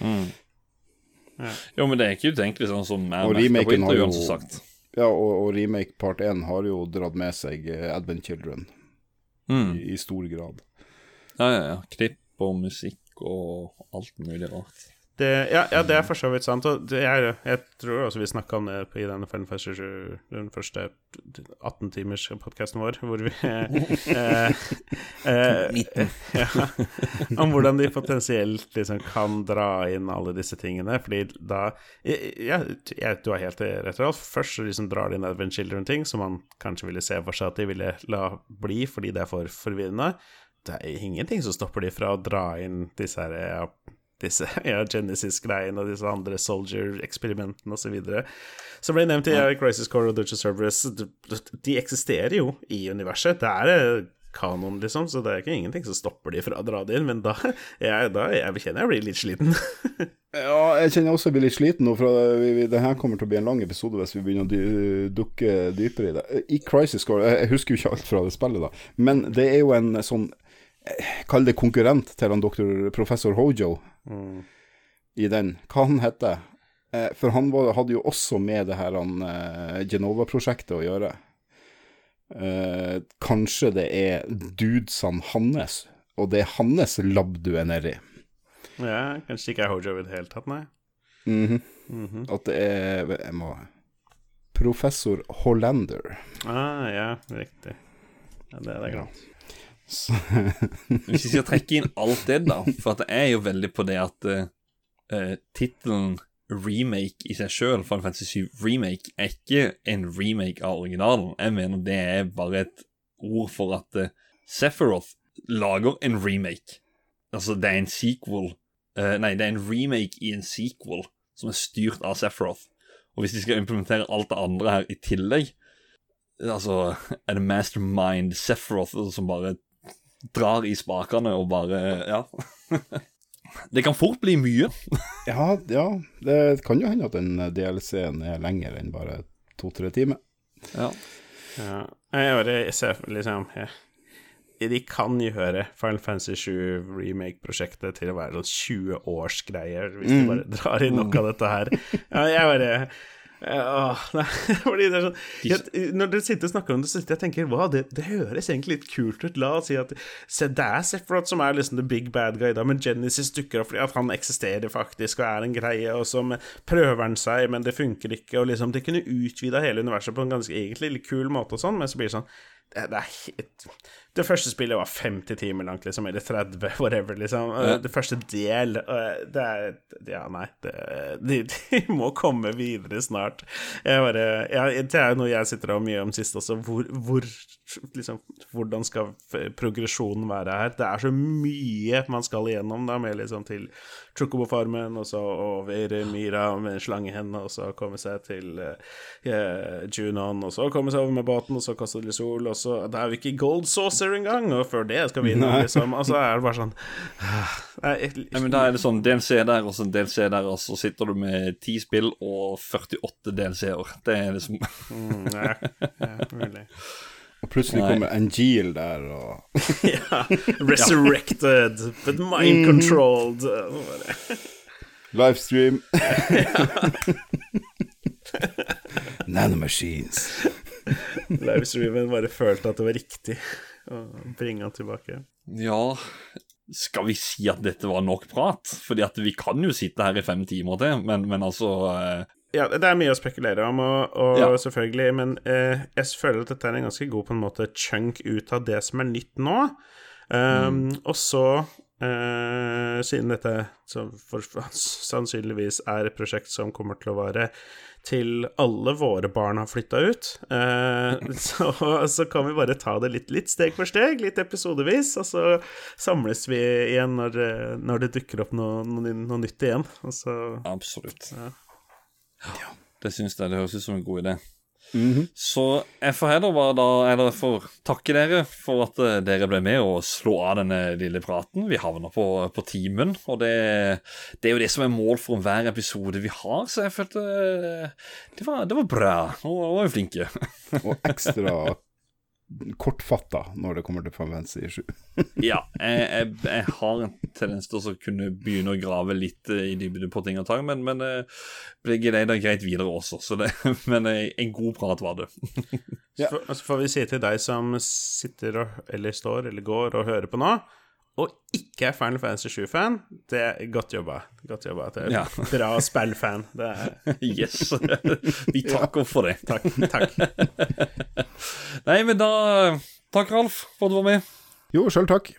Mm. 0.00 0.26
Jo, 1.76 1.86
men 1.86 1.98
det 1.98 2.06
er 2.08 2.16
ikke 2.16 2.32
utenkelig 2.34 2.68
sånn 2.70 2.86
som 2.86 3.04
jeg 3.10 3.26
Og 3.28 3.34
på 3.34 3.40
remaken 3.40 3.86
har 3.86 3.98
jo 3.98 4.06
intervjuene, 4.06 4.16
som 4.18 4.38
sagt. 4.38 4.60
Ja, 4.96 5.08
og, 5.10 5.30
og 5.42 5.48
remake 5.56 5.96
part 5.98 6.20
1 6.22 6.44
har 6.46 6.66
jo 6.68 6.84
dratt 6.86 7.16
med 7.18 7.34
seg 7.34 7.66
eh, 7.70 7.88
Advent 7.94 8.24
Children 8.26 8.66
Mm. 9.50 9.74
i, 9.76 9.80
i 9.92 9.96
stor 10.00 10.24
grad. 10.30 10.62
Ja, 11.36 11.48
ja, 11.52 11.62
ja. 11.68 11.74
Klipp 11.92 12.40
og 12.40 12.54
musikk 12.62 13.20
og 13.20 13.74
alt 13.92 14.14
mulig 14.24 14.48
rart. 14.48 14.86
Det, 15.16 15.48
ja, 15.52 15.60
ja, 15.70 15.82
det 15.86 15.94
er 15.94 16.02
for 16.02 16.18
så 16.18 16.26
vidt 16.32 16.46
sant. 16.46 16.66
Og 16.66 16.88
det 16.90 17.04
er, 17.06 17.28
jeg 17.46 17.60
tror 17.78 18.08
også 18.08 18.18
vi 18.18 18.26
snakka 18.26 18.58
om 18.58 18.66
det 18.66 18.80
i 18.98 19.04
7, 19.62 19.70
den 20.34 20.48
første 20.54 20.88
18-timers-podkasten 21.62 22.82
vår, 22.82 22.98
hvor 23.06 23.22
vi 23.22 23.30
eh, 23.44 24.64
eh, 25.30 25.78
ja, 26.40 26.48
Om 27.38 27.54
hvordan 27.54 27.78
de 27.78 27.88
potensielt 27.94 28.74
liksom 28.74 28.98
kan 29.06 29.44
dra 29.46 29.86
inn 29.92 30.10
alle 30.10 30.34
disse 30.34 30.58
tingene. 30.58 30.98
Fordi 30.98 31.24
da 31.38 31.68
Ja, 32.02 32.64
jeg, 32.90 33.22
du 33.22 33.30
har 33.30 33.44
helt 33.46 33.62
rett, 33.62 34.02
Ralf. 34.02 34.18
Først 34.34 34.58
så 34.58 34.66
liksom 34.66 34.90
drar 34.90 35.12
de 35.12 35.20
inn 35.20 35.30
Advent 35.30 35.54
Children-ting 35.54 36.08
som 36.10 36.24
man 36.24 36.42
kanskje 36.62 36.90
ville 36.90 37.04
se 37.04 37.22
for 37.22 37.36
seg 37.36 37.52
at 37.52 37.62
de 37.62 37.70
ville 37.70 37.94
la 38.10 38.24
bli 38.48 38.82
fordi 38.90 39.14
det 39.14 39.22
er 39.22 39.30
for 39.30 39.46
forvirrende. 39.62 40.16
Det 40.64 40.80
er 40.80 41.02
ingenting 41.06 41.42
som 41.44 41.54
stopper 41.54 41.84
de 41.84 41.92
fra 41.94 42.14
å 42.14 42.20
dra 42.20 42.54
inn 42.58 42.88
disse 42.98 43.20
her 43.20 43.34
ja, 43.36 43.66
disse 44.24 44.48
ja, 44.70 44.82
Genesis-greiene 44.90 45.82
og 45.82 45.92
disse 45.92 46.08
andre 46.08 46.40
Soldier-eksperimentene 46.40 47.76
osv. 47.76 48.00
Som 48.84 48.98
ble 48.98 49.06
nevnt 49.08 49.30
i 49.30 49.36
ja. 49.36 49.46
Crisis 49.60 49.90
Core 49.92 50.12
og 50.12 50.18
Dutcher 50.18 50.40
Cerberus, 50.40 50.82
de, 50.90 51.78
eksisterer 51.80 52.38
jo 52.40 52.54
i 52.72 52.86
universet. 52.92 53.40
Det 53.40 53.50
er 53.50 53.72
eh, 53.74 54.10
kanon, 54.34 54.80
liksom, 54.82 55.08
så 55.08 55.22
det 55.22 55.30
er 55.30 55.44
ikke 55.44 55.54
ingenting 55.54 55.86
som 55.86 55.96
stopper 55.96 56.34
de 56.34 56.42
fra 56.44 56.58
å 56.58 56.66
dra 56.66 56.82
det 56.86 56.98
inn. 56.98 57.08
Men 57.08 57.22
da, 57.24 57.36
jeg, 57.84 58.12
da 58.16 58.28
jeg 58.34 58.66
kjenner 58.66 58.84
jeg 58.84 58.92
blir 58.92 59.08
litt 59.10 59.22
sliten. 59.22 59.56
Ja, 60.34 60.80
jeg 60.82 60.90
kjenner 60.90 61.14
også 61.14 61.28
jeg 61.28 61.34
blir 61.36 61.44
litt 61.44 61.54
sliten 61.54 61.86
nå, 61.86 61.92
for 61.94 62.16
vi, 62.40 62.48
vi, 62.56 62.62
det 62.66 62.80
her 62.82 62.96
kommer 62.98 63.14
til 63.14 63.28
å 63.28 63.30
bli 63.30 63.36
en 63.38 63.46
lang 63.46 63.60
episode 63.62 64.00
hvis 64.00 64.16
vi 64.16 64.22
begynner 64.24 64.42
å 64.42 64.50
dy, 64.50 64.62
dukke 65.14 65.52
dypere 65.78 66.10
i 66.10 66.14
det. 66.16 66.24
I 66.56 66.58
Crisis 66.66 67.06
Core, 67.06 67.28
jeg, 67.28 67.52
husker 67.52 67.70
jo 67.70 67.78
ikke 67.78 67.92
alt 67.94 68.08
fra 68.08 68.22
det 68.26 68.32
spillet, 68.34 68.64
da, 68.64 68.88
men 68.98 69.22
det 69.30 69.44
er 69.52 69.60
jo 69.60 69.70
en 69.76 69.92
sånn 70.02 70.24
Kall 71.30 71.46
det 71.46 71.56
konkurrent 71.56 72.10
til 72.18 72.32
han 72.34 72.42
doktor 72.44 72.90
professor 72.92 73.36
Hojo 73.38 73.78
i 75.16 75.28
den. 75.32 75.54
Hva 75.72 75.86
han 75.88 76.02
heter 76.02 76.42
eh, 76.92 77.08
For 77.16 77.32
han 77.32 77.50
var, 77.54 77.72
hadde 77.78 77.94
jo 77.96 78.02
også 78.04 78.40
med 78.42 78.68
det 78.68 78.76
her 78.76 78.96
han, 78.98 79.22
eh, 79.24 79.78
Genova-prosjektet 79.88 80.76
å 80.76 80.82
gjøre. 80.84 81.12
Eh, 82.34 82.98
kanskje 83.24 83.70
det 83.78 83.86
er 83.96 84.24
dudesene 84.28 85.24
hans, 85.32 85.84
og 86.20 86.32
det 86.34 86.42
er 86.42 86.52
hans 86.58 86.98
lab 87.04 87.38
du 87.44 87.54
er 87.56 87.68
nedi. 87.68 87.94
ja, 88.82 89.20
kanskje 89.28 89.54
ikke 89.54 89.64
er 89.68 89.72
Hojo 89.72 89.98
i 90.00 90.04
det 90.04 90.16
hele 90.16 90.28
tatt, 90.32 90.50
nei. 90.50 90.64
Mhm. 91.24 91.62
At 92.32 92.44
det 92.44 92.54
er 92.60 93.08
Jeg 93.08 93.32
må 93.32 93.54
Professor 94.54 95.22
Hollander. 95.42 96.18
Ah, 96.46 96.86
ja, 96.92 97.06
riktig. 97.32 97.74
Ja, 98.52 98.58
det, 98.60 98.66
det 98.68 98.74
er 98.76 98.92
greit. 98.92 99.22
Så, 99.22 99.33
Hvis 101.06 101.24
vi 101.24 101.30
skal 101.30 101.44
trekke 101.46 101.78
inn 101.78 101.90
alt 102.00 102.24
det, 102.28 102.44
da 102.48 102.62
For 102.80 103.04
jeg 103.04 103.26
er 103.26 103.32
jo 103.34 103.42
veldig 103.44 103.70
på 103.76 103.84
det 103.88 103.98
at 104.00 104.28
uh, 104.30 105.34
tittelen 105.56 106.16
remake 106.52 107.24
i 107.28 107.36
seg 107.36 107.52
sjøl, 107.52 107.84
Final 107.84 108.04
Fantasy 108.04 108.44
7 108.44 108.64
Remake, 108.64 109.12
er 109.18 109.32
ikke 109.32 109.74
en 109.88 110.06
remake 110.16 110.64
av 110.64 110.82
originalen. 110.82 111.32
Jeg 111.38 111.56
mener 111.56 111.84
det 111.84 111.98
er 112.00 112.30
bare 112.36 112.64
et 112.66 112.84
ord 113.18 113.50
for 113.52 113.74
at 113.76 114.00
uh, 114.00 114.12
Sephiroth 114.48 115.16
lager 115.48 115.98
en 116.02 116.20
remake. 116.24 116.80
Altså, 117.32 117.54
det 117.54 117.70
er 117.70 117.82
en 117.82 117.90
sequel 117.90 118.52
uh, 118.98 119.16
Nei, 119.20 119.34
det 119.34 119.46
er 119.46 119.54
en 119.54 119.64
remake 119.70 120.20
i 120.22 120.32
en 120.36 120.44
sequel 120.44 121.04
som 121.34 121.50
er 121.50 121.58
styrt 121.58 122.04
av 122.06 122.16
Sephiroth. 122.20 122.68
Og 123.14 123.24
hvis 123.24 123.34
de 123.34 123.42
skal 123.42 123.60
implementere 123.60 124.08
alt 124.10 124.30
det 124.30 124.38
andre 124.38 124.70
her 124.78 124.88
i 124.90 124.96
tillegg, 125.02 125.52
altså 126.42 126.94
er 127.28 127.36
det 127.36 127.42
Mastermind 127.46 128.34
Sephiroth 128.38 128.96
som 129.14 129.28
bare 129.30 129.54
drar 130.32 130.64
i 130.64 130.74
spakene 130.78 131.34
og 131.36 131.48
bare 131.52 131.82
Ja. 132.08 132.22
Det 133.70 133.84
kan 133.86 133.94
fort 133.94 134.18
bli 134.22 134.34
mye. 134.40 134.66
ja, 135.30 135.54
ja, 135.70 135.84
det 136.26 136.64
kan 136.66 136.80
jo 136.80 136.88
hende 136.90 137.06
at 137.06 137.14
den 137.14 137.36
DLC-en 137.54 138.22
er 138.26 138.40
lenger 138.42 138.74
enn 138.80 138.90
bare 138.94 139.20
to-tre 139.60 139.92
timer. 139.94 140.18
Ja. 140.72 140.88
Ja. 141.60 141.84
Jeg 142.14 142.34
bare 142.40 142.56
ser 142.74 142.98
liksom 143.10 143.44
jeg, 143.54 143.68
De 144.70 144.80
kan 144.88 145.20
jo 145.22 145.30
høre 145.36 145.68
Final 145.78 146.00
Fantasy 146.02 146.34
7 146.40 146.82
remake-prosjektet 146.98 148.00
til 148.00 148.10
å 148.10 148.16
være 148.18 148.40
sånn 148.40 148.50
20-årsgreier, 148.50 149.92
hvis 150.00 150.14
de 150.16 150.22
bare 150.32 150.48
drar 150.56 150.82
inn 150.86 150.98
noe 150.98 151.20
av 151.20 151.28
dette 151.30 151.50
her. 151.52 151.70
Ja, 152.08 152.24
jeg 152.32 152.50
bare 152.54 152.70
Nei, 154.16 154.24
fordi 154.62 154.86
det 154.88 154.98
er 154.98 155.04
sånn 155.04 155.18
jeg, 155.44 155.90
Når 155.96 156.12
dere 156.12 156.24
sitter 156.24 156.48
og 156.48 156.52
snakker 156.54 156.76
om 156.76 156.84
det, 156.84 156.90
så 156.90 157.00
sitter 157.00 157.14
jeg 157.14 157.18
og 157.18 157.24
tenker 157.24 157.50
Wow, 157.50 157.66
det, 157.72 157.82
det 157.96 158.06
høres 158.08 158.48
egentlig 158.48 158.78
litt 158.78 158.86
kult 158.92 159.24
ut. 159.24 159.38
La 159.40 159.50
oss 159.58 159.68
si 159.70 159.76
at 159.80 159.92
Se, 160.26 160.48
det 160.48 160.64
er 160.64 160.86
Sephiroth 160.86 161.30
som 161.30 161.42
er 161.44 161.56
liksom 161.58 161.80
the 161.80 161.86
big 161.86 162.10
bad 162.14 162.38
guy, 162.40 162.54
da, 162.56 162.64
men 162.66 162.80
Genesis 162.82 163.32
dukker 163.36 163.62
opp 163.62 163.72
fordi 163.72 163.82
at 163.84 163.96
han 163.98 164.12
eksisterer 164.14 164.72
faktisk 164.72 165.20
og 165.20 165.28
er 165.28 165.46
en 165.46 165.56
greie, 165.56 165.92
og 165.92 166.06
så 166.08 166.22
prøver 166.68 167.02
han 167.02 167.18
seg, 167.20 167.48
men 167.52 167.66
det 167.66 167.76
funker 167.76 168.16
ikke, 168.16 168.40
og 168.40 168.50
liksom 168.50 168.72
Det 168.74 168.84
kunne 168.86 169.04
utvida 169.04 169.62
hele 169.64 169.84
universet 169.84 170.16
på 170.16 170.24
en 170.24 170.36
ganske 170.36 170.54
egentlig 170.54 170.92
litt 170.96 171.08
kul 171.08 171.30
måte 171.32 171.58
og 171.58 171.64
sånn, 171.64 171.78
men 171.80 171.90
så 171.90 172.00
blir 172.00 172.10
det 172.10 172.16
sånn 172.18 172.28
det, 172.74 172.88
det, 172.90 173.00
er 173.00 173.10
helt, 173.12 173.66
det 174.14 174.22
første 174.22 174.50
spillet 174.52 174.78
var 174.78 174.86
50 174.86 175.36
timer 175.40 175.66
langt, 175.66 175.84
liksom, 175.84 176.06
eller 176.06 176.22
30, 176.22 176.68
whatever, 176.82 177.16
liksom. 177.18 177.50
Ja. 177.50 177.78
Det 177.82 177.90
første 177.90 178.18
del 178.30 178.76
øh, 178.78 179.24
Det 179.34 179.42
er 179.42 179.74
Ja, 180.06 180.22
nei, 180.30 180.46
det, 180.62 180.74
de, 181.22 181.40
de 181.50 181.80
må 181.90 182.12
komme 182.14 182.52
videre 182.54 183.02
snart. 183.02 183.42
Jeg 183.84 184.04
bare 184.04 184.26
ja, 184.52 184.68
Det 184.82 185.00
er 185.00 185.12
jo 185.12 185.20
noe 185.22 185.32
jeg 185.32 185.50
sitter 185.50 185.74
og 185.74 185.82
mye 185.86 186.04
om 186.04 186.14
sist 186.14 186.38
også. 186.38 186.60
Hvor, 186.62 186.86
hvor 187.06 187.26
liksom, 187.96 188.20
Hvordan 188.54 188.86
skal 188.86 189.14
progresjonen 189.58 190.28
være 190.30 190.58
her? 190.62 190.74
Det 190.78 190.86
er 190.86 191.06
så 191.06 191.10
mye 191.14 192.04
man 192.08 192.26
skal 192.26 192.52
igjennom, 192.52 192.86
da, 192.86 193.00
med 193.02 193.18
liksom 193.18 193.46
til 193.48 193.66
Chocobo-farmen, 194.14 194.96
og 195.00 195.06
så 195.08 195.18
over 195.18 195.94
Myra 196.12 196.44
med 196.62 196.80
slangehendene, 196.82 197.40
og 197.44 197.50
så 197.50 197.72
komme 197.74 197.98
seg 197.98 198.22
til 198.28 198.58
eh, 198.60 199.86
Junon, 199.90 200.44
og 200.46 200.52
så 200.54 200.68
komme 200.70 200.92
seg 200.94 201.00
over 201.02 201.16
med 201.16 201.26
båten, 201.26 201.56
og 201.58 201.64
så 201.64 201.74
Costa 201.78 202.00
del 202.04 202.12
Sol, 202.14 202.46
og 202.50 202.54
så 202.58 202.84
Da 202.92 203.02
er 203.04 203.10
vi 203.12 203.18
ikke 203.18 203.32
i 203.32 203.36
Gold 203.40 203.66
Saucer 203.70 204.14
engang, 204.14 204.50
og 204.54 204.66
før 204.70 204.86
det 204.88 205.00
skal 205.10 205.24
vi 205.26 205.32
inn, 205.34 205.42
liksom. 205.42 205.94
Og 205.98 206.06
så 206.06 206.18
er 206.20 206.36
det 206.38 206.44
bare 206.46 206.58
sånn 206.60 206.74
Nei, 207.82 207.94
jeg- 208.04 208.28
Nei, 208.30 208.40
men 208.44 208.50
Da 208.54 208.66
er 208.68 208.72
det 208.76 208.80
sånn 208.84 209.02
DLC 209.02 209.40
der 209.44 209.64
og 209.66 209.74
så 209.74 209.84
DLC 209.90 210.28
der, 210.30 210.46
og 210.46 210.58
så 210.62 210.76
sitter 210.78 211.06
du 211.10 211.14
med 211.14 211.58
10 211.60 211.80
spill 211.82 212.12
og 212.20 212.58
48 212.62 213.32
DLC-er. 213.34 213.96
Det 214.04 214.14
er 214.18 214.32
liksom 214.38 214.60
Mm, 214.94 215.26
ja, 215.34 215.54
ja, 216.00 216.16
mulig. 216.32 216.66
Og 217.44 217.48
plutselig 217.52 217.82
Nei. 217.84 217.90
kommer 217.92 218.08
Angel 218.16 218.72
der, 218.76 219.00
og 219.12 219.60
Ja. 219.94 220.22
Resurrected, 220.72 221.76
but 222.06 222.16
mind 222.20 222.64
controlled. 222.68 223.40
Bare- 223.44 224.38
livestream. 225.14 225.82
Nanomachines. 229.26 230.46
Livestreamen 231.28 232.10
bare 232.10 232.28
følte 232.32 232.68
at 232.72 232.80
det 232.80 232.86
var 232.88 232.96
riktig 232.96 233.36
å 233.92 234.00
bringe 234.38 234.64
han 234.66 234.72
tilbake. 234.74 235.20
Ja 235.60 235.96
Skal 236.72 237.04
vi 237.10 237.14
si 237.18 237.48
at 237.52 237.60
dette 237.64 237.88
var 237.88 238.00
nok 238.04 238.24
prat? 238.30 238.68
Fordi 238.84 239.02
at 239.04 239.18
vi 239.20 239.34
kan 239.36 239.60
jo 239.64 239.72
sitte 239.76 240.04
her 240.06 240.16
i 240.16 240.22
fem 240.24 240.44
timer 240.48 240.78
til, 240.80 241.02
men, 241.04 241.26
men 241.28 241.42
altså 241.44 241.70
eh, 241.92 242.22
Ja, 242.54 242.68
det 242.70 242.86
er 242.86 242.98
mye 242.98 243.12
å 243.12 243.18
spekulere 243.18 243.66
om, 243.66 243.82
og, 243.82 244.14
og 244.14 244.40
Ja. 244.40 244.50
selvfølgelig, 244.60 245.14
men 245.18 245.38
eh, 245.44 245.86
jeg 245.98 246.20
føler 246.20 246.44
at 246.44 246.54
dette 246.54 246.70
er 246.70 246.78
en 246.78 246.88
ganske 246.88 247.08
god 247.10 247.28
på 247.28 247.34
en 247.34 247.42
måte 247.42 247.70
chunk 247.74 248.22
ut 248.24 248.52
av 248.54 248.66
det 248.68 248.82
som 248.86 249.02
er 249.02 249.10
nytt 249.10 249.32
nå. 249.42 249.58
Um, 250.32 250.86
Og 251.04 251.16
så 251.20 251.44
eh, 252.00 253.00
siden 253.04 253.34
dette 253.34 253.66
så 253.84 254.06
for, 254.16 254.44
sannsynligvis 254.72 255.82
er 255.90 256.08
et 256.08 256.16
prosjekt 256.16 256.48
som 256.52 256.72
kommer 256.72 256.96
til 257.00 257.12
å 257.12 257.18
vare 257.18 257.50
til 258.04 258.46
alle 258.60 258.92
våre 259.00 259.30
barn 259.32 259.60
har 259.60 259.68
flytta 259.68 260.00
ut, 260.04 260.30
eh, 260.52 261.30
så, 261.46 261.70
så, 262.08 262.26
kan 262.28 262.44
vi 262.48 262.56
bare 262.56 262.76
ta 262.80 262.98
det 263.00 263.12
litt, 263.14 263.32
litt, 263.32 263.48
steg 263.52 263.76
for 263.76 263.88
steg, 263.88 264.20
litt 264.20 264.40
episodevis, 264.40 265.14
og 265.20 265.28
så 265.28 265.44
samles 265.96 266.44
vi 266.50 266.60
igjen 266.60 267.16
når, 267.20 267.38
når 267.80 268.04
det 268.04 268.12
dukker 268.18 268.44
opp 268.44 268.52
noe, 268.56 268.82
noe, 268.84 269.14
noe 269.24 269.40
nytt 269.40 269.64
igjen. 269.64 269.86
Så, 270.12 270.34
Absolutt. 270.68 271.32
Ja. 271.32 271.48
Ja. 272.60 272.74
Det 273.04 273.12
syns 273.12 273.36
jeg 273.36 273.52
det 273.52 273.60
høres 273.60 273.76
ut 273.76 273.84
som 273.84 273.98
en 273.98 274.04
god 274.04 274.22
idé. 274.24 274.36
Mm 274.94 275.12
-hmm. 275.12 275.26
Så 275.34 275.82
jeg 276.00 276.14
får 276.14 276.28
heller 276.28 276.52
bare 276.52 276.72
da 276.72 277.12
Eller 277.12 277.30
får 277.30 277.64
takke 277.82 278.12
dere 278.12 278.44
for 278.44 278.82
at 278.82 278.98
eh, 278.98 279.20
dere 279.20 279.48
ble 279.48 279.60
med 279.60 279.80
og 279.80 280.04
slå 280.04 280.40
av 280.40 280.56
denne 280.56 280.96
lille 280.96 281.20
praten. 281.20 281.68
Vi 281.68 281.76
havner 281.76 282.08
på, 282.08 282.48
på 282.54 282.62
timen, 282.62 283.16
og 283.26 283.40
det, 283.40 284.00
det, 284.40 284.48
er 284.48 284.52
jo 284.52 284.58
det 284.58 284.70
som 284.70 284.84
er 284.84 284.88
mål 284.88 285.18
for 285.18 285.36
hver 285.36 285.66
episode 285.66 286.20
vi 286.20 286.28
har, 286.28 286.66
så 286.66 286.82
jeg 286.82 286.92
følte 286.92 287.18
eh, 287.18 287.88
Det 288.38 288.46
var, 288.46 288.64
det 288.64 288.76
var 288.76 288.84
bra. 288.84 289.34
Nå 289.44 289.74
var 289.74 289.82
vi 289.82 289.88
flinke. 289.90 290.28
og 290.84 290.96
ekstra 291.02 291.74
kortfatta 292.78 293.40
når 293.58 293.78
det 293.78 293.84
kommer 293.86 294.04
til 294.04 294.12
Fanfancy 294.14 294.60
Fantasy 294.60 294.82
7. 294.82 295.34
ja, 295.42 295.62
jeg, 295.80 296.02
jeg, 296.02 296.28
jeg, 296.44 296.66
har 296.78 297.02
en 297.06 297.14
tendens 297.34 297.70
til 297.70 297.80
å 297.80 297.94
kunne 297.98 298.28
begynne 298.44 298.74
å 298.74 298.80
grave 298.80 299.16
litt 299.16 299.50
eh, 299.52 299.72
i 299.72 299.78
dybden 299.80 300.12
på 300.12 300.22
ting 300.26 300.38
og 300.40 300.46
tang, 300.48 300.62
men, 300.68 300.84
men 300.86 301.02
ble 301.84 301.98
gleder 302.02 302.40
greit 302.42 302.64
videre 302.66 302.86
også. 302.90 303.20
Det, 303.40 303.50
men 303.92 304.10
eh, 304.10 304.28
en 304.40 304.54
god 304.54 304.76
prat 304.78 305.04
var 305.04 305.18
det. 305.22 305.28
ja. 306.20 306.28
så, 306.30 306.44
så 306.52 306.60
får 306.68 306.82
vi 306.84 306.92
si 306.94 307.06
til 307.10 307.22
deg 307.24 307.40
som 307.42 307.74
sitter 307.82 308.62
og, 308.62 308.80
eller 308.92 309.16
står 309.16 309.50
eller 309.50 309.66
går 309.66 309.98
og 309.98 310.10
hører 310.12 310.30
på 310.30 310.40
nå 310.40 310.56
og 311.20 311.30
ikke 311.54 311.86
er 311.88 311.94
Final 311.94 312.18
Fantasy 312.18 312.48
7-fan, 312.50 312.96
det 313.30 313.40
er 313.40 313.66
godt 313.72 313.94
jobba. 313.94 314.18
Godt 314.48 314.66
jobba. 314.66 314.88
Det 314.94 315.04
er 315.04 315.12
ja. 315.14 315.22
bra 315.52 315.68
spillfan. 315.80 316.46
Det 316.58 316.70
er 316.70 317.18
Yes. 317.38 317.72
Vi 318.50 318.64
takker 318.66 319.06
for 319.06 319.28
det. 319.28 319.36
Takk. 319.46 319.68
takk. 319.92 320.16
Nei, 321.88 322.00
men 322.02 322.18
da 322.18 322.30
Takk, 323.14 323.30
Ralf, 323.30 323.60
for 323.78 323.86
at 323.86 323.94
du 323.94 324.00
var 324.00 324.08
med. 324.08 324.32
Jo, 324.74 324.88
sjøl 324.90 325.06
takk. 325.06 325.30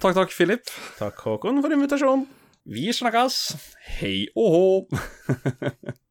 Takk, 0.00 0.14
takk, 0.16 0.32
Philip. 0.32 0.72
Takk, 0.96 1.20
Håkon, 1.26 1.60
for 1.60 1.76
invitasjonen. 1.76 2.24
Vi 2.64 2.88
snakkes. 2.96 3.42
Hei 3.98 4.24
og 4.32 4.56
hå. 4.56 4.64